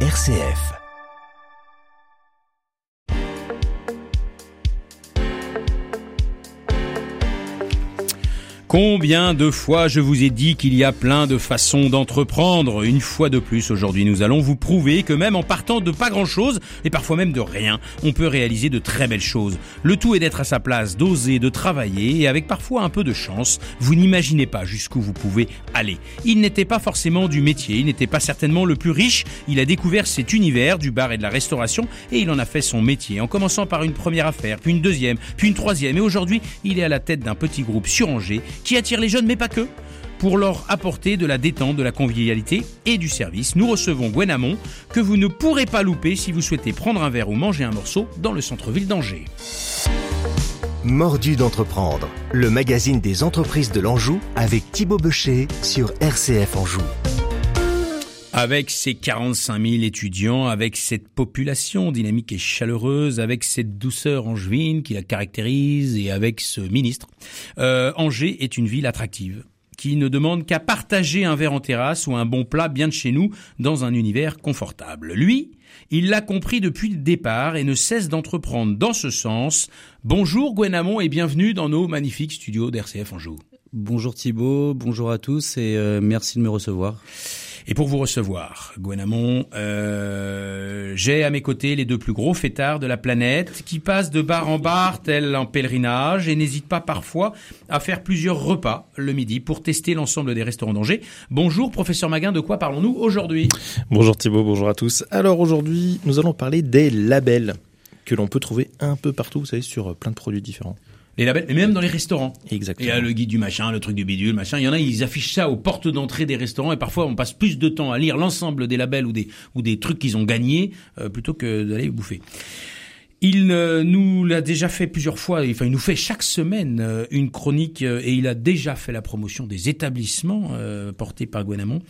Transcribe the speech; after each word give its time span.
RCF. 0.00 0.85
Combien 8.78 9.32
de 9.32 9.50
fois 9.50 9.88
je 9.88 10.00
vous 10.00 10.22
ai 10.22 10.28
dit 10.28 10.54
qu'il 10.54 10.74
y 10.74 10.84
a 10.84 10.92
plein 10.92 11.26
de 11.26 11.38
façons 11.38 11.88
d'entreprendre 11.88 12.82
Une 12.82 13.00
fois 13.00 13.30
de 13.30 13.38
plus, 13.38 13.70
aujourd'hui, 13.70 14.04
nous 14.04 14.20
allons 14.20 14.42
vous 14.42 14.54
prouver 14.54 15.02
que 15.02 15.14
même 15.14 15.34
en 15.34 15.42
partant 15.42 15.80
de 15.80 15.90
pas 15.90 16.10
grand-chose, 16.10 16.60
et 16.84 16.90
parfois 16.90 17.16
même 17.16 17.32
de 17.32 17.40
rien, 17.40 17.80
on 18.02 18.12
peut 18.12 18.26
réaliser 18.26 18.68
de 18.68 18.78
très 18.78 19.08
belles 19.08 19.22
choses. 19.22 19.58
Le 19.82 19.96
tout 19.96 20.14
est 20.14 20.18
d'être 20.18 20.42
à 20.42 20.44
sa 20.44 20.60
place, 20.60 20.98
d'oser, 20.98 21.38
de 21.38 21.48
travailler, 21.48 22.20
et 22.20 22.28
avec 22.28 22.46
parfois 22.46 22.82
un 22.82 22.90
peu 22.90 23.02
de 23.02 23.14
chance, 23.14 23.60
vous 23.80 23.94
n'imaginez 23.94 24.44
pas 24.44 24.66
jusqu'où 24.66 25.00
vous 25.00 25.14
pouvez 25.14 25.48
aller. 25.72 25.96
Il 26.26 26.42
n'était 26.42 26.66
pas 26.66 26.78
forcément 26.78 27.28
du 27.28 27.40
métier, 27.40 27.76
il 27.78 27.86
n'était 27.86 28.06
pas 28.06 28.20
certainement 28.20 28.66
le 28.66 28.76
plus 28.76 28.90
riche, 28.90 29.24
il 29.48 29.58
a 29.58 29.64
découvert 29.64 30.06
cet 30.06 30.34
univers 30.34 30.76
du 30.76 30.90
bar 30.90 31.12
et 31.12 31.16
de 31.16 31.22
la 31.22 31.30
restauration, 31.30 31.88
et 32.12 32.18
il 32.18 32.30
en 32.30 32.38
a 32.38 32.44
fait 32.44 32.60
son 32.60 32.82
métier, 32.82 33.22
en 33.22 33.26
commençant 33.26 33.64
par 33.64 33.84
une 33.84 33.94
première 33.94 34.26
affaire, 34.26 34.58
puis 34.60 34.72
une 34.72 34.82
deuxième, 34.82 35.16
puis 35.38 35.48
une 35.48 35.54
troisième, 35.54 35.96
et 35.96 36.00
aujourd'hui, 36.00 36.42
il 36.62 36.78
est 36.78 36.84
à 36.84 36.90
la 36.90 37.00
tête 37.00 37.20
d'un 37.20 37.34
petit 37.34 37.62
groupe 37.62 37.86
sur 37.86 38.10
qui 38.66 38.76
attire 38.76 39.00
les 39.00 39.08
jeunes, 39.08 39.26
mais 39.26 39.36
pas 39.36 39.48
que. 39.48 39.66
Pour 40.18 40.38
leur 40.38 40.64
apporter 40.68 41.16
de 41.16 41.24
la 41.24 41.38
détente, 41.38 41.76
de 41.76 41.82
la 41.82 41.92
convivialité 41.92 42.64
et 42.84 42.98
du 42.98 43.08
service, 43.08 43.54
nous 43.54 43.68
recevons 43.70 44.08
Gwen 44.08 44.30
Amon, 44.30 44.58
que 44.92 45.00
vous 45.00 45.16
ne 45.16 45.28
pourrez 45.28 45.66
pas 45.66 45.82
louper 45.82 46.16
si 46.16 46.32
vous 46.32 46.42
souhaitez 46.42 46.72
prendre 46.72 47.02
un 47.02 47.10
verre 47.10 47.28
ou 47.28 47.34
manger 47.34 47.64
un 47.64 47.70
morceau 47.70 48.08
dans 48.18 48.32
le 48.32 48.40
centre-ville 48.40 48.88
d'Angers. 48.88 49.26
Mordu 50.84 51.36
d'entreprendre, 51.36 52.08
le 52.32 52.50
magazine 52.50 53.00
des 53.00 53.22
entreprises 53.22 53.72
de 53.72 53.80
l'Anjou 53.80 54.20
avec 54.36 54.70
Thibaut 54.72 54.98
Becher 54.98 55.48
sur 55.62 55.92
RCF 56.00 56.56
Anjou. 56.56 56.82
Avec 58.38 58.68
ses 58.68 58.94
45 58.94 59.66
000 59.66 59.82
étudiants, 59.82 60.46
avec 60.46 60.76
cette 60.76 61.08
population 61.08 61.90
dynamique 61.90 62.32
et 62.32 62.38
chaleureuse, 62.38 63.18
avec 63.18 63.44
cette 63.44 63.78
douceur 63.78 64.26
angevine 64.26 64.82
qui 64.82 64.92
la 64.92 65.02
caractérise 65.02 65.96
et 65.96 66.10
avec 66.10 66.42
ce 66.42 66.60
ministre, 66.60 67.06
euh, 67.56 67.94
Angers 67.96 68.44
est 68.44 68.58
une 68.58 68.66
ville 68.66 68.84
attractive 68.84 69.44
qui 69.78 69.96
ne 69.96 70.08
demande 70.08 70.44
qu'à 70.44 70.60
partager 70.60 71.24
un 71.24 71.34
verre 71.34 71.54
en 71.54 71.60
terrasse 71.60 72.06
ou 72.06 72.14
un 72.14 72.26
bon 72.26 72.44
plat 72.44 72.68
bien 72.68 72.88
de 72.88 72.92
chez 72.92 73.10
nous 73.10 73.30
dans 73.58 73.86
un 73.86 73.94
univers 73.94 74.36
confortable. 74.36 75.14
Lui, 75.14 75.52
il 75.90 76.10
l'a 76.10 76.20
compris 76.20 76.60
depuis 76.60 76.90
le 76.90 76.98
départ 76.98 77.56
et 77.56 77.64
ne 77.64 77.74
cesse 77.74 78.10
d'entreprendre 78.10 78.76
dans 78.76 78.92
ce 78.92 79.08
sens. 79.08 79.70
Bonjour 80.04 80.54
Gwen 80.54 80.74
Amon 80.74 81.00
et 81.00 81.08
bienvenue 81.08 81.54
dans 81.54 81.70
nos 81.70 81.88
magnifiques 81.88 82.32
studios 82.32 82.70
d'RCF 82.70 83.14
Anjou. 83.14 83.38
Bonjour 83.72 84.14
Thibault, 84.14 84.74
bonjour 84.74 85.10
à 85.10 85.16
tous 85.16 85.56
et 85.56 85.74
euh, 85.78 86.02
merci 86.02 86.36
de 86.36 86.42
me 86.42 86.50
recevoir. 86.50 87.02
Et 87.68 87.74
pour 87.74 87.88
vous 87.88 87.98
recevoir, 87.98 88.72
Gwen 88.78 89.00
Amon, 89.00 89.44
euh, 89.56 90.92
j'ai 90.94 91.24
à 91.24 91.30
mes 91.30 91.42
côtés 91.42 91.74
les 91.74 91.84
deux 91.84 91.98
plus 91.98 92.12
gros 92.12 92.32
fêtards 92.32 92.78
de 92.78 92.86
la 92.86 92.96
planète 92.96 93.64
qui 93.64 93.80
passent 93.80 94.12
de 94.12 94.22
bar 94.22 94.48
en 94.48 94.60
bar 94.60 95.02
tel 95.02 95.34
un 95.34 95.46
pèlerinage 95.46 96.28
et 96.28 96.36
n'hésitent 96.36 96.68
pas 96.68 96.80
parfois 96.80 97.32
à 97.68 97.80
faire 97.80 98.04
plusieurs 98.04 98.40
repas 98.40 98.88
le 98.94 99.12
midi 99.12 99.40
pour 99.40 99.64
tester 99.64 99.94
l'ensemble 99.94 100.36
des 100.36 100.44
restaurants 100.44 100.74
d'Angers. 100.74 101.00
Bonjour 101.32 101.72
professeur 101.72 102.08
Maguin, 102.08 102.30
de 102.30 102.38
quoi 102.38 102.56
parlons-nous 102.60 102.94
aujourd'hui? 103.00 103.48
Bonjour 103.90 104.16
Thibault, 104.16 104.44
bonjour 104.44 104.68
à 104.68 104.74
tous. 104.74 105.04
Alors 105.10 105.40
aujourd'hui, 105.40 105.98
nous 106.04 106.20
allons 106.20 106.34
parler 106.34 106.62
des 106.62 106.88
labels 106.88 107.54
que 108.04 108.14
l'on 108.14 108.28
peut 108.28 108.38
trouver 108.38 108.70
un 108.78 108.94
peu 108.94 109.12
partout, 109.12 109.40
vous 109.40 109.46
savez, 109.46 109.62
sur 109.62 109.96
plein 109.96 110.12
de 110.12 110.16
produits 110.16 110.40
différents. 110.40 110.76
Les 111.18 111.24
labels, 111.24 111.46
mais 111.48 111.54
même 111.54 111.72
dans 111.72 111.80
les 111.80 111.88
restaurants. 111.88 112.34
Exactement. 112.50 112.86
Il 112.86 112.88
y 112.88 112.92
a 112.92 113.00
le 113.00 113.12
guide 113.12 113.30
du 113.30 113.38
machin, 113.38 113.72
le 113.72 113.80
truc 113.80 113.96
du 113.96 114.04
bidule, 114.04 114.34
machin. 114.34 114.58
Il 114.58 114.64
y 114.64 114.68
en 114.68 114.72
a, 114.72 114.78
ils 114.78 115.02
affichent 115.02 115.32
ça 115.32 115.48
aux 115.48 115.56
portes 115.56 115.88
d'entrée 115.88 116.26
des 116.26 116.36
restaurants 116.36 116.72
et 116.72 116.76
parfois 116.76 117.06
on 117.06 117.14
passe 117.14 117.32
plus 117.32 117.58
de 117.58 117.68
temps 117.68 117.90
à 117.92 117.98
lire 117.98 118.18
l'ensemble 118.18 118.66
des 118.66 118.76
labels 118.76 119.06
ou 119.06 119.12
des 119.12 119.28
ou 119.54 119.62
des 119.62 119.78
trucs 119.78 119.98
qu'ils 119.98 120.16
ont 120.16 120.24
gagnés 120.24 120.72
euh, 120.98 121.08
plutôt 121.08 121.32
que 121.32 121.64
d'aller 121.64 121.88
bouffer. 121.90 122.20
Il 123.22 123.50
euh, 123.50 123.82
nous 123.82 124.26
l'a 124.26 124.42
déjà 124.42 124.68
fait 124.68 124.86
plusieurs 124.86 125.18
fois, 125.18 125.40
enfin 125.48 125.64
il 125.64 125.72
nous 125.72 125.78
fait 125.78 125.96
chaque 125.96 126.22
semaine 126.22 126.80
euh, 126.80 127.06
une 127.10 127.30
chronique 127.30 127.80
euh, 127.80 128.02
et 128.04 128.12
il 128.12 128.26
a 128.26 128.34
déjà 128.34 128.74
fait 128.74 128.92
la 128.92 129.00
promotion 129.00 129.46
des 129.46 129.70
établissements 129.70 130.50
euh, 130.52 130.92
portés 130.92 131.24
par 131.24 131.44
Gwenamon. 131.44 131.80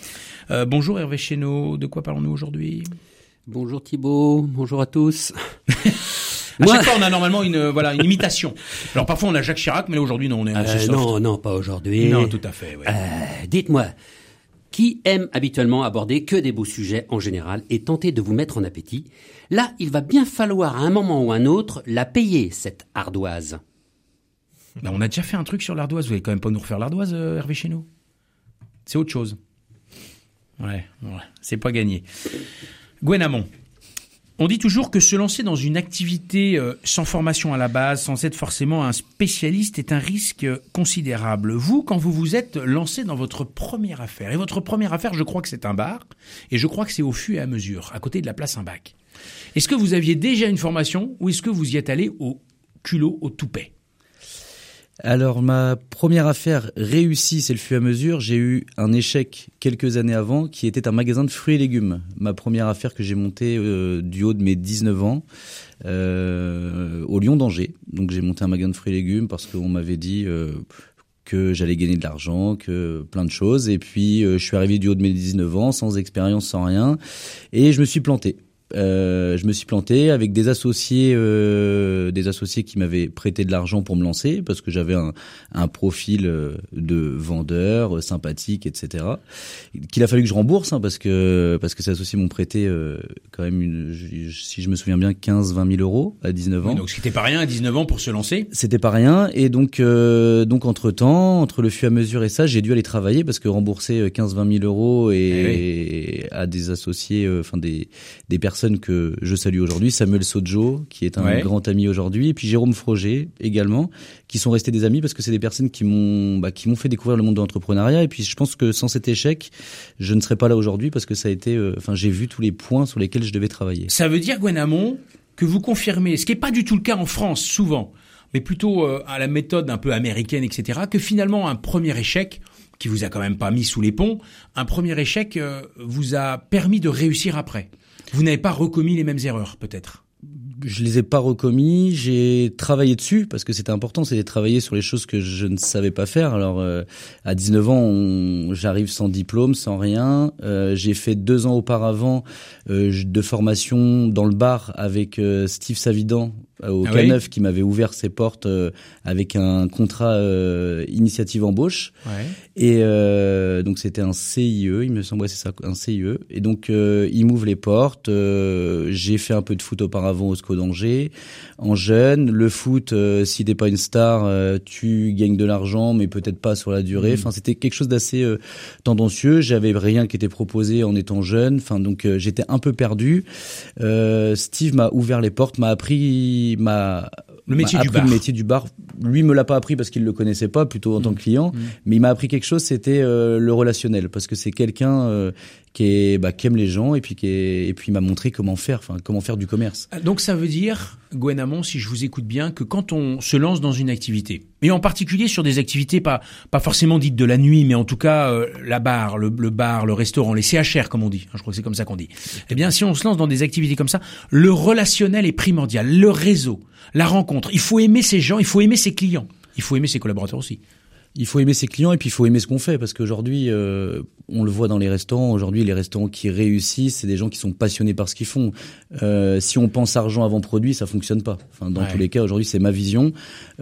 Euh, 0.53 0.65
bonjour 0.67 1.01
Hervé 1.01 1.19
Chéneau, 1.19 1.79
de 1.79 1.87
quoi 1.87 2.03
parlons-nous 2.03 2.31
aujourd'hui? 2.31 2.85
Bonjour 3.49 3.83
Thibault, 3.83 4.43
bonjour 4.43 4.81
à 4.81 4.87
tous. 4.87 5.33
À 6.61 6.65
Moi- 6.65 6.75
chaque 6.77 6.85
fois 6.85 6.95
on 6.99 7.03
a 7.03 7.11
normalement 7.11 7.43
une 7.43 7.57
euh, 7.57 7.71
voilà 7.73 7.93
une 7.95 8.05
imitation. 8.05 8.55
Alors 8.95 9.07
parfois 9.07 9.29
on 9.29 9.35
a 9.35 9.43
Jacques 9.43 9.59
Chirac, 9.59 9.89
mais 9.89 9.99
aujourd'hui 9.99 10.29
non, 10.29 10.41
on 10.41 10.47
est 10.47 10.55
Euh, 10.55 10.61
assez 10.61 10.87
soft. 10.87 10.93
non, 10.93 11.21
non, 11.21 11.39
pas 11.39 11.53
aujourd'hui. 11.55 12.09
Non, 12.09 12.29
tout 12.29 12.41
à 12.45 12.53
fait. 12.53 12.77
ouais. 12.77 12.87
Euh, 12.89 13.47
Dites-moi, 13.49 13.87
qui 14.71 15.01
aime 15.05 15.29
habituellement 15.33 15.85
aborder 15.85 16.25
que 16.25 16.37
des 16.37 16.53
beaux 16.53 16.65
sujets 16.65 17.07
en 17.11 17.21
général 17.21 17.63
et 17.71 17.83
tenter 17.83 18.13
de 18.13 18.21
vous 18.23 18.33
mettre 18.35 18.59
en 18.59 18.65
appétit 18.65 19.05
Là, 19.51 19.73
il 19.79 19.91
va 19.91 20.01
bien 20.01 20.25
falloir 20.25 20.77
à 20.77 20.81
un 20.81 20.91
moment 20.91 21.23
ou 21.23 21.31
un 21.33 21.47
autre 21.47 21.83
la 21.87 22.05
payer, 22.05 22.51
cette 22.51 22.87
ardoise. 22.95 23.59
Bah, 24.83 24.91
on 24.93 25.01
a 25.01 25.09
déjà 25.09 25.23
fait 25.23 25.37
un 25.37 25.45
truc 25.45 25.63
sur 25.63 25.75
l'ardoise. 25.75 26.07
Vous 26.07 26.13
allez 26.13 26.21
quand 26.21 26.33
même 26.33 26.41
pas 26.41 26.51
nous 26.51 26.59
refaire 26.59 26.79
l'ardoise, 26.79 27.13
euh, 27.15 27.39
Hervé 27.39 27.55
Chéneau 27.55 27.87
C'est 28.87 28.99
autre 28.99 29.11
chose. 29.13 29.37
Ouais, 30.59 30.85
ouais, 31.03 31.11
c'est 31.41 31.57
pas 31.59 31.71
gagné. 31.71 32.03
Gwen 33.05 33.23
Amon, 33.23 33.47
on 34.39 34.49
dit 34.49 34.59
toujours 34.59 34.91
que 34.91 35.01
se 35.01 35.17
lancer 35.17 35.43
dans 35.43 35.57
une 35.57 35.77
activité 35.77 36.59
euh, 36.59 36.75
sans 36.85 37.05
formation 37.05 37.55
à 37.55 37.57
la 37.57 37.69
base, 37.69 38.03
sans 38.03 38.25
être 38.25 38.35
forcément 38.35 38.85
un 38.85 38.93
spécialiste, 38.93 39.79
est 39.79 39.93
un 39.93 39.99
risque 39.99 40.45
euh, 40.45 40.59
considérable. 40.73 41.55
Vous, 41.55 41.83
quand 41.83 41.97
vous 41.97 42.13
vous 42.13 42.37
êtes 42.37 42.57
lancé 42.57 43.05
dans 43.05 43.15
votre 43.15 43.45
première 43.45 44.01
affaire, 44.01 44.33
et 44.33 44.37
votre 44.37 44.61
première 44.61 44.93
affaire, 44.93 45.15
je 45.15 45.23
crois 45.23 45.41
que 45.41 45.49
c'est 45.49 45.65
un 45.65 45.75
bar, 45.75 46.07
et 46.51 46.59
je 46.59 46.67
crois 46.67 46.85
que 46.85 46.93
c'est 46.93 47.03
au 47.03 47.13
fur 47.13 47.37
et 47.37 47.41
à 47.41 47.47
mesure, 47.47 47.91
à 47.95 48.01
côté 48.01 48.21
de 48.21 48.27
la 48.27 48.35
place 48.35 48.59
Imbac. 48.59 48.95
Est-ce 49.55 49.69
que 49.69 49.75
vous 49.75 49.95
aviez 49.95 50.17
déjà 50.17 50.49
une 50.49 50.59
formation, 50.59 51.17
ou 51.21 51.31
est-ce 51.31 51.41
que 51.41 51.51
vous 51.51 51.75
y 51.75 51.79
êtes 51.79 51.89
allé 51.89 52.11
au 52.19 52.43
culot, 52.83 53.19
au 53.23 53.31
toupet? 53.31 53.76
Alors 55.03 55.43
ma 55.43 55.77
première 55.77 56.27
affaire 56.27 56.71
réussie, 56.75 57.43
c'est 57.43 57.53
le 57.53 57.61
et 57.71 57.75
à 57.75 57.81
mesure. 57.81 58.21
J'ai 58.21 58.37
eu 58.37 58.67
un 58.79 58.93
échec 58.95 59.49
quelques 59.61 59.99
années 59.99 60.15
avant 60.15 60.49
qui 60.49 60.67
était 60.67 60.89
un 60.89 60.93
magasin 60.93 61.23
de 61.23 61.31
fruits 61.31 61.57
et 61.57 61.59
légumes. 61.59 62.01
Ma 62.17 62.33
première 62.33 62.67
affaire 62.67 62.95
que 62.95 63.03
j'ai 63.03 63.15
montée 63.15 63.59
euh, 63.59 64.01
du 64.01 64.25
haut 64.25 64.33
de 64.33 64.43
mes 64.43 64.57
19 64.57 65.03
ans 65.03 65.23
euh, 65.85 67.05
au 67.09 67.21
Lyon 67.21 67.37
d'Angers. 67.37 67.75
Donc 67.93 68.11
j'ai 68.11 68.23
monté 68.23 68.43
un 68.45 68.49
magasin 68.49 68.71
de 68.71 68.77
fruits 68.77 68.95
et 68.95 68.97
légumes 68.97 69.29
parce 69.29 69.45
qu'on 69.45 69.69
m'avait 69.69 69.99
dit 69.99 70.25
euh, 70.27 70.53
que 71.27 71.53
j'allais 71.53 71.77
gagner 71.77 71.97
de 71.97 72.03
l'argent, 72.03 72.57
que 72.57 73.03
plein 73.11 73.27
de 73.27 73.31
choses. 73.31 73.69
Et 73.69 73.79
puis 73.79 74.23
je 74.23 74.39
suis 74.39 74.57
arrivé 74.57 74.79
du 74.79 74.89
haut 74.89 74.95
de 74.95 75.03
mes 75.03 75.13
19 75.13 75.57
ans, 75.57 75.73
sans 75.73 75.99
expérience, 75.99 76.47
sans 76.47 76.65
rien, 76.65 76.97
et 77.53 77.73
je 77.73 77.81
me 77.81 77.85
suis 77.85 78.01
planté. 78.01 78.39
Euh, 78.75 79.37
je 79.37 79.47
me 79.47 79.53
suis 79.53 79.65
planté 79.65 80.11
avec 80.11 80.33
des 80.33 80.49
associés, 80.49 81.13
euh, 81.15 82.11
des 82.11 82.27
associés 82.27 82.65
qui 82.65 82.79
m'avaient 82.81 83.09
prêté 83.09 83.45
de 83.45 83.53
l'argent 83.53 83.83
pour 83.83 83.95
me 83.95 84.03
lancer 84.03 84.43
parce 84.43 84.61
que 84.61 84.73
j'avais 84.73 84.95
un, 84.95 85.13
un 85.53 85.69
profil 85.69 86.27
euh, 86.27 86.57
de 86.73 86.97
vendeur 86.97 87.99
euh, 87.99 88.01
sympathique, 88.01 88.67
etc. 88.67 89.05
Qu'il 89.93 90.03
a 90.03 90.09
fallu 90.09 90.23
que 90.23 90.29
je 90.29 90.35
rembourse 90.35 90.73
hein, 90.73 90.81
parce 90.81 90.99
que 90.99 91.59
parce 91.61 91.77
que 91.77 91.85
ces 91.85 91.93
associés 91.93 92.19
m'ont 92.19 92.27
prêté 92.27 92.67
euh, 92.67 92.99
quand 93.31 93.45
même 93.45 93.63
une, 93.63 93.95
si 94.33 94.63
je 94.63 94.69
me 94.69 94.75
souviens 94.75 94.99
bien, 94.99 95.13
15-20 95.13 95.77
000 95.77 95.83
euros 95.83 96.17
à 96.25 96.33
19 96.33 96.67
ans. 96.67 96.71
Oui, 96.71 96.75
donc 96.75 96.93
n'était 96.97 97.13
pas 97.13 97.23
rien 97.23 97.39
à 97.39 97.47
19 97.47 97.77
ans 97.77 97.87
pour 97.87 98.01
se 98.01 98.11
lancer. 98.11 98.49
C'était 98.51 98.81
pas 98.81 98.91
rien 98.91 99.31
et 99.33 99.49
donc 99.49 99.79
euh, 99.79 100.45
donc 100.45 100.65
entre 100.65 100.91
temps 100.91 101.41
entre 101.41 101.63
le 101.63 101.69
et 101.69 101.87
à 101.87 101.91
mesure 101.91 102.25
et 102.25 102.29
ça 102.29 102.47
j'ai 102.47 102.63
dû 102.63 102.73
aller 102.73 102.83
travailler 102.83 103.23
parce 103.23 103.39
que 103.39 103.49
rembourser 103.49 104.09
15-20 104.09 104.61
000 104.61 104.65
euros 104.65 105.11
et, 105.13 105.17
Eh 105.19 106.33
à 106.33 106.47
des 106.47 106.71
associés 106.71 107.27
euh, 107.27 107.41
enfin 107.41 107.59
des 107.59 107.89
des 108.29 108.39
personnes 108.39 108.56
que 108.81 109.15
je 109.23 109.35
salue 109.37 109.61
aujourd'hui 109.61 109.91
Samuel 109.91 110.25
Sojo 110.25 110.85
qui 110.89 111.05
est 111.05 111.19
un 111.19 111.25
Ouais. 111.25 111.41
grand 111.43 111.69
ami 111.69 111.89
aujourd'hui 111.89 112.29
et 112.29 112.35
puis 112.35 112.49
Jérôme 112.49 112.73
Froger 112.73 113.29
également 113.41 113.91
qui 114.29 114.39
sont 114.39 114.51
restés 114.51 114.71
des 114.71 114.85
amis 114.85 115.01
parce 115.01 115.15
que 115.15 115.23
c'est 115.23 115.31
des 115.31 115.39
personnes 115.39 115.71
qui 115.71 115.85
m'ont 115.85 116.39
bah, 116.39 116.51
qui 116.53 116.69
m'ont 116.69 116.77
fait 116.77 116.89
découvrir 116.89 117.17
le 117.17 117.23
monde 117.23 117.35
de 117.37 117.41
l'entrepreneuriat 117.41 118.03
et 118.03 118.09
puis 118.09 118.23
je 118.25 118.35
pense 118.35 118.57
que 118.57 118.73
sans 118.73 118.89
cet 118.89 119.09
échec 119.09 119.51
je 120.01 120.15
ne 120.15 120.21
serais 120.21 120.37
pas 120.37 120.49
là 120.49 120.57
aujourd'hui 120.57 120.91
parce 120.91 121.05
que 121.07 121.15
ça 121.15 121.29
a 121.29 121.33
été 121.33 121.55
euh, 121.55 121.75
enfin 121.77 121.95
j'ai 121.95 122.11
vu 122.11 122.29
tous 122.29 122.41
les 122.43 122.53
points 122.53 122.87
sur 122.87 122.99
lesquels 122.99 123.23
je 123.25 123.33
devais 123.33 123.49
travailler. 123.49 123.87
Ça 123.89 124.09
veut 124.09 124.21
dire, 124.21 124.39
Gwen 124.41 124.57
Amon, 124.57 124.99
que 125.37 125.45
vous 125.45 125.61
confirmez, 125.61 126.17
ce 126.17 126.25
qui 126.25 126.33
n'est 126.33 126.37
pas 126.39 126.51
du 126.51 126.65
tout 126.65 126.77
le 126.77 126.81
cas 126.83 126.97
en 126.97 127.07
France, 127.07 127.43
souvent, 127.43 127.93
mais 128.33 128.41
plutôt 128.41 128.85
euh, 128.87 129.03
à 129.07 129.19
la 129.19 129.29
méthode 129.29 129.69
un 129.71 129.79
peu 129.79 129.93
américaine, 129.93 130.45
etc., 130.45 130.81
que 130.91 130.99
finalement 130.99 131.49
un 131.49 131.55
premier 131.57 131.99
échec, 131.99 132.41
qui 132.79 132.89
vous 132.89 133.05
a 133.05 133.09
quand 133.09 133.21
même 133.21 133.37
pas 133.37 133.51
mis 133.51 133.65
sous 133.65 133.81
les 133.81 133.93
ponts, 133.93 134.19
un 134.55 134.65
premier 134.65 134.99
échec 135.01 135.37
euh, 135.37 135.63
vous 135.79 136.15
a 136.15 136.39
permis 136.39 136.81
de 136.81 136.89
réussir 136.89 137.37
après? 137.37 137.71
Vous 138.13 138.23
n'avez 138.23 138.39
pas 138.39 138.53
recommis 138.53 138.97
les 138.97 139.05
mêmes 139.05 139.19
erreurs, 139.23 139.57
peut-être. 139.57 140.06
Je 140.65 140.83
les 140.85 140.99
ai 140.99 141.03
pas 141.03 141.19
recommis, 141.19 141.93
j'ai 141.95 142.53
travaillé 142.57 142.97
dessus 142.97 143.27
parce 143.27 143.45
que 143.45 143.53
c'était 143.53 143.71
important, 143.73 144.05
c'est 144.05 144.17
de 144.17 144.23
travailler 144.23 144.61
sur 144.61 144.75
les 144.75 144.81
choses 144.83 145.05
que 145.07 145.21
je 145.21 145.47
ne 145.47 145.57
savais 145.57 145.91
pas 145.91 146.07
faire. 146.07 146.33
Alors 146.35 146.61
euh, 146.61 146.83
à 147.25 147.35
19 147.35 147.69
ans, 147.69 147.81
on- 147.81 148.55
j'arrive 148.55 148.89
sans 148.89 149.09
diplôme, 149.09 149.55
sans 149.55 149.77
rien. 149.79 150.33
Euh, 150.43 150.75
j'ai 150.75 150.95
fait 150.95 151.15
deux 151.15 151.47
ans 151.47 151.55
auparavant 151.55 152.25
euh, 152.71 152.93
de 153.05 153.21
formation 153.23 154.09
dans 154.09 154.25
le 154.25 154.35
bar 154.35 154.73
avec 154.77 155.19
euh, 155.19 155.47
Steve 155.47 155.77
Savidan 155.77 156.33
euh, 156.63 156.71
au 156.71 156.87
Ah 156.87 156.93
K9 156.93 157.29
qui 157.29 157.41
m'avait 157.41 157.61
ouvert 157.63 157.93
ses 157.93 158.09
portes 158.09 158.47
euh, 158.47 158.71
avec 159.05 159.37
un 159.37 159.69
contrat 159.69 160.15
euh, 160.15 160.85
initiative 160.89 161.45
embauche. 161.45 161.93
Ouais. 162.07 162.25
Et 162.57 162.79
euh, 162.83 163.63
donc 163.63 163.79
c'était 163.79 164.01
un 164.01 164.15
CIE, 164.15 164.63
il 164.65 164.91
me 164.93 165.03
semble, 165.03 165.23
ouais, 165.23 165.29
c'est 165.29 165.37
ça, 165.37 165.53
un 165.63 165.75
CIE. 165.75 166.03
Et 166.31 166.41
donc 166.41 166.71
euh, 166.71 167.09
il 167.13 167.27
m'ouvre 167.27 167.45
les 167.45 167.57
portes. 167.57 168.09
euh, 168.09 168.89
j'ai 168.91 169.19
fait 169.19 169.35
un 169.35 169.43
peu 169.43 169.55
de 169.55 169.61
foot 169.63 169.83
auparavant 169.83 170.29
au 170.31 170.35
SCO 170.47 170.57
d'Angers, 170.57 171.11
en 171.59 171.75
jeune. 171.75 172.31
Le 172.31 172.49
foot, 172.49 172.93
euh, 172.93 173.25
si 173.25 173.45
t'es 173.45 173.55
pas 173.55 173.69
une 173.69 173.77
star, 173.77 174.25
euh, 174.25 174.59
tu 174.65 175.13
gagnes 175.13 175.37
de 175.37 175.45
l'argent, 175.45 175.93
mais 175.95 176.07
peut-être 176.07 176.39
pas 176.39 176.55
sur 176.55 176.71
la 176.71 176.83
durée. 176.83 177.15
Enfin, 177.15 177.31
c'était 177.31 177.55
quelque 177.55 177.75
chose 177.75 177.89
d'assez 177.89 178.23
euh, 178.23 178.39
tendancieux. 178.85 179.41
J'avais 179.41 179.73
rien 179.73 180.07
qui 180.07 180.17
était 180.17 180.29
proposé 180.29 180.85
en 180.85 180.95
étant 180.95 181.23
jeune. 181.23 181.57
Enfin, 181.57 181.81
donc 181.81 182.05
euh, 182.05 182.19
j'étais 182.19 182.45
un 182.49 182.59
peu 182.59 182.73
perdu. 182.73 183.25
Euh, 183.81 184.35
Steve 184.37 184.75
m'a 184.75 184.91
ouvert 184.93 185.21
les 185.21 185.31
portes, 185.31 185.59
m'a 185.59 185.69
appris, 185.69 186.57
m'a 186.59 187.11
Le 187.47 187.57
métier 187.57 187.79
du 187.79 187.91
bar. 187.91 188.05
le 188.05 188.11
métier 188.11 188.33
du 188.33 188.45
bar. 188.45 188.67
Lui 189.03 189.23
me 189.23 189.35
l'a 189.35 189.45
pas 189.45 189.57
appris 189.57 189.77
parce 189.77 189.91
qu'il 189.91 190.05
le 190.05 190.13
connaissait 190.13 190.49
pas, 190.49 190.65
plutôt 190.67 190.97
en 190.97 191.01
tant 191.01 191.13
que 191.13 191.21
client. 191.21 191.53
Mais 191.85 191.97
il 191.97 192.01
m'a 192.01 192.09
appris 192.09 192.29
quelque 192.29 192.47
chose, 192.47 192.63
c'était 192.63 193.03
le 193.03 193.53
relationnel, 193.53 194.09
parce 194.09 194.27
que 194.27 194.35
c'est 194.35 194.51
quelqu'un 194.51 195.33
qui 195.77 196.17
bah, 196.17 196.33
qui 196.33 196.47
aime 196.47 196.57
les 196.57 196.69
gens 196.69 196.95
et 196.95 197.03
puis 197.03 197.15
qui 197.15 197.27
et 197.27 197.75
puis 197.75 197.93
m'a 197.93 198.01
montré 198.01 198.31
comment 198.31 198.57
faire, 198.57 198.81
comment 199.05 199.21
faire 199.21 199.37
du 199.37 199.47
commerce. 199.47 199.91
Donc 200.03 200.23
ça 200.23 200.35
veut 200.35 200.49
dire, 200.49 200.99
Gwen 201.15 201.39
Amon, 201.39 201.63
si 201.63 201.79
je 201.79 201.91
vous 201.91 202.03
écoute 202.03 202.25
bien, 202.25 202.51
que 202.51 202.65
quand 202.65 202.93
on 202.93 203.21
se 203.21 203.37
lance 203.37 203.61
dans 203.61 203.73
une 203.73 203.91
activité, 203.91 204.47
et 204.63 204.71
en 204.71 204.81
particulier 204.81 205.29
sur 205.29 205.43
des 205.43 205.59
activités 205.59 206.01
pas 206.01 206.23
pas 206.51 206.61
forcément 206.61 206.99
dites 206.99 207.15
de 207.15 207.27
la 207.27 207.37
nuit, 207.37 207.67
mais 207.67 207.75
en 207.75 207.85
tout 207.85 207.99
cas 207.99 208.31
euh, 208.31 208.47
la 208.65 208.79
bar, 208.79 209.19
le, 209.19 209.31
le 209.37 209.51
bar, 209.51 209.85
le 209.85 209.93
restaurant, 209.93 210.33
les 210.33 210.41
CHR 210.41 210.89
comme 210.89 211.03
on 211.03 211.11
dit, 211.11 211.27
hein, 211.27 211.33
je 211.35 211.41
crois 211.41 211.53
que 211.53 211.57
c'est 211.57 211.63
comme 211.63 211.75
ça 211.75 211.85
qu'on 211.85 211.97
dit. 211.97 212.09
Eh 212.49 212.55
bien, 212.55 212.71
si 212.71 212.83
on 212.83 212.95
se 212.95 213.05
lance 213.05 213.19
dans 213.19 213.27
des 213.27 213.43
activités 213.43 213.77
comme 213.77 213.89
ça, 213.89 214.01
le 214.31 214.51
relationnel 214.51 215.27
est 215.27 215.33
primordial, 215.33 215.95
le 215.95 216.11
réseau, 216.11 216.61
la 216.95 217.07
rencontre. 217.07 217.51
Il 217.53 217.61
faut 217.61 217.81
aimer 217.81 218.01
ses 218.01 218.21
gens, 218.21 218.39
il 218.39 218.47
faut 218.47 218.63
aimer 218.63 218.77
ses 218.77 218.95
clients, 218.95 219.29
il 219.59 219.63
faut 219.63 219.77
aimer 219.77 219.89
ses 219.89 219.99
collaborateurs 219.99 220.39
aussi. 220.39 220.59
Il 221.19 221.25
faut 221.27 221.41
aimer 221.41 221.55
ses 221.55 221.67
clients 221.67 221.93
et 221.93 221.97
puis 221.97 222.09
il 222.09 222.13
faut 222.13 222.27
aimer 222.27 222.41
ce 222.41 222.47
qu'on 222.47 222.59
fait 222.59 222.77
parce 222.79 222.93
qu'aujourd'hui, 222.93 223.49
euh, 223.49 224.03
on 224.29 224.45
le 224.45 224.51
voit 224.51 224.69
dans 224.69 224.77
les 224.77 224.89
restaurants. 224.91 225.33
Aujourd'hui, 225.33 225.65
les 225.65 225.73
restaurants 225.73 226.09
qui 226.09 226.29
réussissent, 226.29 226.97
c'est 226.97 227.07
des 227.07 227.17
gens 227.17 227.31
qui 227.31 227.39
sont 227.39 227.53
passionnés 227.53 227.95
par 227.95 228.09
ce 228.09 228.15
qu'ils 228.15 228.27
font. 228.27 228.53
Euh, 229.03 229.41
si 229.41 229.57
on 229.57 229.69
pense 229.69 229.97
argent 229.97 230.25
avant 230.25 230.41
produit, 230.43 230.75
ça 230.75 230.85
fonctionne 230.87 231.23
pas. 231.23 231.39
Enfin, 231.53 231.71
dans 231.71 231.81
Ouais. 231.81 231.91
tous 231.91 231.97
les 231.99 232.09
cas, 232.11 232.23
aujourd'hui, 232.23 232.45
c'est 232.45 232.59
ma 232.59 232.71
vision. 232.71 233.13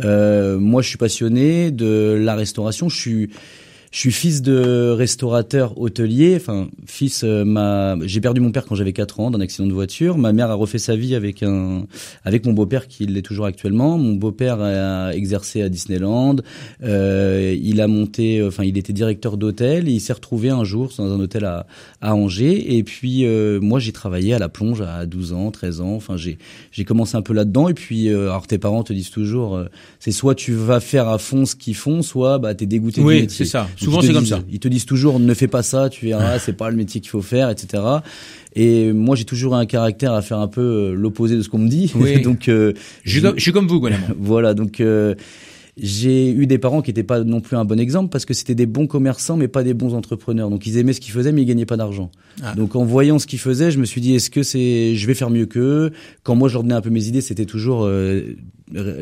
Euh, 0.02 0.58
moi, 0.58 0.82
je 0.82 0.88
suis 0.88 0.98
passionné 0.98 1.70
de 1.70 2.18
la 2.20 2.34
restauration. 2.34 2.88
Je 2.88 2.96
suis 2.96 3.30
je 3.94 4.00
suis 4.00 4.10
fils 4.10 4.42
de 4.42 4.90
restaurateur 4.90 5.78
hôtelier. 5.80 6.34
Enfin, 6.34 6.66
fils, 6.84 7.22
euh, 7.22 7.44
ma, 7.44 7.96
j'ai 8.02 8.20
perdu 8.20 8.40
mon 8.40 8.50
père 8.50 8.64
quand 8.64 8.74
j'avais 8.74 8.92
4 8.92 9.20
ans 9.20 9.30
d'un 9.30 9.38
accident 9.40 9.68
de 9.68 9.72
voiture. 9.72 10.18
Ma 10.18 10.32
mère 10.32 10.50
a 10.50 10.54
refait 10.54 10.78
sa 10.80 10.96
vie 10.96 11.14
avec 11.14 11.44
un, 11.44 11.86
avec 12.24 12.44
mon 12.44 12.52
beau-père 12.52 12.88
qui 12.88 13.06
l'est 13.06 13.22
toujours 13.22 13.46
actuellement. 13.46 13.96
Mon 13.96 14.14
beau-père 14.14 14.60
a 14.60 15.14
exercé 15.14 15.62
à 15.62 15.68
Disneyland. 15.68 16.34
Euh, 16.82 17.56
il 17.62 17.80
a 17.80 17.86
monté, 17.86 18.42
enfin, 18.42 18.64
il 18.64 18.76
était 18.78 18.92
directeur 18.92 19.36
d'hôtel. 19.36 19.88
Il 19.88 20.00
s'est 20.00 20.12
retrouvé 20.12 20.50
un 20.50 20.64
jour 20.64 20.92
dans 20.98 21.12
un 21.14 21.20
hôtel 21.20 21.44
à, 21.44 21.68
à 22.00 22.16
Angers. 22.16 22.76
Et 22.76 22.82
puis, 22.82 23.24
euh, 23.24 23.60
moi, 23.60 23.78
j'ai 23.78 23.92
travaillé 23.92 24.34
à 24.34 24.40
la 24.40 24.48
plonge 24.48 24.80
à 24.80 25.06
12 25.06 25.34
ans, 25.34 25.52
13 25.52 25.80
ans. 25.82 25.94
Enfin, 25.94 26.16
j'ai, 26.16 26.38
j'ai 26.72 26.84
commencé 26.84 27.16
un 27.16 27.22
peu 27.22 27.32
là-dedans. 27.32 27.68
Et 27.68 27.74
puis, 27.74 28.08
euh, 28.08 28.24
alors 28.30 28.48
tes 28.48 28.58
parents 28.58 28.82
te 28.82 28.92
disent 28.92 29.10
toujours, 29.10 29.54
euh, 29.54 29.66
c'est 30.00 30.10
soit 30.10 30.34
tu 30.34 30.52
vas 30.52 30.80
faire 30.80 31.08
à 31.08 31.18
fond 31.18 31.46
ce 31.46 31.54
qu'ils 31.54 31.76
font, 31.76 32.02
soit 32.02 32.38
bah 32.40 32.56
t'es 32.56 32.66
dégoûté 32.66 33.00
du 33.00 33.06
Oui, 33.06 33.20
métier. 33.20 33.44
c'est 33.44 33.50
ça. 33.52 33.68
Souvent, 33.84 34.00
c'est 34.00 34.12
comme 34.12 34.26
ça. 34.26 34.40
Ils 34.50 34.60
te 34.60 34.68
disent 34.68 34.86
toujours 34.86 35.20
ne 35.20 35.34
fais 35.34 35.48
pas 35.48 35.62
ça, 35.62 35.88
tu 35.88 36.06
verras, 36.06 36.38
c'est 36.38 36.52
pas 36.52 36.70
le 36.70 36.76
métier 36.76 37.00
qu'il 37.00 37.10
faut 37.10 37.22
faire, 37.22 37.50
etc. 37.50 37.82
Et 38.54 38.92
moi, 38.92 39.16
j'ai 39.16 39.24
toujours 39.24 39.54
un 39.54 39.66
caractère 39.66 40.12
à 40.12 40.22
faire 40.22 40.38
un 40.38 40.48
peu 40.48 40.60
euh, 40.60 40.94
l'opposé 40.94 41.36
de 41.36 41.42
ce 41.42 41.48
qu'on 41.48 41.58
me 41.58 41.68
dit. 41.68 41.92
Oui. 41.94 42.20
donc, 42.22 42.48
euh, 42.48 42.72
Je 43.04 43.10
suis, 43.10 43.22
comme, 43.22 43.34
je 43.36 43.42
suis 43.42 43.52
comme 43.52 43.66
vous, 43.66 43.82
voilà. 44.18 44.54
Donc, 44.54 44.80
euh, 44.80 45.14
j'ai 45.76 46.30
eu 46.30 46.46
des 46.46 46.58
parents 46.58 46.82
qui 46.82 46.90
n'étaient 46.90 47.02
pas 47.02 47.24
non 47.24 47.40
plus 47.40 47.56
un 47.56 47.64
bon 47.64 47.80
exemple 47.80 48.10
parce 48.10 48.24
que 48.24 48.32
c'était 48.32 48.54
des 48.54 48.66
bons 48.66 48.86
commerçants, 48.86 49.36
mais 49.36 49.48
pas 49.48 49.64
des 49.64 49.74
bons 49.74 49.94
entrepreneurs. 49.94 50.50
Donc, 50.50 50.66
ils 50.66 50.78
aimaient 50.78 50.92
ce 50.92 51.00
qu'ils 51.00 51.12
faisaient, 51.12 51.32
mais 51.32 51.42
ils 51.42 51.46
gagnaient 51.46 51.66
pas 51.66 51.76
d'argent. 51.76 52.10
Ah. 52.42 52.54
Donc, 52.54 52.76
en 52.76 52.84
voyant 52.84 53.18
ce 53.18 53.26
qu'ils 53.26 53.40
faisaient, 53.40 53.72
je 53.72 53.80
me 53.80 53.84
suis 53.84 54.00
dit, 54.00 54.14
est-ce 54.14 54.30
que 54.30 54.44
c'est, 54.44 54.94
je 54.94 55.06
vais 55.06 55.14
faire 55.14 55.30
mieux 55.30 55.46
qu'eux? 55.46 55.90
Quand 56.22 56.36
moi, 56.36 56.48
je 56.48 56.54
leur 56.54 56.62
donnais 56.62 56.76
un 56.76 56.80
peu 56.80 56.90
mes 56.90 57.06
idées, 57.06 57.20
c'était 57.20 57.44
toujours, 57.44 57.84
euh, 57.84 58.22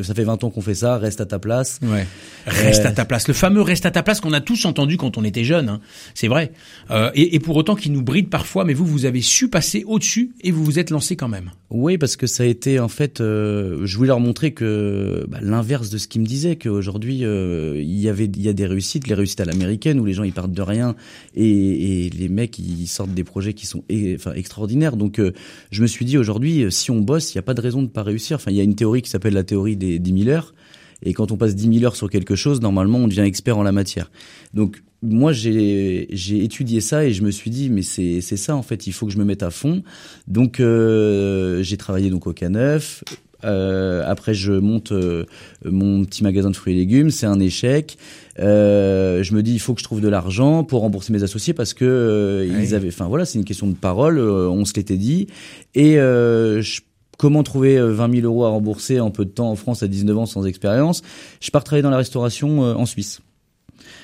ça 0.03 0.15
fait 0.15 0.25
20 0.25 0.45
ans 0.45 0.51
qu'on 0.51 0.61
fait 0.61 0.75
ça, 0.75 0.99
reste 0.99 1.21
à 1.21 1.27
ta 1.27 1.39
place. 1.39 1.79
Ouais. 1.83 2.07
Reste 2.47 2.85
Euh, 2.85 2.89
à 2.89 2.93
ta 2.93 3.05
place. 3.05 3.29
Le 3.29 3.35
fameux 3.35 3.63
reste 3.63 3.87
à 3.87 3.91
ta 3.91 4.03
place 4.03 4.21
qu'on 4.21 4.33
a 4.33 4.41
tous 4.41 4.65
entendu 4.65 4.97
quand 4.97 5.17
on 5.19 5.25
était 5.25 5.45
jeune. 5.45 5.69
Hein. 5.69 5.81
C'est 6.15 6.29
vrai. 6.29 6.53
Euh, 6.91 7.11
et, 7.15 7.35
et 7.35 7.41
pour 7.41 7.57
autant 7.57 7.75
qu'il 7.75 7.93
nous 7.93 8.03
bride 8.03 8.29
parfois, 8.29 8.65
mais 8.65 8.75
vous, 8.75 8.87
vous 8.87 9.05
avez 9.05 9.21
su 9.21 9.49
passer 9.49 9.85
au-dessus 9.87 10.33
et 10.43 10.51
vous 10.51 10.65
vous 10.65 10.79
êtes 10.79 10.91
lancé 10.91 11.17
quand 11.17 11.29
même. 11.29 11.51
Oui, 11.71 11.97
parce 11.99 12.17
que 12.17 12.27
ça 12.27 12.43
a 12.43 12.47
été 12.47 12.79
en 12.81 12.89
fait, 12.89 13.21
euh, 13.21 13.81
je 13.85 13.97
voulais 13.97 14.09
leur 14.09 14.21
montrer 14.21 14.53
que 14.53 15.25
bah, 15.29 15.39
l'inverse 15.41 15.89
de 15.91 15.99
ce 15.99 16.07
qu'ils 16.09 16.21
me 16.21 16.27
disaient, 16.27 16.57
qu'aujourd'hui 16.57 17.25
euh, 17.25 17.81
il 17.81 17.99
y 17.99 18.09
avait, 18.09 18.27
il 18.27 18.43
y 18.43 18.49
a 18.49 18.53
des 18.53 18.67
réussites, 18.67 19.07
les 19.09 19.15
réussites 19.15 19.41
à 19.41 19.45
l'américaine 19.45 19.99
où 20.01 20.05
les 20.05 20.13
gens 20.13 20.25
ils 20.25 20.33
partent 20.33 20.53
de 20.53 20.63
rien 20.63 20.95
et, 21.35 22.07
et 22.07 22.11
les 22.11 22.29
mecs 22.29 22.59
ils 22.59 22.87
sortent 22.87 23.15
des 23.15 23.25
projets 23.25 23.55
qui 23.55 23.67
sont 23.67 23.85
e- 23.91 24.17
enfin 24.17 24.33
extraordinaires. 24.35 24.97
Donc 24.97 25.19
euh, 25.19 25.33
je 25.71 25.81
me 25.83 25.87
suis 25.87 26.05
dit 26.05 26.19
aujourd'hui, 26.19 26.65
euh, 26.65 26.71
si 26.71 26.91
on 26.91 27.01
bosse, 27.01 27.33
il 27.33 27.37
n'y 27.39 27.41
a 27.41 27.43
pas 27.43 27.55
de 27.55 27.61
raison 27.61 27.83
de 27.83 27.89
pas 27.89 28.03
réussir. 28.03 28.37
Enfin, 28.37 28.51
il 28.51 28.57
y 28.57 28.61
a 28.61 28.65
une 28.65 28.75
théorie 28.75 29.01
qui 29.03 29.11
s'appelle 29.11 29.35
la 29.35 29.45
théorie 29.45 29.62
des 29.77 29.99
10 29.99 30.25
000 30.25 30.31
heures. 30.31 30.55
Et 31.05 31.15
quand 31.15 31.33
on 31.33 31.37
passe 31.37 31.55
10 31.55 31.79
000 31.81 31.85
heures 31.85 31.97
sur 31.97 32.09
quelque 32.09 32.37
chose, 32.37 32.61
normalement, 32.61 32.99
on 32.99 33.09
devient 33.09 33.23
expert 33.23 33.59
en 33.59 33.63
la 33.63 33.73
matière. 33.73 34.11
Donc, 34.55 34.83
moi, 35.03 35.33
j'ai 35.33 36.07
j'ai 36.13 36.45
étudié 36.45 36.81
ça 36.81 37.05
et 37.05 37.13
je 37.13 37.23
me 37.23 37.33
suis 37.33 37.51
dit, 37.51 37.71
mais 37.71 37.83
c'est 37.83 38.21
c'est 38.21 38.37
ça 38.37 38.55
en 38.55 38.63
fait. 38.63 38.87
Il 38.87 38.93
faut 38.93 39.07
que 39.07 39.13
je 39.13 39.19
me 39.19 39.25
mette 39.25 39.43
à 39.43 39.51
fond. 39.51 39.83
Donc, 40.29 40.61
euh, 40.61 41.63
j'ai 41.63 41.77
travaillé 41.77 42.09
donc 42.09 42.29
au 42.29 42.33
K9. 42.33 43.03
Euh, 43.45 44.05
après, 44.07 44.35
je 44.35 44.53
monte 44.53 44.93
euh, 44.93 45.25
mon 45.65 46.05
petit 46.05 46.23
magasin 46.23 46.51
de 46.51 46.57
fruits 46.57 46.75
et 46.75 46.77
légumes. 46.77 47.11
C'est 47.11 47.27
un 47.27 47.41
échec. 47.41 47.99
Euh, 48.39 49.23
je 49.23 49.35
me 49.35 49.43
dis, 49.43 49.53
il 49.53 49.59
faut 49.59 49.75
que 49.75 49.81
je 49.81 49.85
trouve 49.85 50.01
de 50.01 50.09
l'argent 50.09 50.65
pour 50.65 50.81
rembourser 50.81 51.13
mes 51.13 51.23
associés 51.23 51.55
parce 51.55 51.75
que 51.75 52.49
ils 52.49 52.75
avaient. 52.75 52.89
Enfin 52.89 53.07
voilà, 53.07 53.25
c'est 53.25 53.39
une 53.39 53.45
question 53.45 53.67
de 53.67 53.75
parole. 53.75 54.19
on 54.21 54.65
se 54.65 54.75
l'était 54.75 54.97
dit. 54.97 55.27
Et 55.75 55.95
je 55.95 56.81
Comment 57.23 57.45
trouver 57.45 57.79
euh, 57.79 57.93
20 57.93 58.17
000 58.17 58.27
euros 58.27 58.45
à 58.45 58.49
rembourser 58.49 58.99
en 58.99 59.13
peu 59.13 59.25
de 59.25 59.31
temps 59.31 59.49
en 59.49 59.55
France 59.55 59.85
à 59.85 59.87
19 59.87 60.19
ans 60.19 60.27
sans 60.27 60.45
expérience 60.45 61.03
Je 61.41 61.53
pars 61.53 61.63
travailler 61.63 61.85
dans 61.85 61.91
la 61.91 61.97
restauration 61.97 62.65
euh, 62.65 62.75
en 62.75 62.85
Suisse. 62.85 63.21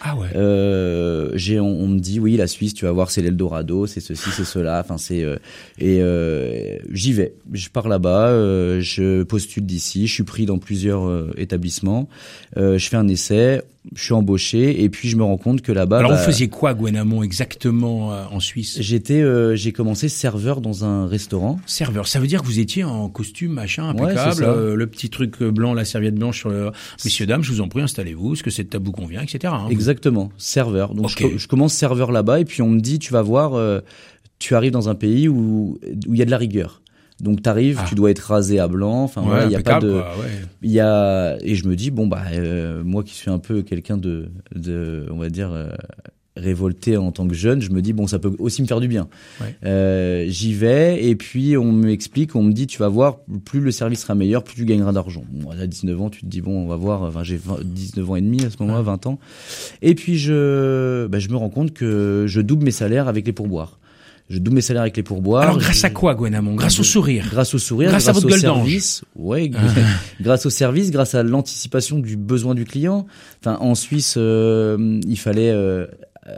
Ah 0.01 0.15
ouais. 0.15 0.29
Euh, 0.37 1.33
j'ai, 1.35 1.59
on, 1.59 1.67
on 1.67 1.89
me 1.89 1.99
dit 1.99 2.21
oui, 2.21 2.37
la 2.37 2.47
Suisse, 2.47 2.75
tu 2.75 2.85
vas 2.85 2.93
voir, 2.93 3.11
c'est 3.11 3.21
l'Eldorado, 3.21 3.89
c'est 3.89 3.99
ceci, 3.99 4.31
c'est 4.31 4.45
cela. 4.45 4.81
Enfin, 4.85 4.99
c'est 4.99 5.25
euh, 5.25 5.35
et 5.81 5.99
euh, 6.01 6.77
j'y 6.93 7.13
vais. 7.13 7.35
Je 7.53 7.69
pars 7.71 7.89
là-bas, 7.89 8.29
euh, 8.29 8.81
je 8.81 9.25
postule 9.25 9.67
d'ici, 9.67 10.07
je 10.07 10.15
suis 10.15 10.23
pris 10.23 10.47
dans 10.47 10.59
plusieurs 10.59 11.09
euh, 11.09 11.33
établissements. 11.37 12.09
Euh, 12.57 12.79
je 12.79 12.89
fais 12.89 12.97
un 12.97 13.09
essai, 13.09 13.63
je 13.95 14.03
suis 14.05 14.13
embauché 14.13 14.83
et 14.83 14.89
puis 14.91 15.09
je 15.09 15.17
me 15.17 15.23
rends 15.23 15.37
compte 15.39 15.63
que 15.63 15.73
là-bas. 15.73 15.99
Alors 15.99 16.11
bah, 16.11 16.17
vous 16.19 16.23
faisiez 16.25 16.49
quoi, 16.49 16.75
Gwen 16.75 16.97
Amon, 16.97 17.23
exactement 17.23 18.13
euh, 18.13 18.25
en 18.31 18.41
Suisse? 18.41 18.79
J'étais, 18.81 19.21
euh, 19.23 19.57
j'ai 19.57 19.73
commencé 19.73 20.09
serveur 20.09 20.61
dans 20.61 20.85
un 20.85 21.07
restaurant. 21.07 21.59
Serveur. 21.67 22.07
Ça 22.07 22.21
veut 22.21 22.27
dire 22.27 22.43
que 22.43 22.47
vous 22.47 22.59
étiez 22.59 22.85
en 22.85 23.09
costume, 23.09 23.53
machin, 23.53 23.95
Ouais, 23.95 24.03
impeccable. 24.13 24.35
ça. 24.35 24.45
euh, 24.51 24.75
le 24.75 24.87
petit 24.87 25.11
truc 25.11 25.43
blanc, 25.43 25.75
la 25.75 25.85
serviette 25.85 26.15
blanche 26.17 26.39
sur 26.39 26.51
le. 26.51 26.71
Messieurs 27.05 27.27
dames, 27.27 27.43
je 27.43 27.53
vous 27.53 27.61
en 27.61 27.69
prie, 27.69 27.81
installez-vous. 27.83 28.35
Est-ce 28.35 28.43
que 28.43 28.51
cette 28.51 28.71
table 28.71 28.87
vous 28.87 28.93
convient, 28.93 29.23
etc. 29.23 29.53
hein. 29.57 29.69
Exactement, 29.71 30.31
serveur. 30.39 30.95
Donc 30.95 31.09
je, 31.09 31.17
co- 31.17 31.31
je 31.37 31.47
commence 31.49 31.73
serveur 31.75 32.13
là-bas 32.13 32.41
et 32.41 32.45
puis 32.45 32.63
on 32.63 32.69
me 32.71 32.81
dit 32.81 32.99
tu 32.99 33.13
vas 33.13 33.23
voir, 33.23 33.55
euh, 33.55 33.81
tu 34.39 34.55
arrives 34.55 34.73
dans 34.73 34.89
un 34.89 34.95
pays 34.95 35.29
où 35.29 35.79
où 36.07 36.13
il 36.15 36.19
y 36.19 36.23
a 36.23 36.25
de 36.25 36.31
la 36.31 36.39
rigueur. 36.39 36.83
Donc 37.21 37.43
t'arrives, 37.43 37.79
Ah. 37.81 37.85
tu 37.89 37.95
dois 37.97 38.11
être 38.11 38.21
rasé 38.21 38.59
à 38.61 38.69
blanc. 38.69 39.03
Enfin 39.03 39.23
Ouais, 39.23 39.27
voilà, 39.29 39.47
il 39.47 39.53
y 39.53 39.57
a 39.57 39.61
pas 39.61 39.81
de, 39.81 39.91
ouais. 39.93 40.03
il 40.63 40.71
y 40.71 40.81
a 40.81 41.37
et 41.41 41.55
je 41.57 41.67
me 41.67 41.75
dis 41.77 41.91
bon 41.91 42.07
bah 42.07 42.23
euh, 42.33 42.83
moi 42.85 43.03
qui 43.03 43.15
suis 43.15 43.31
un 43.31 43.39
peu 43.41 43.63
quelqu'un 43.63 43.97
de 43.97 44.29
de 44.55 45.07
on 45.11 45.17
va 45.19 45.29
dire 45.29 45.51
euh, 45.53 45.69
révolté 46.37 46.97
en 46.97 47.11
tant 47.11 47.27
que 47.27 47.35
jeune, 47.35 47.61
je 47.61 47.71
me 47.73 47.83
dis 47.83 47.93
bon 47.93 48.07
ça 48.07 48.21
peut 48.21 48.31
aussi 48.39 48.63
me 48.63 48.69
faire 48.69 48.79
du 48.79 48.87
bien. 48.87 49.09
Ouais. 49.41 49.57
Euh, 49.65 50.27
J'y 50.29 50.55
vais 50.55 51.03
et 51.05 51.17
puis 51.17 51.57
on 51.57 51.73
m'explique, 51.73 52.37
on 52.37 52.45
me 52.45 52.53
dit 52.53 52.69
tu 52.69 52.79
vas 52.79 52.87
voir 52.89 53.17
plus 53.45 53.59
le 53.59 53.73
service 53.73 54.03
sera 54.03 54.15
meilleur, 54.15 54.45
plus 54.45 54.55
tu 54.55 54.65
gagneras 54.65 54.93
d'argent. 54.93 55.25
Moi 55.33 55.55
à 55.61 55.67
19 55.67 56.01
ans 56.01 56.11
tu 56.11 56.21
te 56.21 56.27
dis 56.27 56.41
bon 56.41 56.53
on 56.65 56.69
va 56.69 56.77
voir, 56.77 57.03
enfin 57.03 57.25
j'ai 57.25 57.37
20 57.37 57.65
19 57.65 58.11
ans 58.11 58.15
et 58.17 58.21
demi 58.21 58.45
à 58.45 58.51
ce 58.51 58.57
moment-là, 58.61 58.83
20 58.83 59.07
ans. 59.09 59.19
Et 59.83 59.97
puis 59.97 60.17
je 60.19 61.07
bah, 61.09 61.19
je 61.19 61.29
me 61.31 61.37
rends 61.37 61.51
compte 61.51 61.73
que 61.73 62.27
je 62.29 62.41
double 62.41 62.65
mes 62.65 62.71
salaires 62.71 63.09
avec 63.09 63.27
les 63.27 63.33
pourboires. 63.33 63.78
Je 64.31 64.39
double 64.39 64.57
mes 64.57 64.61
salaires 64.61 64.83
avec 64.83 64.97
les 64.97 65.03
pourboires. 65.03 65.43
Alors 65.43 65.59
grâce 65.59 65.85
à 65.85 65.91
quoi, 65.91 66.15
Gwen 66.15 66.35
Amon 66.35 66.55
Grâce 66.55 66.79
au 66.79 66.85
sourire. 66.85 67.27
Grâce 67.31 67.55
au 67.55 67.59
sourire, 67.59 67.89
Grâce 67.89 68.05
grâce, 68.05 68.17
à 68.17 68.21
votre 68.21 68.29
gueule 68.29 68.41
service, 68.41 69.03
ouais, 69.17 69.51
grâce 70.21 70.45
au 70.45 70.51
service, 70.51 70.91
grâce 70.91 71.15
à 71.15 71.23
l'anticipation 71.23 71.99
du 71.99 72.17
besoin 72.19 72.55
du 72.55 72.67
client. 72.67 73.07
Enfin, 73.41 73.57
en 73.61 73.75
Suisse, 73.75 74.17
euh, 74.19 75.01
il 75.07 75.19
fallait 75.19 75.51
euh, 75.51 75.87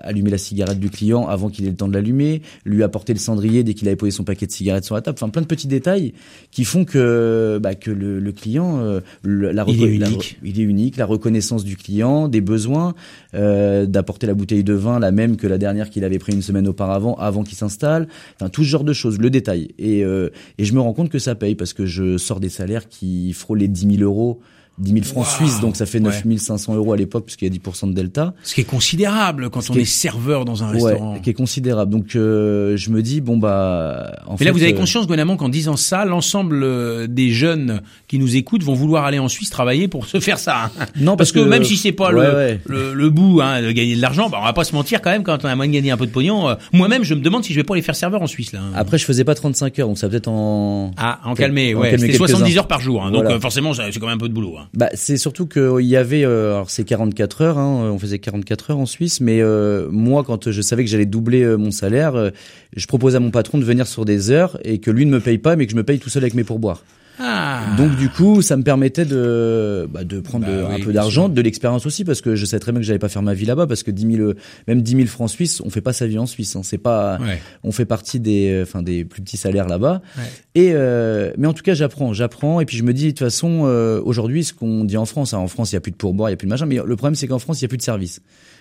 allumer 0.03 0.31
la 0.31 0.39
cigarette 0.39 0.79
du 0.81 0.91
client 0.91 1.27
avant 1.27 1.49
qu'il 1.49 1.67
ait 1.67 1.71
le 1.71 1.77
temps 1.77 1.89
de 1.89 1.95
l'allumer, 1.95 2.43
lui 2.65 2.83
apporter 2.83 3.13
le 3.13 3.19
cendrier 3.19 3.63
dès 3.65 3.75
qu'il 3.75 3.89
avait 3.89 3.97
posé 3.97 4.11
son 4.13 4.25
paquet 4.25 4.47
de 4.47 4.53
cigarettes 4.53 4.85
sur 4.85 4.95
la 4.95 5.01
table. 5.03 5.17
Enfin, 5.19 5.29
plein 5.29 5.43
de 5.43 5.47
petits 5.47 5.67
détails 5.69 6.13
qui 6.51 6.65
font 6.65 6.85
que 6.85 7.59
bah, 7.63 7.75
que 7.75 7.91
le, 7.91 8.19
le 8.21 8.33
client, 8.33 8.79
euh, 8.81 9.01
la, 9.25 9.65
Il 9.69 9.75
reco- 9.77 9.95
est 9.95 9.99
la- 9.99 10.09
unique. 10.09 10.39
il 10.43 10.61
est 10.61 10.65
unique, 10.65 10.97
la 10.97 11.07
reconnaissance 11.07 11.65
du 11.65 11.77
client, 11.77 12.29
des 12.29 12.41
besoins, 12.41 12.95
euh, 13.35 13.87
d'apporter 13.87 14.27
la 14.27 14.35
bouteille 14.35 14.65
de 14.65 14.75
vin 14.75 14.99
la 14.99 15.11
même 15.13 15.37
que 15.37 15.47
la 15.47 15.59
dernière 15.59 15.91
qu'il 15.91 16.05
avait 16.05 16.19
pris 16.19 16.33
une 16.33 16.43
semaine 16.43 16.69
auparavant, 16.69 17.15
avant 17.17 17.43
qu'il 17.43 17.57
s'installe. 17.57 18.09
Enfin, 18.37 18.49
tout 18.49 18.63
ce 18.65 18.69
genre 18.69 18.85
de 18.85 18.93
choses, 18.93 19.19
le 19.19 19.31
détail. 19.31 19.69
Et, 19.79 20.05
euh, 20.05 20.31
et 20.59 20.65
je 20.65 20.73
me 20.75 20.81
rends 20.81 20.93
compte 20.93 21.11
que 21.11 21.19
ça 21.19 21.35
paye 21.35 21.55
parce 21.55 21.73
que 21.73 21.87
je 21.87 22.17
sors 22.19 22.41
des 22.41 22.49
salaires 22.49 22.89
qui 22.89 23.33
frôlent 23.33 23.59
les 23.59 23.69
10 23.69 23.97
000 23.99 24.03
euros. 24.03 24.41
10 24.81 24.93
000 24.93 25.05
francs 25.05 25.27
suisses, 25.27 25.61
donc 25.61 25.77
ça 25.77 25.87
fait 25.87 26.01
Ouais. 26.01 26.13
9 26.25 26.39
500 26.41 26.75
euros 26.75 26.93
à 26.93 26.97
l'époque, 26.97 27.25
puisqu'il 27.27 27.45
y 27.45 27.51
a 27.51 27.51
10% 27.59 27.89
de 27.89 27.93
delta. 27.93 28.35
Ce 28.43 28.55
qui 28.55 28.63
est 28.63 28.65
considérable 28.65 29.51
quand 29.51 29.61
Ce 29.61 29.73
on 29.73 29.77
est- 29.77 29.83
est 29.83 29.85
serveur 29.85 30.45
dans 30.45 30.65
un 30.65 30.69
restaurant. 30.71 31.15
Ouais, 31.15 31.21
qui 31.21 31.31
est 31.31 31.35
considérable. 31.35 31.91
Donc 31.93 32.17
euh, 32.17 32.77
je 32.77 32.91
me 32.91 33.03
dis 33.03 33.21
bon 33.21 33.37
bah 33.37 34.13
en 34.27 34.37
Mais 34.41 34.47
là, 34.47 34.53
vous 34.53 34.63
avez 34.63 34.73
euh, 34.73 34.77
conscience, 34.77 35.07
Gwenamon, 35.07 35.37
qu'en 35.37 35.49
disant 35.49 35.77
ça, 35.77 36.05
l'ensemble 36.05 36.63
euh, 36.63 37.07
des 37.07 37.31
jeunes 37.31 37.83
qui 38.09 38.19
nous 38.19 38.37
écoutent 38.37 38.63
vont 38.63 38.75
vouloir 38.75 39.05
aller 39.05 39.19
en 39.19 39.29
Suisse 39.29 39.51
travailler 39.51 39.89
pour 39.89 40.07
se 40.07 40.19
faire 40.21 40.39
ça. 40.39 40.65
hein. 40.79 40.87
Non, 41.01 41.17
Parce 41.17 41.33
que, 41.33 41.41
même 41.41 41.65
si 41.65 41.77
c'est 41.77 41.93
pas 41.93 42.13
ouais, 42.13 42.61
le, 42.67 42.75
le, 42.75 42.95
le 42.95 43.11
bout 43.11 43.41
hein, 43.43 43.61
de 43.63 43.71
gagner 43.73 43.97
de 43.97 44.01
l'argent, 44.03 44.29
bah, 44.31 44.39
on 44.41 44.45
va 44.45 44.53
pas 44.53 44.65
se 44.65 44.75
mentir 44.75 45.01
quand 45.03 45.11
même 45.11 45.23
quand 45.25 45.45
on 45.45 45.49
a 45.49 45.55
moyen 45.57 45.71
de 45.71 45.75
gagner 45.77 45.91
un 45.91 45.97
peu 45.97 46.07
de 46.07 46.11
pognon. 46.13 46.49
euh, 46.49 46.55
Moi-même, 46.73 47.05
je 47.05 47.15
me 47.15 47.21
demande 47.21 47.45
si 47.45 47.53
je 47.53 47.59
vais 47.61 47.65
pas 47.65 47.75
les 47.75 47.83
faire 47.83 47.95
serveur 47.97 48.23
en 48.23 48.27
Suisse 48.27 48.53
là. 48.53 48.61
hein. 48.61 48.73
Après 48.75 48.99
je 48.99 49.05
faisais 49.05 49.25
pas 49.25 49.35
35 49.35 49.79
heures, 49.79 49.89
donc 49.89 49.99
ça 49.99 50.09
peut 50.09 50.17
être 50.17 50.29
en 50.29 50.93
Ah, 50.97 51.21
en 51.25 51.35
calmer, 51.35 51.75
ouais. 51.75 51.91
C'était 51.91 52.13
quelques-uns. 52.13 52.27
70 52.37 52.59
heures 52.59 52.67
par 52.69 52.81
jour, 52.81 53.03
hein, 53.05 53.11
donc 53.11 53.23
Voilà. 53.23 53.37
euh, 53.37 53.41
forcément, 53.41 53.75
c'est 53.75 53.91
quand 53.99 54.07
même 54.07 54.17
un 54.17 54.19
peu 54.19 54.29
de 54.29 54.35
boulot. 54.35 54.57
Hein. 54.59 54.69
Bah, 54.73 54.89
c'est 54.95 55.17
surtout 55.17 55.47
qu'il 55.47 55.87
y 55.87 55.97
avait, 55.97 56.25
euh, 56.25 56.55
alors 56.55 56.71
c'est 56.71 56.85
44 56.85 57.43
heures, 57.43 57.59
hein, 57.59 57.91
on 57.91 57.99
faisait 57.99 58.21
44 58.21 58.71
heures 58.71 58.79
en 58.79 58.87
Suisse, 58.87 59.21
mais 59.21 59.41
euh, 59.43 59.89
moi, 59.91 60.23
quand 60.23 60.51
je 60.51 60.63
savais 60.63 60.85
que 60.85 60.91
j'allais 60.91 61.07
doubler 61.07 61.43
euh, 61.43 61.57
mon 61.57 61.73
salaire, 61.73 62.15
euh, 62.15 62.31
je 62.77 62.87
proposais 62.87 63.17
à 63.17 63.21
mon 63.21 63.33
patron 63.33 63.59
de 63.59 63.65
venir 63.65 63.89
sur 63.89 64.05
des 64.05 64.31
heures 64.31 64.59
et 64.63 64.79
que 64.79 64.93
lui 64.93 65.07
ne 65.07 65.11
me 65.11 65.21
paye 65.21 65.39
pas, 65.39 65.57
mais 65.57 65.67
que 65.67 65.73
je 65.73 65.77
me 65.77 65.83
paye 65.83 65.99
tout 65.99 66.09
seul 66.09 66.23
avec 66.23 66.35
mes 66.35 66.45
pourboires. 66.45 66.85
Ah. 67.21 67.61
Donc 67.77 67.97
du 67.97 68.09
coup, 68.09 68.41
ça 68.43 68.57
me 68.57 68.63
permettait 68.63 69.05
de, 69.05 69.87
bah, 69.93 70.05
de 70.05 70.21
prendre 70.21 70.47
Bah 70.47 70.53
de- 70.53 70.63
oui, 70.65 70.81
un 70.81 70.85
peu 70.85 70.93
d'argent, 70.93 71.29
de 71.29 71.41
l'expérience 71.43 71.85
aussi, 71.87 72.05
parce 72.05 72.21
que 72.21 72.35
je 72.35 72.47
savais 72.47 72.61
très 72.61 72.73
bien 72.73 72.81
que 72.81 72.87
j'allais 72.87 72.99
pas 72.99 73.09
faire 73.11 73.23
ma 73.23 73.35
vie 73.35 73.45
là-bas, 73.45 73.67
parce 73.67 73.83
que 73.83 73.91
10 73.91 74.17
000, 74.17 74.33
même 74.69 74.83
10 74.83 74.93
000 74.97 75.07
francs 75.07 75.29
suisses, 75.31 75.61
on 75.65 75.71
fait 75.71 75.81
pas 75.83 75.93
sa 75.93 76.07
vie 76.07 76.19
en 76.19 76.27
Suisse. 76.27 76.57
Hein, 76.57 76.63
c'est 76.65 76.79
pas, 76.79 77.19
Ouais. 77.21 77.41
on 77.63 77.73
fait 77.73 77.85
partie 77.85 78.21
des, 78.21 78.61
enfin 78.63 78.83
des 78.83 79.05
plus 79.05 79.23
petits 79.23 79.37
salaires 79.37 79.69
là-bas. 79.69 80.01
Ouais. 80.17 80.23
Et 80.55 80.71
euh, 80.73 81.33
mais 81.37 81.47
en 81.47 81.53
tout 81.53 81.63
cas, 81.63 81.75
j'apprends, 81.75 82.13
j'apprends, 82.13 82.61
et 82.61 82.65
puis 82.65 82.77
je 82.77 82.83
me 82.85 82.95
dis 82.95 83.05
de 83.07 83.11
toute 83.11 83.19
façon, 83.21 83.63
euh, 83.67 84.01
aujourd'hui, 84.05 84.43
ce 84.45 84.53
qu'on 84.55 84.85
dit 84.85 84.97
en 84.97 85.05
France, 85.07 85.35
hein, 85.35 85.39
en 85.39 85.49
France, 85.49 85.73
il 85.73 85.75
y 85.75 85.79
a 85.79 85.81
plus 85.81 85.93
de 85.93 85.97
pourboire, 85.97 86.31
il 86.31 86.33
y 86.33 86.35
a 86.35 86.37
plus 86.37 86.47
de 86.47 86.51
machin, 86.51 86.67
mais 86.67 86.77
le 86.85 86.97
problème 86.97 87.15
c'est 87.15 87.27
qu'en 87.29 87.39
France, 87.39 87.61
il 87.61 87.63
y 87.63 87.67
a 87.67 87.69
plus 87.69 87.77
de 87.79 87.83
service. 87.83 88.21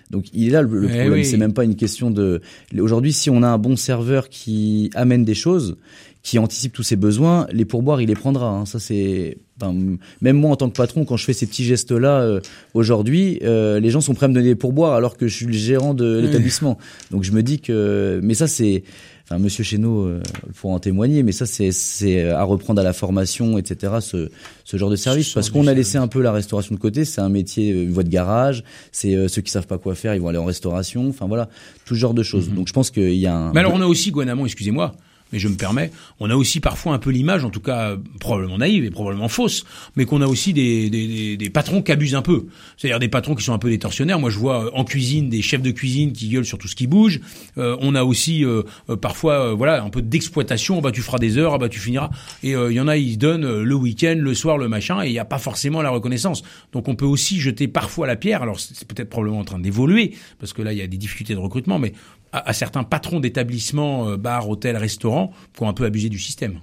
Donc 0.09 0.25
il 0.33 0.47
est 0.47 0.51
là 0.51 0.61
le, 0.61 0.69
le 0.79 0.85
Eh 0.85 0.89
problème. 0.89 1.13
oui. 1.13 1.25
C'est 1.25 1.37
même 1.37 1.53
pas 1.53 1.63
une 1.63 1.75
question 1.75 2.09
de. 2.11 2.41
Aujourd'hui, 2.77 3.13
si 3.13 3.29
on 3.29 3.43
a 3.43 3.47
un 3.47 3.57
bon 3.57 3.75
serveur 3.75 4.29
qui 4.29 4.89
amène 4.95 5.23
des 5.23 5.35
choses, 5.35 5.77
qui 6.23 6.37
anticipe 6.39 6.73
tous 6.73 6.83
ses 6.83 6.95
besoins, 6.95 7.47
les 7.51 7.63
pourboires, 7.65 8.01
il 8.01 8.07
les 8.07 8.15
prendra. 8.15 8.49
hein. 8.49 8.65
Ça 8.65 8.79
c'est. 8.79 9.37
enfin, 9.61 9.73
même 10.21 10.37
moi 10.37 10.51
en 10.51 10.55
tant 10.55 10.69
que 10.69 10.75
patron, 10.75 11.05
quand 11.05 11.15
je 11.15 11.25
fais 11.25 11.33
ces 11.33 11.45
petits 11.45 11.63
gestes-là 11.63 12.21
euh, 12.21 12.39
aujourd'hui, 12.73 13.39
euh, 13.43 13.79
les 13.79 13.89
gens 13.91 14.01
sont 14.01 14.13
prêts 14.15 14.25
à 14.25 14.29
me 14.29 14.33
donner 14.33 14.47
des 14.49 14.55
pourboires 14.55 14.93
alors 14.93 15.15
que 15.15 15.27
je 15.27 15.35
suis 15.35 15.45
le 15.45 15.53
gérant 15.53 15.93
de 15.93 16.19
l'établissement. 16.19 16.77
Donc 17.11 17.23
je 17.23 17.31
me 17.31 17.43
dis 17.43 17.59
que. 17.59 18.19
Mais 18.23 18.33
ça 18.33 18.47
c'est. 18.47 18.83
Enfin, 19.31 19.37
Monsieur 19.37 19.63
Chéneau 19.63 20.05
euh, 20.05 20.23
pour 20.55 20.71
en 20.71 20.79
témoigner, 20.79 21.21
mais 21.21 21.31
ça 21.31 21.45
c'est 21.45 21.71
c'est 21.71 22.29
à 22.29 22.41
reprendre 22.41 22.81
à 22.81 22.83
la 22.83 22.93
formation, 22.93 23.59
etc. 23.59 23.93
Ce 24.01 24.31
ce 24.65 24.77
genre 24.77 24.89
de 24.89 24.95
service, 24.95 25.27
Ce 25.27 25.33
parce 25.35 25.51
qu'on 25.51 25.67
a 25.67 25.73
laissé 25.73 25.99
un 25.99 26.07
peu 26.07 26.19
la 26.21 26.31
restauration 26.31 26.73
de 26.73 26.79
côté. 26.79 27.05
C'est 27.05 27.21
un 27.21 27.29
métier, 27.29 27.71
euh, 27.71 27.83
une 27.83 27.91
voie 27.91 28.01
de 28.03 28.09
garage. 28.09 28.63
C'est 28.91 29.13
euh, 29.13 29.27
ceux 29.27 29.43
qui 29.43 29.51
savent 29.51 29.67
pas 29.67 29.77
quoi 29.77 29.93
faire, 29.93 30.15
ils 30.15 30.21
vont 30.21 30.29
aller 30.29 30.39
en 30.39 30.45
restauration. 30.45 31.07
Enfin 31.09 31.27
voilà, 31.27 31.47
tout 31.85 31.93
ce 31.93 31.99
genre 31.99 32.15
de 32.15 32.23
choses. 32.23 32.49
Donc 32.49 32.67
je 32.67 32.73
pense 32.73 32.89
qu'il 32.89 33.13
y 33.13 33.27
a 33.27 33.35
un. 33.35 33.53
Mais 33.53 33.59
alors 33.59 33.73
on 33.75 33.81
a 33.81 33.85
aussi, 33.85 34.09
Guanamon, 34.09 34.45
excusez-moi, 34.45 34.93
mais 35.31 35.39
je 35.39 35.47
me 35.47 35.55
permets, 35.55 35.91
on 36.19 36.29
a 36.29 36.35
aussi 36.35 36.59
parfois 36.59 36.93
un 36.93 36.99
peu 36.99 37.11
l'image, 37.11 37.43
en 37.43 37.49
tout 37.49 37.59
cas 37.59 37.97
probablement 38.19 38.57
naïve 38.57 38.85
et 38.85 38.89
probablement 38.89 39.29
fausse, 39.29 39.65
mais 39.95 40.05
qu'on 40.05 40.21
a 40.21 40.27
aussi 40.27 40.53
des, 40.53 40.89
des, 40.89 41.07
des, 41.07 41.37
des 41.37 41.49
patrons 41.49 41.81
qui 41.81 41.91
abusent 41.91 42.15
un 42.15 42.21
peu. 42.21 42.47
C'est-à-dire 42.77 42.99
des 42.99 43.09
patrons 43.09 43.35
qui 43.35 43.43
sont 43.43 43.53
un 43.53 43.59
peu 43.59 43.69
des 43.69 43.79
tortionnaires. 43.79 44.19
Moi 44.19 44.29
je 44.29 44.37
vois 44.37 44.65
euh, 44.65 44.71
en 44.73 44.83
cuisine 44.83 45.29
des 45.29 45.41
chefs 45.41 45.61
de 45.61 45.71
cuisine 45.71 46.13
qui 46.13 46.29
gueulent 46.29 46.45
sur 46.45 46.57
tout 46.57 46.67
ce 46.67 46.75
qui 46.75 46.87
bouge. 46.87 47.19
Euh, 47.57 47.77
on 47.81 47.95
a 47.95 48.03
aussi 48.03 48.43
euh, 48.43 48.63
euh, 48.89 48.95
parfois 48.95 49.49
euh, 49.49 49.53
voilà 49.53 49.83
un 49.83 49.89
peu 49.89 50.01
d'exploitation. 50.01 50.81
Bah 50.81 50.91
tu 50.91 51.01
feras 51.01 51.19
des 51.19 51.37
heures, 51.37 51.53
ah 51.53 51.57
bah 51.57 51.69
tu 51.69 51.79
finiras. 51.79 52.09
Et 52.43 52.51
il 52.51 52.71
y 52.73 52.79
en 52.79 52.87
a 52.87 52.97
ils 52.97 53.17
donnent 53.17 53.61
le 53.61 53.75
week-end, 53.75 54.17
le 54.19 54.33
soir, 54.33 54.57
le 54.57 54.67
machin, 54.67 55.03
et 55.03 55.07
il 55.07 55.11
n'y 55.11 55.19
a 55.19 55.25
pas 55.25 55.39
forcément 55.39 55.81
la 55.81 55.89
reconnaissance. 55.89 56.43
Donc 56.71 56.87
on 56.87 56.95
peut 56.95 57.05
aussi 57.05 57.39
jeter 57.39 57.67
parfois 57.67 58.07
la 58.07 58.15
pierre. 58.15 58.41
Alors 58.41 58.59
c'est 58.59 58.87
peut-être 58.87 59.09
probablement 59.09 59.39
en 59.39 59.45
train 59.45 59.59
d'évoluer 59.59 60.13
parce 60.39 60.53
que 60.53 60.61
là 60.61 60.73
il 60.73 60.79
y 60.79 60.81
a 60.81 60.87
des 60.87 60.97
difficultés 60.97 61.33
de 61.33 61.39
recrutement, 61.39 61.79
mais 61.79 61.93
à, 62.31 62.53
certains 62.53 62.83
patrons 62.83 63.19
d'établissements, 63.19 64.09
euh, 64.09 64.17
bars, 64.17 64.49
hôtels, 64.49 64.77
restaurants, 64.77 65.31
ont 65.59 65.69
un 65.69 65.73
peu 65.73 65.85
abusé 65.85 66.09
du 66.09 66.19
système. 66.19 66.61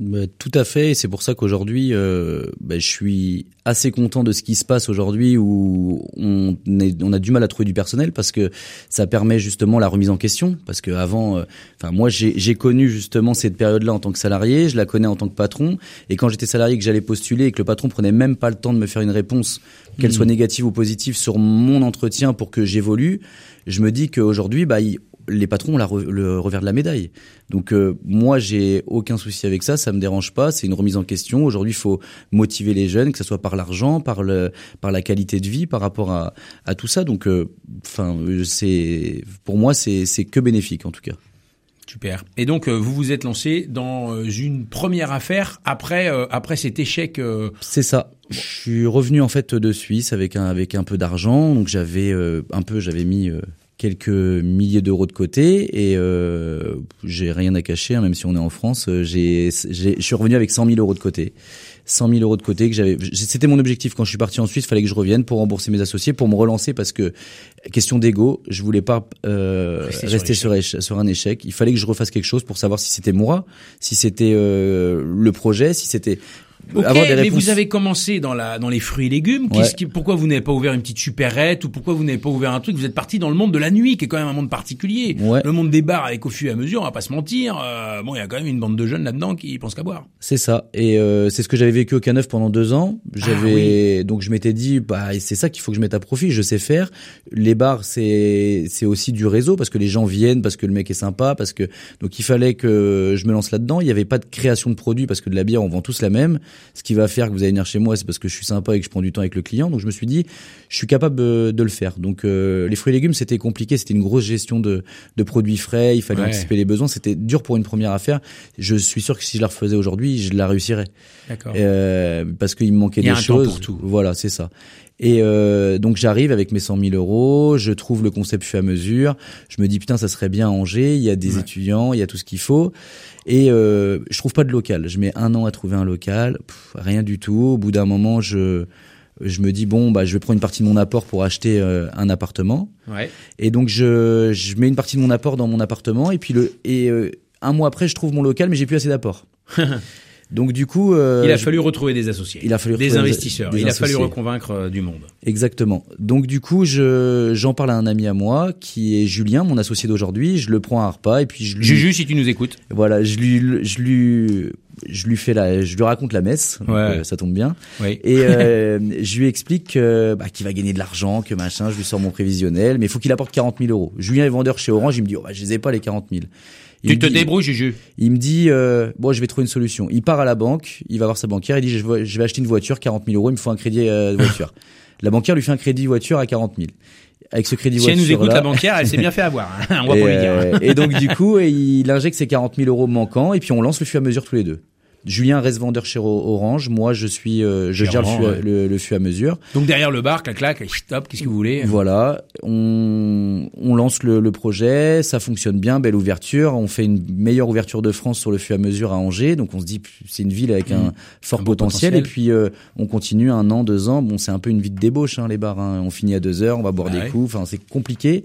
Bah, 0.00 0.26
tout 0.38 0.52
à 0.54 0.62
fait, 0.62 0.90
et 0.92 0.94
c'est 0.94 1.08
pour 1.08 1.22
ça 1.22 1.34
qu'aujourd'hui, 1.34 1.92
euh, 1.92 2.44
bah, 2.60 2.78
je 2.78 2.86
suis 2.86 3.46
assez 3.64 3.90
content 3.90 4.22
de 4.22 4.30
ce 4.30 4.44
qui 4.44 4.54
se 4.54 4.64
passe 4.64 4.88
aujourd'hui 4.88 5.36
où 5.36 6.06
on, 6.16 6.56
est- 6.80 7.02
on 7.02 7.12
a 7.12 7.18
du 7.18 7.32
mal 7.32 7.42
à 7.42 7.48
trouver 7.48 7.64
du 7.64 7.74
personnel 7.74 8.12
parce 8.12 8.30
que 8.30 8.50
ça 8.90 9.08
permet 9.08 9.40
justement 9.40 9.80
la 9.80 9.88
remise 9.88 10.08
en 10.08 10.16
question. 10.16 10.56
Parce 10.66 10.80
que 10.80 10.92
avant, 10.92 11.38
euh, 11.38 11.44
enfin 11.82 11.90
moi 11.90 12.08
j'ai 12.10 12.54
connu 12.54 12.88
justement 12.88 13.34
cette 13.34 13.56
période-là 13.56 13.92
en 13.92 13.98
tant 13.98 14.12
que 14.12 14.18
salarié, 14.20 14.68
je 14.68 14.76
la 14.76 14.86
connais 14.86 15.08
en 15.08 15.16
tant 15.16 15.28
que 15.28 15.34
patron, 15.34 15.78
et 16.10 16.14
quand 16.16 16.28
j'étais 16.28 16.46
salarié 16.46 16.78
que 16.78 16.84
j'allais 16.84 17.00
postuler 17.00 17.46
et 17.46 17.52
que 17.52 17.58
le 17.58 17.64
patron 17.64 17.88
prenait 17.88 18.12
même 18.12 18.36
pas 18.36 18.50
le 18.50 18.56
temps 18.56 18.72
de 18.72 18.78
me 18.78 18.86
faire 18.86 19.02
une 19.02 19.10
réponse, 19.10 19.60
qu'elle 20.00 20.12
soit 20.12 20.26
négative 20.26 20.64
ou 20.64 20.70
positive 20.70 21.16
sur 21.16 21.38
mon 21.38 21.82
entretien 21.82 22.32
pour 22.34 22.52
que 22.52 22.64
j'évolue, 22.64 23.20
je 23.66 23.82
me 23.82 23.90
dis 23.90 24.08
qu'aujourd'hui, 24.10 24.64
bah 24.64 24.80
il- 24.80 24.98
les 25.28 25.46
patrons 25.46 25.74
ont 25.74 25.78
la 25.78 25.86
re- 25.86 26.08
le 26.08 26.40
revers 26.40 26.60
de 26.60 26.66
la 26.66 26.72
médaille. 26.72 27.10
Donc 27.50 27.72
euh, 27.72 27.98
moi 28.04 28.38
j'ai 28.38 28.82
aucun 28.86 29.16
souci 29.16 29.46
avec 29.46 29.62
ça, 29.62 29.76
ça 29.76 29.92
me 29.92 30.00
dérange 30.00 30.32
pas, 30.32 30.50
c'est 30.50 30.66
une 30.66 30.74
remise 30.74 30.96
en 30.96 31.04
question. 31.04 31.44
Aujourd'hui, 31.44 31.72
il 31.72 31.74
faut 31.74 32.00
motiver 32.32 32.74
les 32.74 32.88
jeunes, 32.88 33.12
que 33.12 33.18
ce 33.18 33.24
soit 33.24 33.40
par 33.40 33.56
l'argent, 33.56 34.00
par 34.00 34.22
le 34.22 34.50
par 34.80 34.90
la 34.90 35.02
qualité 35.02 35.40
de 35.40 35.48
vie, 35.48 35.66
par 35.66 35.80
rapport 35.80 36.10
à 36.10 36.34
à 36.64 36.74
tout 36.74 36.86
ça. 36.86 37.04
Donc 37.04 37.26
euh, 37.26 37.50
enfin 37.86 38.16
euh, 38.16 38.44
c'est 38.44 39.22
pour 39.44 39.58
moi 39.58 39.74
c'est 39.74 40.06
c'est 40.06 40.24
que 40.24 40.40
bénéfique 40.40 40.86
en 40.86 40.90
tout 40.90 41.02
cas. 41.02 41.14
Super. 41.86 42.22
Et 42.36 42.44
donc 42.44 42.68
euh, 42.68 42.72
vous 42.72 42.94
vous 42.94 43.12
êtes 43.12 43.24
lancé 43.24 43.66
dans 43.66 44.12
euh, 44.12 44.24
une 44.24 44.66
première 44.66 45.10
affaire 45.10 45.58
après 45.64 46.08
euh, 46.10 46.26
après 46.30 46.56
cet 46.56 46.78
échec. 46.78 47.18
C'est 47.62 47.82
ça. 47.82 48.10
Je 48.28 48.38
suis 48.38 48.86
revenu 48.86 49.22
en 49.22 49.28
fait 49.28 49.54
de 49.54 49.72
Suisse 49.72 50.12
avec 50.12 50.36
un 50.36 50.44
avec 50.44 50.74
un 50.74 50.84
peu 50.84 50.98
d'argent, 50.98 51.54
donc 51.54 51.68
j'avais 51.68 52.12
un 52.12 52.60
peu 52.60 52.78
j'avais 52.78 53.04
mis 53.04 53.30
quelques 53.78 54.08
milliers 54.08 54.82
d'euros 54.82 55.06
de 55.06 55.12
côté 55.12 55.90
et 55.90 55.96
euh, 55.96 56.74
j'ai 57.04 57.30
rien 57.32 57.54
à 57.54 57.62
cacher, 57.62 57.94
hein, 57.94 58.00
même 58.02 58.14
si 58.14 58.26
on 58.26 58.34
est 58.34 58.38
en 58.38 58.50
France. 58.50 58.86
euh, 58.88 59.04
J'ai 59.04 59.50
j'ai- 59.70 59.94
je 59.96 60.02
suis 60.02 60.16
revenu 60.16 60.34
avec 60.34 60.50
100 60.50 60.66
000 60.66 60.78
euros 60.78 60.94
de 60.94 60.98
côté. 60.98 61.32
100 61.86 62.08
000 62.10 62.20
euros 62.20 62.36
de 62.36 62.42
côté 62.42 62.68
que 62.68 62.74
j'avais. 62.76 62.98
C'était 63.14 63.46
mon 63.46 63.58
objectif 63.58 63.94
quand 63.94 64.04
je 64.04 64.10
suis 64.10 64.18
parti 64.18 64.40
en 64.40 64.46
Suisse. 64.46 64.66
Fallait 64.66 64.82
que 64.82 64.88
je 64.88 64.94
revienne 64.94 65.24
pour 65.24 65.38
rembourser 65.38 65.70
mes 65.70 65.80
associés, 65.80 66.12
pour 66.12 66.28
me 66.28 66.34
relancer 66.34 66.74
parce 66.74 66.92
que 66.92 67.14
question 67.72 67.98
d'ego, 67.98 68.42
je 68.48 68.62
voulais 68.62 68.82
pas 68.82 69.08
euh, 69.24 69.88
Rester 70.02 70.34
sur 70.34 70.82
sur 70.82 70.98
un 70.98 71.06
échec. 71.06 71.44
Il 71.46 71.52
fallait 71.52 71.72
que 71.72 71.78
je 71.78 71.86
refasse 71.86 72.10
quelque 72.10 72.24
chose 72.26 72.42
pour 72.44 72.58
savoir 72.58 72.78
si 72.80 72.90
c'était 72.90 73.12
moi, 73.12 73.46
si 73.80 73.94
c'était 73.94 74.32
euh, 74.34 75.02
le 75.06 75.32
projet, 75.32 75.72
si 75.72 75.86
c'était 75.86 76.18
Ok, 76.74 76.84
avoir 76.84 77.06
des 77.06 77.16
mais 77.16 77.28
vous 77.28 77.48
avez 77.48 77.68
commencé 77.68 78.20
dans 78.20 78.34
la 78.34 78.58
dans 78.58 78.68
les 78.68 78.80
fruits 78.80 79.06
et 79.06 79.08
légumes. 79.08 79.48
Ouais. 79.52 79.64
Qui, 79.76 79.86
pourquoi 79.86 80.14
vous 80.14 80.26
n'avez 80.26 80.40
pas 80.40 80.52
ouvert 80.52 80.72
une 80.72 80.80
petite 80.80 80.98
supérette 80.98 81.64
ou 81.64 81.70
pourquoi 81.70 81.94
vous 81.94 82.04
n'avez 82.04 82.18
pas 82.18 82.30
ouvert 82.30 82.52
un 82.52 82.60
truc? 82.60 82.76
Vous 82.76 82.84
êtes 82.84 82.94
parti 82.94 83.18
dans 83.18 83.28
le 83.30 83.34
monde 83.36 83.52
de 83.52 83.58
la 83.58 83.70
nuit, 83.70 83.96
qui 83.96 84.04
est 84.04 84.08
quand 84.08 84.18
même 84.18 84.26
un 84.28 84.32
monde 84.32 84.50
particulier. 84.50 85.16
Ouais. 85.20 85.40
Le 85.44 85.52
monde 85.52 85.70
des 85.70 85.82
bars 85.82 86.04
avec 86.04 86.24
au 86.26 86.30
fur 86.30 86.48
et 86.50 86.52
à 86.52 86.56
mesure, 86.56 86.82
on 86.82 86.84
va 86.84 86.90
pas 86.92 87.00
se 87.00 87.12
mentir. 87.12 87.58
euh, 87.62 88.02
bon, 88.02 88.14
il 88.14 88.18
y 88.18 88.20
a 88.20 88.26
quand 88.26 88.36
même 88.36 88.46
une 88.46 88.60
bande 88.60 88.76
de 88.76 88.86
jeunes 88.86 89.04
là-dedans 89.04 89.34
qui 89.34 89.58
pensent 89.58 89.74
qu'à 89.74 89.82
boire. 89.82 90.06
C'est 90.20 90.36
ça. 90.36 90.68
Et 90.74 90.98
euh, 90.98 91.30
c'est 91.30 91.42
ce 91.42 91.48
que 91.48 91.56
j'avais 91.56 91.70
vécu 91.70 91.94
au 91.94 92.00
K9 92.00 92.26
pendant 92.28 92.50
deux 92.50 92.72
ans. 92.72 92.98
J'avais 93.14 94.04
donc 94.04 94.22
je 94.22 94.30
m'étais 94.30 94.52
dit 94.52 94.80
bah 94.80 95.18
c'est 95.18 95.34
ça 95.34 95.48
qu'il 95.50 95.62
faut 95.62 95.72
que 95.72 95.76
je 95.76 95.80
mette 95.80 95.94
à 95.94 96.00
profit. 96.00 96.30
Je 96.30 96.42
sais 96.42 96.58
faire. 96.58 96.90
Les 97.32 97.54
bars 97.54 97.84
c'est 97.84 98.66
c'est 98.68 98.86
aussi 98.86 99.12
du 99.12 99.26
réseau 99.26 99.56
parce 99.56 99.70
que 99.70 99.78
les 99.78 99.88
gens 99.88 100.04
viennent 100.04 100.42
parce 100.42 100.56
que 100.56 100.66
le 100.66 100.72
mec 100.72 100.90
est 100.90 100.94
sympa 100.94 101.34
parce 101.34 101.52
que 101.52 101.68
donc 102.00 102.18
il 102.18 102.22
fallait 102.22 102.54
que 102.54 103.14
je 103.16 103.26
me 103.26 103.32
lance 103.32 103.50
là-dedans. 103.50 103.80
Il 103.80 103.84
n'y 103.84 103.90
avait 103.90 104.04
pas 104.04 104.18
de 104.18 104.26
création 104.26 104.70
de 104.70 104.74
produits 104.74 105.06
parce 105.06 105.20
que 105.20 105.30
de 105.30 105.34
la 105.34 105.44
bière 105.44 105.62
on 105.62 105.68
vend 105.68 105.82
tous 105.82 106.02
la 106.02 106.10
même. 106.10 106.38
Ce 106.74 106.82
qui 106.82 106.94
va 106.94 107.08
faire 107.08 107.26
que 107.28 107.32
vous 107.32 107.42
allez 107.42 107.50
venir 107.50 107.66
chez 107.66 107.78
moi 107.78 107.96
c'est 107.96 108.04
parce 108.04 108.18
que 108.18 108.28
je 108.28 108.34
suis 108.34 108.44
sympa 108.46 108.76
et 108.76 108.78
que 108.78 108.84
je 108.84 108.90
prends 108.90 109.02
du 109.02 109.12
temps 109.12 109.20
avec 109.20 109.34
le 109.34 109.42
client. 109.42 109.70
Donc 109.70 109.80
je 109.80 109.86
me 109.86 109.90
suis 109.90 110.06
dit 110.06 110.26
je 110.68 110.76
suis 110.76 110.86
capable 110.86 111.16
de, 111.16 111.50
de 111.54 111.62
le 111.62 111.68
faire. 111.68 111.98
Donc 111.98 112.24
euh, 112.24 112.68
les 112.68 112.76
fruits 112.76 112.92
et 112.92 112.96
légumes 112.96 113.14
c'était 113.14 113.38
compliqué. 113.38 113.76
C'était 113.76 113.94
une 113.94 114.02
grosse 114.02 114.24
gestion 114.24 114.60
de 114.60 114.84
de 115.16 115.22
produits 115.22 115.56
frais. 115.56 115.96
Il 115.96 116.02
fallait 116.02 116.20
Ouais. 116.22 116.28
anticiper 116.28 116.56
les 116.56 116.64
besoins. 116.64 116.88
C'était 116.88 117.14
dur 117.14 117.42
pour 117.42 117.56
une 117.56 117.62
première 117.64 117.92
affaire. 117.92 118.20
Je 118.58 118.76
suis 118.76 119.00
sûr 119.02 119.16
que 119.18 119.24
si 119.24 119.36
je 119.36 119.42
la 119.42 119.48
refaisais 119.48 119.76
aujourd'hui 119.76 120.18
je 120.22 120.34
la 120.34 120.46
réussirais. 120.46 120.86
D'accord. 121.28 121.52
Euh, 121.56 122.24
parce 122.38 122.54
qu'il 122.54 122.72
me 122.72 122.78
manquait 122.78 123.00
Il 123.00 123.06
y 123.06 123.10
a 123.10 123.14
des 123.14 123.18
un 123.18 123.22
temps 123.22 123.26
choses. 123.38 123.46
pour 123.48 123.60
tout. 123.60 123.78
Voilà, 123.82 124.14
c'est 124.14 124.28
ça. 124.30 124.50
Et 125.00 125.18
euh, 125.22 125.78
donc 125.78 125.96
j'arrive 125.96 126.32
avec 126.32 126.50
mes 126.50 126.58
100 126.58 126.76
000 126.78 126.94
euros, 126.96 127.56
je 127.56 127.70
trouve 127.72 128.02
le 128.02 128.10
concept 128.10 128.42
fait 128.44 128.58
à 128.58 128.62
mesure. 128.62 129.16
Je 129.48 129.62
me 129.62 129.68
dis 129.68 129.78
putain 129.78 129.96
ça 129.96 130.08
serait 130.08 130.28
bien 130.28 130.48
à 130.48 130.50
Angers, 130.50 130.96
il 130.96 131.02
y 131.02 131.10
a 131.10 131.14
des 131.16 131.34
Ouais. 131.36 131.40
étudiants, 131.42 131.92
il 131.92 132.00
y 132.00 132.02
a 132.02 132.06
tout 132.08 132.16
ce 132.16 132.24
qu'il 132.24 132.40
faut. 132.40 132.72
Et 133.26 133.50
euh, 133.52 134.00
je 134.10 134.18
trouve 134.18 134.32
pas 134.32 134.42
de 134.44 134.50
local. 134.50 134.88
Je 134.88 134.98
mets 134.98 135.12
un 135.14 135.34
an 135.36 135.44
à 135.46 135.50
trouver 135.52 135.76
un 135.76 135.84
local, 135.84 136.38
Pff, 136.46 136.72
rien 136.74 137.02
du 137.04 137.18
tout. 137.20 137.40
Au 137.54 137.58
bout 137.58 137.70
d'un 137.70 137.84
moment 137.86 138.20
je 138.20 138.64
je 139.20 139.40
me 139.40 139.50
dis 139.52 139.66
bon 139.66 139.90
bah 139.90 140.04
je 140.04 140.12
vais 140.12 140.20
prendre 140.20 140.34
une 140.36 140.40
partie 140.40 140.62
de 140.62 140.68
mon 140.68 140.76
apport 140.76 141.04
pour 141.04 141.22
acheter 141.24 141.60
euh, 141.60 141.88
un 141.96 142.08
appartement. 142.10 142.68
Ouais. 142.88 143.10
Et 143.38 143.50
donc 143.52 143.68
je, 143.68 144.30
je 144.32 144.56
mets 144.56 144.66
une 144.68 144.76
partie 144.76 144.96
de 144.96 145.02
mon 145.02 145.10
apport 145.10 145.36
dans 145.36 145.46
mon 145.46 145.60
appartement 145.60 146.10
et 146.10 146.18
puis 146.18 146.34
le 146.34 146.52
et 146.64 146.88
euh, 146.90 147.10
un 147.40 147.52
mois 147.52 147.68
après 147.68 147.86
je 147.86 147.94
trouve 147.94 148.12
mon 148.12 148.22
local 148.22 148.48
mais 148.48 148.56
j'ai 148.56 148.66
plus 148.66 148.76
assez 148.76 148.88
d'apport. 148.88 149.26
donc 150.30 150.52
du 150.52 150.66
coup 150.66 150.94
euh, 150.94 151.22
Il 151.24 151.30
a 151.30 151.38
fallu 151.38 151.58
retrouver 151.58 151.94
des 151.94 152.08
associés. 152.08 152.40
Il 152.44 152.52
a 152.52 152.58
fallu 152.58 152.76
des 152.76 152.96
investisseurs. 152.96 153.50
des 153.50 153.60
Il 153.60 153.68
a 153.68 153.72
fallu 153.72 153.96
reconvaincre 153.96 154.50
euh, 154.50 154.68
du 154.68 154.82
monde. 154.82 155.00
Exactement. 155.24 155.84
Donc 155.98 156.26
du 156.26 156.40
coup, 156.40 156.64
je 156.64 157.32
j'en 157.34 157.54
parle 157.54 157.70
à 157.70 157.76
un 157.76 157.86
ami 157.86 158.06
à 158.06 158.14
moi 158.14 158.52
qui 158.58 159.02
est 159.02 159.06
Julien, 159.06 159.44
mon 159.44 159.56
associé 159.56 159.88
d'aujourd'hui. 159.88 160.38
Je 160.38 160.50
le 160.50 160.60
prends 160.60 160.82
à 160.82 160.84
un 160.84 160.90
repas 160.90 161.20
et 161.20 161.26
puis 161.26 161.44
je 161.44 161.56
lui 161.56 161.64
Juju, 161.64 161.92
si 161.92 162.06
tu 162.06 162.14
nous 162.14 162.28
écoutes. 162.28 162.56
voilà, 162.70 163.02
je 163.02 163.16
lui 163.16 163.64
je 163.64 163.80
lui 163.80 164.52
je 164.86 165.06
lui 165.06 165.16
fais 165.16 165.34
la 165.34 165.62
je 165.62 165.76
lui 165.76 165.82
raconte 165.82 166.12
la 166.12 166.20
messe. 166.20 166.58
Ouais. 166.68 166.74
euh, 166.74 167.04
ça 167.04 167.16
tombe 167.16 167.32
bien. 167.32 167.56
Oui. 167.80 167.98
Et 168.04 168.18
euh, 168.18 168.78
je 169.02 169.18
lui 169.18 169.28
explique 169.28 169.72
que, 169.72 170.14
bah, 170.14 170.28
qu'il 170.28 170.44
va 170.44 170.52
gagner 170.52 170.72
de 170.72 170.78
l'argent, 170.78 171.22
que 171.22 171.34
machin. 171.34 171.70
Je 171.70 171.76
lui 171.76 171.84
sors 171.84 172.00
mon 172.00 172.10
prévisionnel, 172.10 172.78
mais 172.78 172.86
il 172.86 172.88
faut 172.88 172.98
qu'il 172.98 173.12
apporte 173.12 173.30
40 173.30 173.58
000 173.58 173.70
euros. 173.70 173.92
Julien 173.98 174.24
est 174.24 174.30
vendeur 174.30 174.58
chez 174.58 174.72
Orange. 174.72 174.96
Il 174.98 175.02
me 175.02 175.08
dit, 175.08 175.16
oh, 175.16 175.22
bah, 175.22 175.32
je 175.32 175.40
les 175.40 175.54
ai 175.54 175.58
pas 175.58 175.72
les 175.72 175.80
40 175.80 176.06
000. 176.10 176.24
Il 176.84 176.90
Tu 176.90 176.98
te 176.98 177.06
dit- 177.06 177.12
débrouilles, 177.14 177.42
Juju. 177.42 177.74
il 177.98 178.12
me 178.12 178.16
dit 178.18 178.50
euh, 178.50 178.92
bon, 178.98 179.12
je 179.12 179.20
vais 179.20 179.26
trouver 179.26 179.42
une 179.44 179.48
solution. 179.48 179.88
Il 179.90 180.02
part 180.02 180.20
à 180.20 180.24
la 180.24 180.34
banque, 180.36 180.82
il 180.88 180.98
va 181.00 181.06
voir 181.06 181.16
sa 181.16 181.26
banquière, 181.26 181.58
il 181.58 181.62
dit 181.62 181.70
je 181.76 181.84
vais, 181.86 182.04
je 182.04 182.18
vais 182.18 182.24
acheter 182.24 182.40
une 182.40 182.46
voiture, 182.46 182.78
40 182.78 183.04
000 183.06 183.16
euros, 183.16 183.30
il 183.30 183.32
me 183.32 183.36
faut 183.38 183.50
un 183.50 183.56
crédit 183.56 183.88
euh, 183.88 184.12
de 184.12 184.16
voiture. 184.22 184.54
la 185.02 185.10
banquière 185.10 185.34
lui 185.34 185.42
fait 185.42 185.50
un 185.52 185.56
crédit 185.56 185.86
voiture 185.86 186.18
à 186.18 186.26
40 186.26 186.54
000. 186.56 186.68
Avec 187.32 187.46
ce 187.46 187.56
crédit 187.56 187.78
Si 187.80 187.90
elle 187.90 187.96
voiture 187.96 188.06
nous 188.08 188.12
écoute, 188.14 188.28
là, 188.28 188.34
la 188.36 188.40
banquière, 188.42 188.76
elle 188.78 188.86
s'est 188.86 188.96
bien 188.96 189.10
fait 189.10 189.20
avoir. 189.22 189.50
hein. 189.70 189.80
On 189.84 189.88
va 189.88 189.96
et, 189.98 190.00
pas 190.02 190.06
lui 190.08 190.18
dire. 190.18 190.30
euh, 190.30 190.58
et 190.62 190.74
donc 190.74 190.94
du 190.94 191.08
coup, 191.08 191.38
il 191.40 191.90
injecte 191.90 192.16
ses 192.16 192.26
40 192.26 192.54
000 192.56 192.68
euros 192.68 192.86
manquants 192.86 193.34
et 193.34 193.40
puis 193.40 193.52
on 193.52 193.60
lance 193.60 193.80
le 193.80 193.86
et 193.92 193.96
à 193.96 194.00
mesure 194.00 194.24
tous 194.24 194.36
les 194.36 194.44
deux. 194.44 194.60
Julien 195.04 195.40
reste 195.40 195.58
vendeur 195.58 195.86
chez 195.86 195.98
Orange, 195.98 196.68
moi 196.68 196.92
je 196.92 197.06
suis, 197.06 197.42
euh, 197.42 197.72
je 197.72 197.84
gère 197.84 198.02
le 198.02 198.26
ouais. 198.26 198.40
le, 198.42 198.68
le 198.68 198.94
à 198.94 198.98
mesure. 198.98 199.38
Donc 199.54 199.66
derrière 199.66 199.90
le 199.90 200.02
bar, 200.02 200.22
clac, 200.22 200.36
clac, 200.36 200.62
stop, 200.70 201.08
qu'est-ce 201.08 201.22
que 201.22 201.28
vous 201.28 201.34
voulez? 201.34 201.64
Voilà, 201.64 202.22
on, 202.42 203.48
on 203.56 203.74
lance 203.74 204.02
le, 204.02 204.20
le 204.20 204.32
projet, 204.32 205.02
ça 205.02 205.20
fonctionne 205.20 205.58
bien, 205.60 205.80
belle 205.80 205.94
ouverture. 205.94 206.54
On 206.54 206.66
fait 206.68 206.84
une 206.84 207.02
meilleure 207.16 207.48
ouverture 207.48 207.80
de 207.82 207.92
France 207.92 208.18
sur 208.18 208.30
le 208.30 208.38
et 208.38 208.52
à 208.52 208.58
mesure 208.58 208.92
à 208.92 208.96
Angers, 208.96 209.36
donc 209.36 209.54
on 209.54 209.60
se 209.60 209.64
dit 209.64 209.80
c'est 210.08 210.22
une 210.22 210.32
ville 210.32 210.52
avec 210.52 210.70
un 210.72 210.92
fort 211.22 211.38
Mmh. 211.38 211.42
Un 211.42 211.44
beau 211.44 211.52
potentiel. 211.52 211.92
potentiel. 211.92 211.96
Et 211.98 212.02
puis 212.02 212.30
euh, 212.30 212.48
on 212.76 212.86
continue 212.86 213.30
un 213.30 213.50
an, 213.50 213.62
deux 213.64 213.88
ans. 213.88 214.02
Bon, 214.02 214.18
c'est 214.18 214.30
un 214.32 214.38
peu 214.38 214.50
une 214.50 214.60
vie 214.60 214.70
de 214.70 214.78
débauche 214.78 215.18
hein, 215.18 215.28
les 215.28 215.38
bars. 215.38 215.58
hein. 215.58 215.80
On 215.84 215.90
finit 215.90 216.14
à 216.14 216.20
deux 216.20 216.42
heures, 216.42 216.58
on 216.58 216.62
va 216.62 216.72
boire 216.72 216.90
des 216.90 216.98
ouais. 216.98 217.08
coups. 217.08 217.34
Enfin, 217.34 217.44
c'est 217.46 217.60
compliqué. 217.68 218.24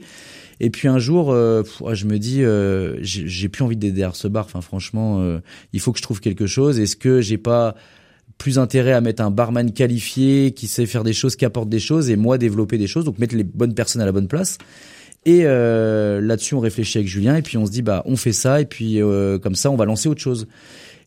Et 0.60 0.70
puis 0.70 0.88
un 0.88 1.00
jour, 1.00 1.32
euh, 1.32 1.64
je 1.94 2.06
me 2.06 2.20
dis, 2.20 2.44
euh, 2.44 2.98
j'ai 3.02 3.28
j'ai 3.28 3.50
plus 3.50 3.64
envie 3.64 3.78
d'aider 3.78 4.04
à 4.04 4.12
ce 4.14 4.28
bar. 4.28 4.46
Enfin, 4.46 4.62
franchement, 4.62 5.22
euh, 5.22 5.40
il 5.74 5.80
faut 5.80 5.92
que 5.92 5.98
je 5.98 6.04
trouve 6.04 6.20
quelque 6.20 6.48
chose. 6.48 6.80
Est-ce 6.80 6.96
que 6.96 7.22
j'ai 7.22 7.38
pas 7.38 7.76
plus 8.38 8.60
intérêt 8.60 8.94
à 8.94 9.02
mettre 9.02 9.24
un 9.24 9.32
barman 9.32 9.72
qualifié 9.72 10.52
qui 10.52 10.68
sait 10.68 10.86
faire 10.86 11.04
des 11.04 11.14
choses, 11.14 11.36
qui 11.36 11.46
apporte 11.46 11.70
des 11.70 11.80
choses, 11.80 12.10
et 12.10 12.16
moi 12.16 12.38
développer 12.38 12.78
des 12.78 12.88
choses, 12.88 13.06
donc 13.06 13.20
mettre 13.20 13.36
les 13.36 13.44
bonnes 13.44 13.74
personnes 13.74 14.02
à 14.02 14.06
la 14.06 14.12
bonne 14.12 14.28
place. 14.28 14.58
Et 15.26 15.42
euh, 15.44 16.20
là-dessus, 16.20 16.56
on 16.56 16.60
réfléchit 16.60 16.98
avec 16.98 17.08
Julien, 17.08 17.38
et 17.38 17.42
puis 17.42 17.58
on 17.58 17.66
se 17.66 17.72
dit, 17.72 17.82
bah, 17.82 18.04
on 18.06 18.18
fait 18.18 18.34
ça, 18.34 18.60
et 18.60 18.66
puis 18.66 19.02
euh, 19.02 19.40
comme 19.40 19.56
ça, 19.56 19.72
on 19.72 19.76
va 19.76 19.86
lancer 19.86 20.10
autre 20.10 20.22
chose. 20.22 20.48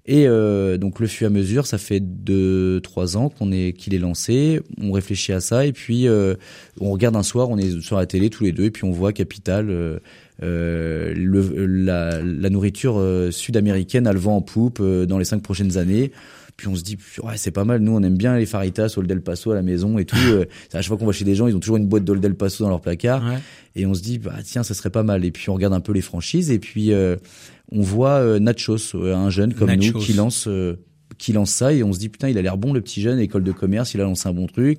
Et 0.08 0.28
euh, 0.28 0.78
donc 0.78 1.00
le 1.00 1.06
et 1.06 1.24
à 1.24 1.30
mesure, 1.30 1.66
ça 1.66 1.78
fait 1.78 2.00
deux, 2.00 2.80
trois 2.80 3.16
ans 3.16 3.28
qu'on 3.28 3.50
est 3.50 3.72
qu'il 3.72 3.92
est 3.92 3.98
lancé. 3.98 4.60
On 4.80 4.92
réfléchit 4.92 5.32
à 5.32 5.40
ça, 5.40 5.66
et 5.66 5.72
puis 5.72 6.06
euh, 6.06 6.34
on 6.80 6.92
regarde 6.92 7.16
un 7.16 7.24
soir, 7.24 7.50
on 7.50 7.58
est 7.58 7.80
sur 7.80 7.96
la 7.96 8.06
télé 8.06 8.30
tous 8.30 8.44
les 8.44 8.52
deux, 8.52 8.64
et 8.64 8.70
puis 8.70 8.84
on 8.84 8.92
voit 8.92 9.12
Capital. 9.12 9.68
euh, 9.68 9.98
euh, 10.42 11.14
le, 11.16 11.66
la, 11.66 12.20
la 12.22 12.50
nourriture 12.50 12.98
euh, 12.98 13.30
sud-américaine 13.30 14.06
a 14.06 14.12
le 14.12 14.18
vent 14.18 14.36
en 14.36 14.42
poupe 14.42 14.80
euh, 14.80 15.06
dans 15.06 15.18
les 15.18 15.24
cinq 15.24 15.42
prochaines 15.42 15.78
années. 15.78 16.12
Puis 16.56 16.68
on 16.68 16.74
se 16.74 16.82
dit, 16.82 16.96
ouais, 17.22 17.36
c'est 17.36 17.50
pas 17.50 17.64
mal. 17.64 17.80
Nous, 17.80 17.92
on 17.92 18.02
aime 18.02 18.16
bien 18.16 18.36
les 18.36 18.46
faritas 18.46 18.94
au 18.96 19.02
Del 19.02 19.20
Paso 19.20 19.50
à 19.50 19.54
la 19.54 19.62
maison 19.62 19.98
et 19.98 20.04
tout. 20.04 20.16
Euh, 20.26 20.44
à 20.72 20.82
chaque 20.82 20.88
fois 20.88 20.96
qu'on 20.96 21.06
va 21.06 21.12
chez 21.12 21.24
des 21.24 21.34
gens, 21.36 21.46
ils 21.46 21.54
ont 21.54 21.60
toujours 21.60 21.76
une 21.76 21.86
boîte 21.86 22.04
d'Old 22.04 22.20
Del 22.20 22.34
Paso 22.34 22.64
dans 22.64 22.70
leur 22.70 22.80
placard. 22.80 23.24
Ouais. 23.24 23.38
Et 23.76 23.86
on 23.86 23.94
se 23.94 24.02
dit, 24.02 24.18
bah 24.18 24.34
tiens, 24.44 24.62
ça 24.64 24.74
serait 24.74 24.90
pas 24.90 25.04
mal. 25.04 25.24
Et 25.24 25.30
puis 25.30 25.50
on 25.50 25.54
regarde 25.54 25.72
un 25.72 25.80
peu 25.80 25.92
les 25.92 26.00
franchises 26.00 26.50
et 26.50 26.58
puis 26.58 26.92
euh, 26.92 27.16
on 27.70 27.80
voit 27.80 28.18
euh, 28.18 28.38
Nachos, 28.38 28.94
un 28.94 29.30
jeune 29.30 29.54
comme 29.54 29.68
Nachos. 29.68 29.92
nous 29.92 30.00
qui 30.00 30.14
lance 30.14 30.48
qui 31.18 31.32
lance 31.32 31.50
ça 31.50 31.72
et 31.72 31.82
on 31.82 31.92
se 31.92 31.98
dit 31.98 32.08
putain, 32.08 32.28
il 32.28 32.38
a 32.38 32.42
l'air 32.42 32.56
bon 32.56 32.72
le 32.72 32.80
petit 32.80 33.00
jeune, 33.00 33.18
école 33.18 33.44
de 33.44 33.52
commerce, 33.52 33.94
il 33.94 34.00
a 34.00 34.04
lancé 34.04 34.28
un 34.28 34.32
bon 34.32 34.46
truc, 34.46 34.78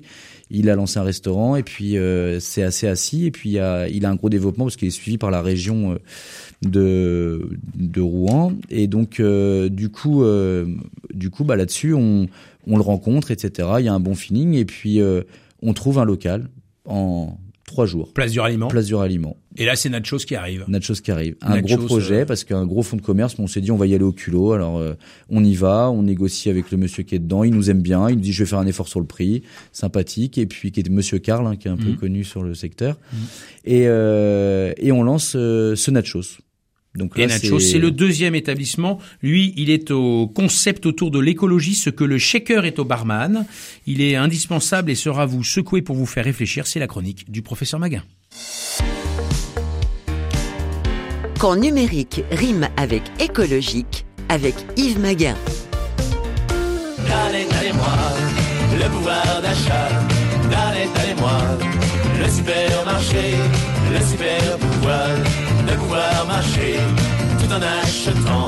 il 0.50 0.70
a 0.70 0.76
lancé 0.76 1.00
un 1.00 1.04
restaurant 1.04 1.56
et 1.56 1.64
puis 1.64 1.98
euh, 1.98 2.40
c'est 2.40 2.64
assez 2.64 2.88
assis 2.88 3.26
et 3.26 3.32
puis 3.32 3.52
il 3.52 3.60
a, 3.60 3.88
il 3.90 4.06
a 4.06 4.10
un 4.10 4.16
gros 4.16 4.30
développement 4.30 4.66
parce 4.66 4.76
qu'il 4.76 4.88
est 4.88 4.92
suivi 4.92 5.18
par 5.18 5.32
la 5.32 5.42
région 5.42 5.94
euh, 5.94 5.98
de 6.64 7.50
de 7.76 8.02
Rouen 8.02 8.54
et 8.70 8.88
donc 8.88 9.20
euh, 9.20 9.70
du 9.70 9.90
coup 9.90 10.24
euh, 10.24 10.66
du 11.14 11.30
coup 11.30 11.44
bah 11.44 11.56
là-dessus 11.56 11.94
on 11.94 12.28
on 12.66 12.78
le 12.78 12.84
rencontre 12.84 13.32
etc. 13.32 13.70
Il 13.80 13.86
y 13.86 13.88
a 13.88 13.94
un 13.94 14.00
bon 14.00 14.16
feeling 14.16 14.54
et 14.54 14.66
puis 14.66 15.00
euh, 15.00 15.24
on 15.62 15.74
trouve 15.74 16.00
un 16.00 16.06
local 16.06 16.50
en 16.86 17.38
trois 17.68 17.86
jours. 17.86 18.12
Place 18.14 18.32
du 18.32 18.40
ralliement. 18.40 18.70
Place 18.70 18.88
du 18.88 18.96
ralliement. 18.96 19.38
Et 19.58 19.66
là, 19.66 19.76
c'est 19.76 19.90
Nachos 19.90 20.18
qui 20.20 20.36
arrive. 20.36 20.64
Nachos 20.68 20.96
qui 20.96 21.12
arrive. 21.12 21.36
Un 21.42 21.56
Nachos, 21.62 21.76
gros 21.76 21.86
projet 21.86 22.22
euh, 22.22 22.26
parce 22.26 22.44
qu'un 22.44 22.66
gros 22.66 22.82
fonds 22.82 22.98
de 22.98 23.02
commerce, 23.04 23.38
mais 23.38 23.44
on 23.44 23.48
s'est 23.48 23.62
dit 23.62 23.70
on 23.72 23.76
va 23.78 23.86
y 23.86 23.94
aller 23.94 24.04
au 24.04 24.12
culot. 24.14 24.54
Alors 24.54 24.78
euh, 24.78 24.94
on 25.30 25.44
y 25.44 25.54
va, 25.54 25.92
on 25.92 26.02
négocie 26.04 26.50
avec 26.50 26.72
le 26.72 26.78
monsieur 26.78 27.04
qui 27.04 27.14
est 27.16 27.20
dedans. 27.20 27.44
Il 27.44 27.54
nous 27.54 27.70
aime 27.70 27.82
bien. 27.82 28.10
Il 28.10 28.16
nous 28.16 28.22
dit 28.22 28.32
je 28.34 28.44
vais 28.44 28.50
faire 28.50 28.60
un 28.60 28.66
effort 28.66 28.88
sur 28.88 29.00
le 29.00 29.06
prix, 29.06 29.44
sympathique. 29.74 30.38
Et 30.38 30.46
puis 30.48 30.72
qui 30.72 30.80
est 30.80 30.90
Monsieur 30.90 31.20
Karl, 31.20 31.46
hein, 31.46 31.56
qui 31.56 31.68
est 31.68 31.72
un 31.72 31.78
peu 31.78 31.90
Mhm. 31.90 31.98
connu 31.98 32.24
sur 32.24 32.42
le 32.42 32.56
secteur. 32.56 32.98
Et 33.66 33.84
euh, 33.88 34.74
et 34.78 34.92
on 34.92 35.04
lance 35.04 35.34
euh, 35.36 35.76
ce 35.76 35.92
Nachos. 35.92 36.40
Donc 36.98 37.18
là, 37.18 37.26
Et 37.26 37.60
c'est 37.60 37.80
le 37.80 37.92
deuxième 37.92 38.36
établissement. 38.36 39.00
Lui, 39.22 39.54
il 39.56 39.70
est 39.70 39.92
au 39.92 40.28
concept 40.28 40.86
autour 40.86 41.12
de 41.12 41.20
l'écologie, 41.20 41.76
ce 41.76 41.90
que 41.90 42.04
le 42.04 42.18
shaker 42.18 42.66
est 42.66 42.80
au 42.80 42.86
barman. 42.86 43.46
Il 43.86 44.02
est 44.02 44.16
indispensable 44.16 44.92
et 44.92 44.96
sera 44.96 45.26
vous 45.26 45.44
secouer 45.44 45.82
pour 45.82 45.96
vous 45.96 46.06
faire 46.06 46.26
réfléchir. 46.26 46.68
C'est 46.68 46.80
la 46.80 46.88
chronique 46.88 47.32
du 47.32 47.42
professeur 47.42 47.80
Maguin. 47.80 48.04
Quand 51.40 51.56
numérique 51.56 52.24
rime 52.32 52.68
avec 52.78 53.04
écologique, 53.20 54.06
avec 54.28 54.56
Yves 54.76 55.00
Maguin. 55.00 55.36
Le 58.80 58.90
pouvoir 58.90 59.42
d'achat. 59.42 60.08
Le 62.20 62.30
supermarché, 62.30 63.36
le 63.92 64.00
super 64.06 64.58
pouvoir 64.58 65.47
de 65.68 65.74
pouvoir 65.78 66.26
marcher 66.28 66.76
tout 67.40 67.52
en 67.52 67.62
achetant 67.62 68.48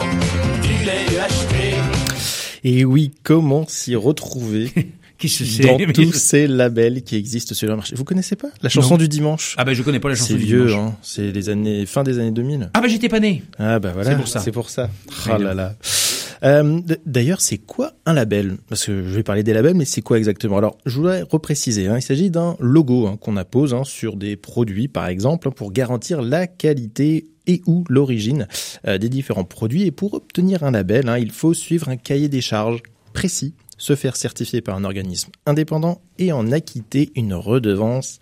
du 0.62 0.86
lait 0.86 1.06
UHT. 1.12 1.76
Et 2.64 2.86
oui, 2.86 3.12
comment 3.24 3.66
s'y 3.68 3.96
retrouver 3.96 4.72
Qui 5.18 5.28
se 5.28 5.62
dans 5.62 5.78
tous 5.92 6.14
ces 6.14 6.48
labels 6.48 7.04
qui 7.04 7.18
existent 7.18 7.54
sur 7.54 7.68
le 7.68 7.76
marché? 7.76 7.94
Vous 7.94 8.06
connaissez 8.06 8.38
pas 8.38 8.48
la 8.62 8.70
chanson 8.70 8.92
Non. 8.92 8.98
du 9.00 9.10
dimanche? 9.10 9.54
Ah 9.58 9.66
bah 9.66 9.74
je 9.74 9.84
connais 9.84 10.00
pas 10.00 10.08
la 10.08 10.16
chanson 10.16 10.30
C'est 10.30 10.40
du 10.40 10.46
vieux, 10.46 10.68
dimanche. 10.68 10.92
hein. 10.94 10.98
c'est 11.02 11.32
les 11.34 11.50
années 11.50 11.86
fin 11.86 12.04
des 12.04 12.20
années 12.20 12.32
2000. 12.32 12.70
Ah 12.74 12.80
bah 12.80 12.88
j'étais 12.88 13.10
pas 13.10 13.20
né. 13.20 13.44
Ah 13.58 13.80
bah 13.80 13.92
voilà, 13.94 14.12
C'est 14.12 14.16
pour 14.16 14.28
ça. 14.30 14.40
C'est 14.40 14.52
pour 14.54 14.70
ça. 14.70 14.90
Oh 15.28 15.38
là 15.38 15.54
là. 15.54 15.76
Euh, 16.44 16.82
D'ailleurs, 17.06 17.42
c'est 17.42 17.58
quoi 17.58 17.94
un 18.06 18.14
label? 18.14 18.58
Parce 18.68 18.86
que 18.86 19.04
je 19.04 19.16
vais 19.16 19.24
parler 19.24 19.44
des 19.44 19.54
labels, 19.54 19.76
mais 19.76 19.86
c'est 19.86 20.02
quoi 20.02 20.18
exactement? 20.18 20.58
Alors, 20.58 20.78
je 20.86 20.96
voudrais 20.98 21.22
repréciser. 21.22 21.88
Hein, 21.88 21.98
il 21.98 22.02
s'agit 22.02 22.30
d'un 22.30 22.56
logo 22.60 23.08
hein, 23.08 23.18
qu'on 23.18 23.38
appose 23.38 23.74
hein, 23.74 23.84
sur 23.84 24.16
des 24.16 24.36
produits, 24.36 24.88
par 24.88 25.08
exemple, 25.08 25.52
pour 25.52 25.72
garantir 25.72 26.22
la 26.22 26.48
qualité 26.48 27.28
et 27.48 27.62
ou 27.66 27.84
l'origine 27.90 28.48
euh, 28.88 28.98
des 28.98 29.10
différents 29.10 29.44
produits. 29.44 29.84
Et 29.84 29.92
pour 29.92 30.14
obtenir 30.14 30.64
un 30.64 30.72
label, 30.72 31.12
il 31.20 31.32
faut 31.32 31.54
suivre 31.54 31.90
un 31.90 31.98
cahier 31.98 32.30
des 32.30 32.42
charges 32.42 32.84
précis, 33.14 33.54
se 33.78 33.96
faire 33.96 34.16
certifier 34.16 34.62
par 34.62 34.76
un 34.76 34.84
organisme 34.84 35.32
indépendant 35.46 36.02
et 36.20 36.32
en 36.32 36.52
acquitter 36.52 37.12
une 37.16 37.34
redevance 37.34 38.20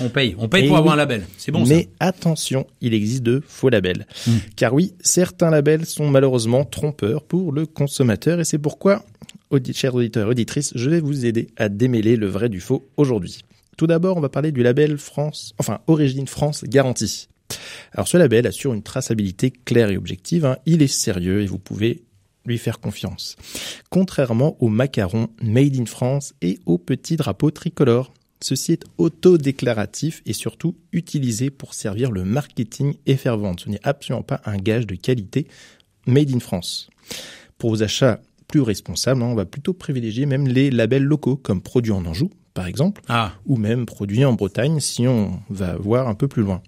On 0.00 0.08
paye, 0.08 0.34
on 0.38 0.48
paye 0.48 0.64
Et 0.64 0.68
pour 0.68 0.76
avoir 0.76 0.94
un 0.94 0.96
label. 0.96 1.26
C'est 1.38 1.52
bon 1.52 1.64
Mais 1.66 1.88
attention, 2.00 2.66
il 2.80 2.94
existe 2.94 3.22
de 3.22 3.42
faux 3.46 3.68
labels. 3.68 4.06
Hmm. 4.26 4.36
Car 4.56 4.74
oui, 4.74 4.94
certains 5.00 5.50
labels 5.50 5.86
sont 5.86 6.08
malheureusement 6.08 6.64
trompeurs 6.64 7.22
pour 7.22 7.52
le 7.52 7.66
consommateur 7.66 8.40
et 8.40 8.44
c'est 8.44 8.58
pourquoi, 8.58 9.04
audi- 9.50 9.72
chers 9.74 9.94
auditeurs 9.94 10.26
et 10.28 10.30
auditrices, 10.30 10.72
je 10.74 10.90
vais 10.90 11.00
vous 11.00 11.26
aider 11.26 11.48
à 11.56 11.68
démêler 11.68 12.16
le 12.16 12.26
vrai 12.26 12.48
du 12.48 12.60
faux 12.60 12.88
aujourd'hui. 12.96 13.42
Tout 13.76 13.86
d'abord, 13.86 14.16
on 14.16 14.20
va 14.20 14.28
parler 14.28 14.52
du 14.52 14.62
label 14.62 14.98
France, 14.98 15.54
enfin 15.58 15.80
Origine 15.86 16.26
France 16.26 16.64
Garantie. 16.64 17.28
Alors 17.92 18.06
ce 18.08 18.16
label 18.16 18.46
assure 18.46 18.74
une 18.74 18.82
traçabilité 18.82 19.50
claire 19.50 19.90
et 19.90 19.96
objective, 19.96 20.44
hein. 20.44 20.58
il 20.66 20.82
est 20.82 20.86
sérieux 20.86 21.42
et 21.42 21.46
vous 21.46 21.58
pouvez 21.58 22.02
lui 22.46 22.58
faire 22.58 22.80
confiance. 22.80 23.36
Contrairement 23.90 24.56
aux 24.60 24.68
macarons 24.68 25.28
made 25.42 25.78
in 25.78 25.86
France 25.86 26.34
et 26.42 26.58
aux 26.66 26.78
petits 26.78 27.16
drapeaux 27.16 27.50
tricolores. 27.50 28.12
Ceci 28.42 28.72
est 28.72 28.84
autodéclaratif 28.96 30.22
et 30.24 30.32
surtout 30.32 30.74
utilisé 30.92 31.50
pour 31.50 31.74
servir 31.74 32.10
le 32.10 32.24
marketing 32.24 32.94
et 33.06 33.16
faire 33.16 33.36
vendre. 33.36 33.60
Ce 33.60 33.68
n'est 33.68 33.80
absolument 33.82 34.22
pas 34.22 34.40
un 34.46 34.56
gage 34.56 34.86
de 34.86 34.94
qualité 34.94 35.46
made 36.06 36.34
in 36.34 36.40
France. 36.40 36.88
Pour 37.58 37.70
vos 37.70 37.82
achats 37.82 38.20
plus 38.48 38.62
responsables, 38.62 39.22
hein, 39.22 39.26
on 39.26 39.34
va 39.34 39.44
plutôt 39.44 39.74
privilégier 39.74 40.26
même 40.26 40.48
les 40.48 40.70
labels 40.70 41.04
locaux 41.04 41.36
comme 41.36 41.60
produits 41.60 41.92
en 41.92 42.04
Anjou, 42.06 42.30
par 42.54 42.66
exemple. 42.66 43.02
Ah, 43.08 43.32
ou 43.46 43.56
même 43.56 43.86
produits 43.86 44.24
en 44.24 44.32
Bretagne 44.32 44.80
si 44.80 45.06
on 45.06 45.40
va 45.50 45.76
voir 45.76 46.08
un 46.08 46.14
peu 46.14 46.26
plus 46.26 46.42
loin. 46.42 46.62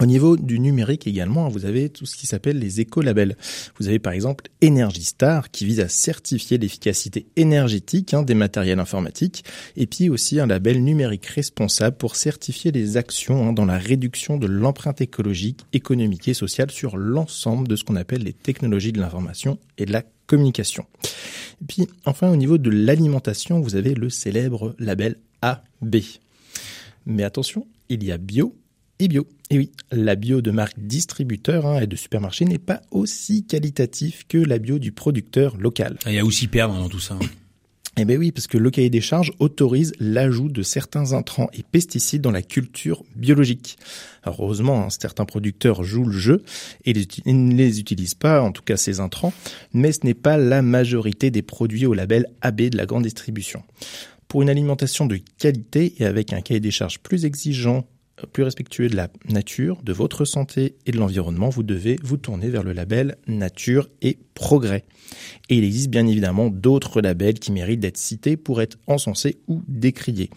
Au 0.00 0.06
niveau 0.06 0.38
du 0.38 0.58
numérique 0.58 1.06
également, 1.06 1.50
vous 1.50 1.66
avez 1.66 1.90
tout 1.90 2.06
ce 2.06 2.16
qui 2.16 2.26
s'appelle 2.26 2.58
les 2.58 2.80
écolabels. 2.80 3.36
Vous 3.78 3.86
avez 3.86 3.98
par 3.98 4.14
exemple 4.14 4.46
Energy 4.64 5.02
Star 5.02 5.50
qui 5.50 5.66
vise 5.66 5.80
à 5.80 5.88
certifier 5.88 6.56
l'efficacité 6.56 7.26
énergétique 7.36 8.14
hein, 8.14 8.22
des 8.22 8.34
matériels 8.34 8.80
informatiques 8.80 9.44
et 9.76 9.86
puis 9.86 10.08
aussi 10.08 10.40
un 10.40 10.46
label 10.46 10.82
numérique 10.82 11.26
responsable 11.26 11.98
pour 11.98 12.16
certifier 12.16 12.72
les 12.72 12.96
actions 12.96 13.50
hein, 13.50 13.52
dans 13.52 13.66
la 13.66 13.76
réduction 13.76 14.38
de 14.38 14.46
l'empreinte 14.46 15.02
écologique, 15.02 15.66
économique 15.74 16.28
et 16.28 16.34
sociale 16.34 16.70
sur 16.70 16.96
l'ensemble 16.96 17.68
de 17.68 17.76
ce 17.76 17.84
qu'on 17.84 17.96
appelle 17.96 18.22
les 18.22 18.32
technologies 18.32 18.92
de 18.92 19.00
l'information 19.00 19.58
et 19.76 19.84
de 19.84 19.92
la 19.92 20.02
communication. 20.26 20.86
Et 21.60 21.66
puis 21.68 21.88
enfin 22.06 22.30
au 22.30 22.36
niveau 22.36 22.56
de 22.56 22.70
l'alimentation, 22.70 23.60
vous 23.60 23.76
avez 23.76 23.92
le 23.92 24.08
célèbre 24.08 24.74
label 24.78 25.16
AB. 25.42 25.96
Mais 27.04 27.22
attention, 27.22 27.66
il 27.90 28.02
y 28.02 28.12
a 28.12 28.16
bio 28.16 28.56
et 28.98 29.08
bio. 29.08 29.26
Et 29.52 29.58
oui, 29.58 29.72
la 29.90 30.14
bio 30.14 30.40
de 30.42 30.52
marque 30.52 30.78
distributeur 30.78 31.66
hein, 31.66 31.80
et 31.80 31.86
de 31.88 31.96
supermarché 31.96 32.44
n'est 32.44 32.58
pas 32.58 32.82
aussi 32.92 33.44
qualitatif 33.44 34.24
que 34.28 34.38
la 34.38 34.58
bio 34.58 34.78
du 34.78 34.92
producteur 34.92 35.56
local. 35.56 35.96
Ah, 36.04 36.10
Il 36.10 36.14
y 36.14 36.18
a 36.20 36.24
aussi 36.24 36.46
perdre 36.46 36.74
dans 36.74 36.88
tout 36.88 37.00
ça. 37.00 37.14
hein. 37.14 37.18
Eh 37.96 38.04
bien 38.04 38.16
oui, 38.16 38.30
parce 38.30 38.46
que 38.46 38.56
le 38.56 38.70
cahier 38.70 38.88
des 38.88 39.00
charges 39.00 39.32
autorise 39.40 39.92
l'ajout 39.98 40.48
de 40.48 40.62
certains 40.62 41.12
intrants 41.12 41.50
et 41.52 41.64
pesticides 41.64 42.22
dans 42.22 42.30
la 42.30 42.40
culture 42.40 43.02
biologique. 43.16 43.76
Alors 44.22 44.40
heureusement, 44.44 44.84
hein, 44.84 44.90
certains 44.90 45.24
producteurs 45.24 45.82
jouent 45.82 46.06
le 46.06 46.16
jeu 46.16 46.42
et 46.84 46.92
les 46.92 47.06
ne 47.26 47.52
les 47.52 47.80
utilisent 47.80 48.14
pas, 48.14 48.40
en 48.42 48.52
tout 48.52 48.62
cas 48.62 48.76
ces 48.76 49.00
intrants, 49.00 49.34
mais 49.74 49.90
ce 49.90 50.06
n'est 50.06 50.14
pas 50.14 50.36
la 50.38 50.62
majorité 50.62 51.32
des 51.32 51.42
produits 51.42 51.84
au 51.84 51.92
label 51.92 52.26
AB 52.42 52.62
de 52.70 52.76
la 52.76 52.86
grande 52.86 53.02
distribution. 53.02 53.64
Pour 54.28 54.40
une 54.42 54.48
alimentation 54.48 55.04
de 55.06 55.18
qualité 55.38 55.94
et 55.98 56.06
avec 56.06 56.32
un 56.32 56.40
cahier 56.42 56.60
des 56.60 56.70
charges 56.70 57.00
plus 57.00 57.24
exigeant, 57.24 57.84
plus 58.26 58.42
respectueux 58.42 58.88
de 58.88 58.96
la 58.96 59.08
nature, 59.28 59.82
de 59.82 59.92
votre 59.92 60.24
santé 60.24 60.76
et 60.86 60.92
de 60.92 60.98
l'environnement, 60.98 61.48
vous 61.48 61.62
devez 61.62 61.96
vous 62.02 62.16
tourner 62.16 62.48
vers 62.48 62.62
le 62.62 62.72
label 62.72 63.16
Nature 63.26 63.88
et 64.02 64.18
Progrès. 64.34 64.84
Et 65.48 65.56
il 65.56 65.64
existe 65.64 65.90
bien 65.90 66.06
évidemment 66.06 66.48
d'autres 66.48 67.00
labels 67.00 67.38
qui 67.38 67.52
méritent 67.52 67.80
d'être 67.80 67.96
cités 67.96 68.36
pour 68.36 68.62
être 68.62 68.78
encensés 68.86 69.38
ou 69.48 69.62
décriés. 69.68 70.30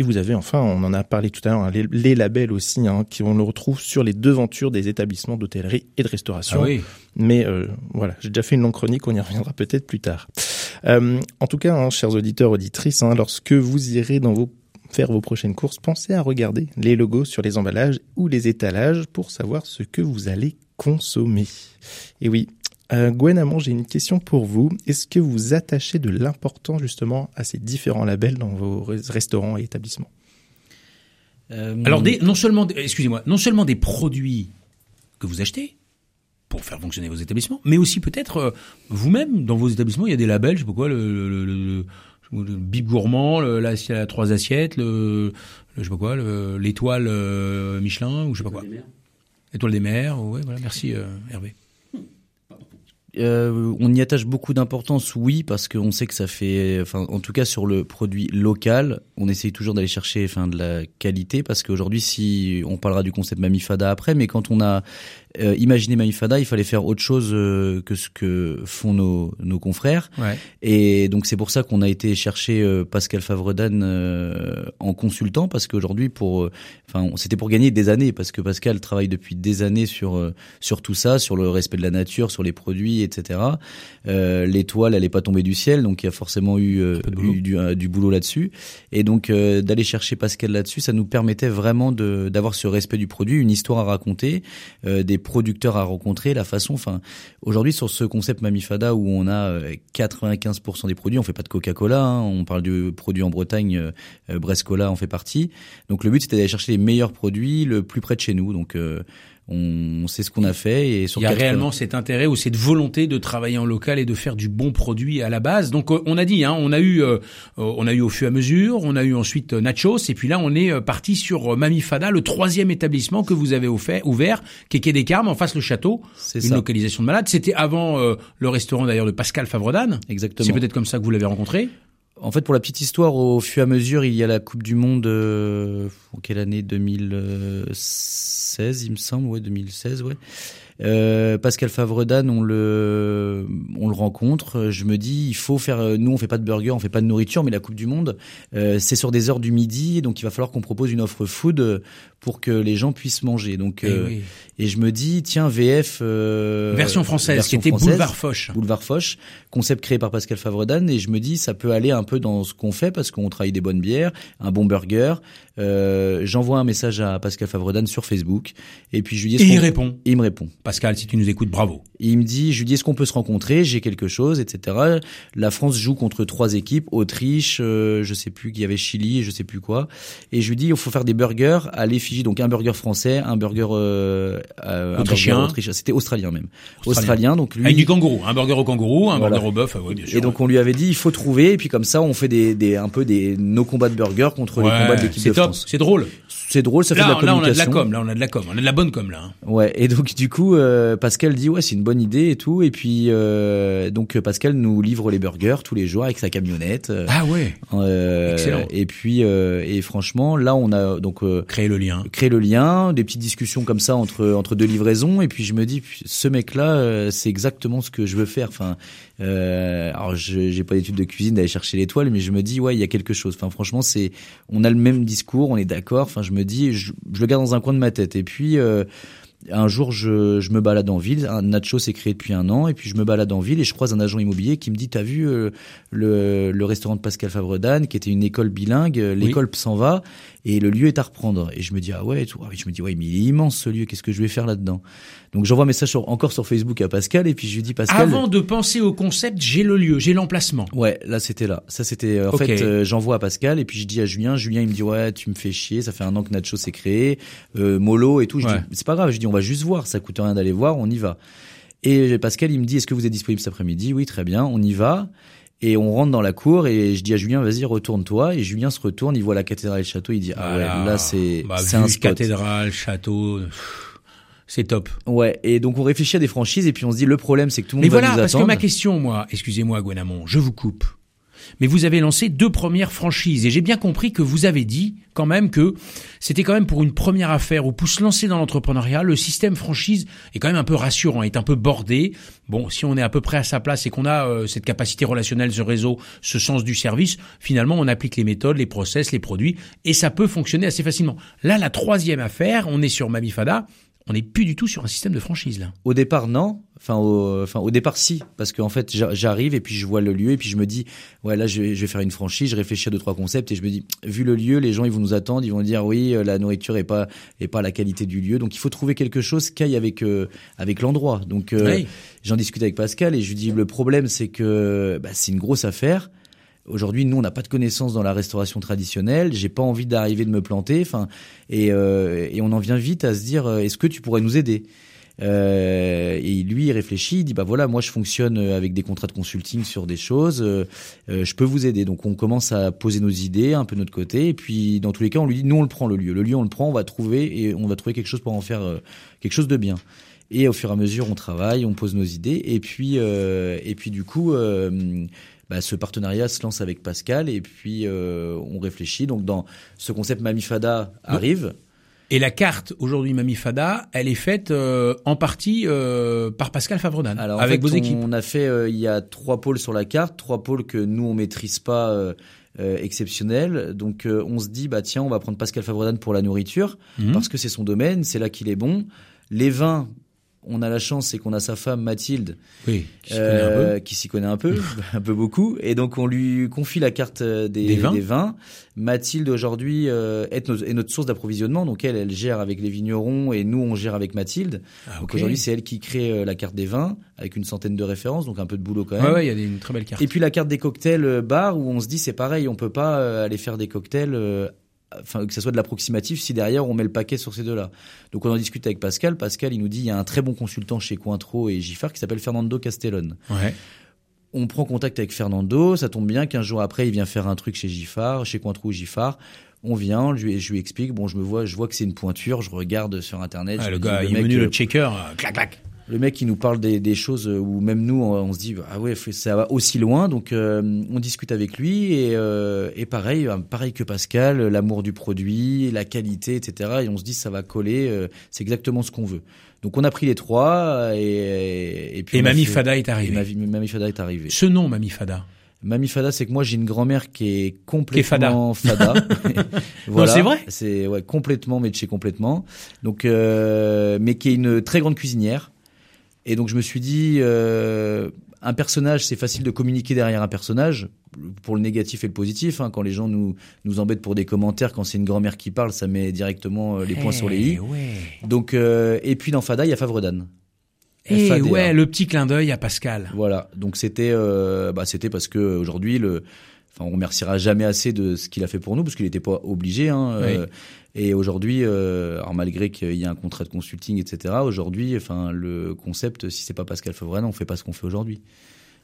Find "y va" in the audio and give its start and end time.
260.88-261.18, 264.62-265.08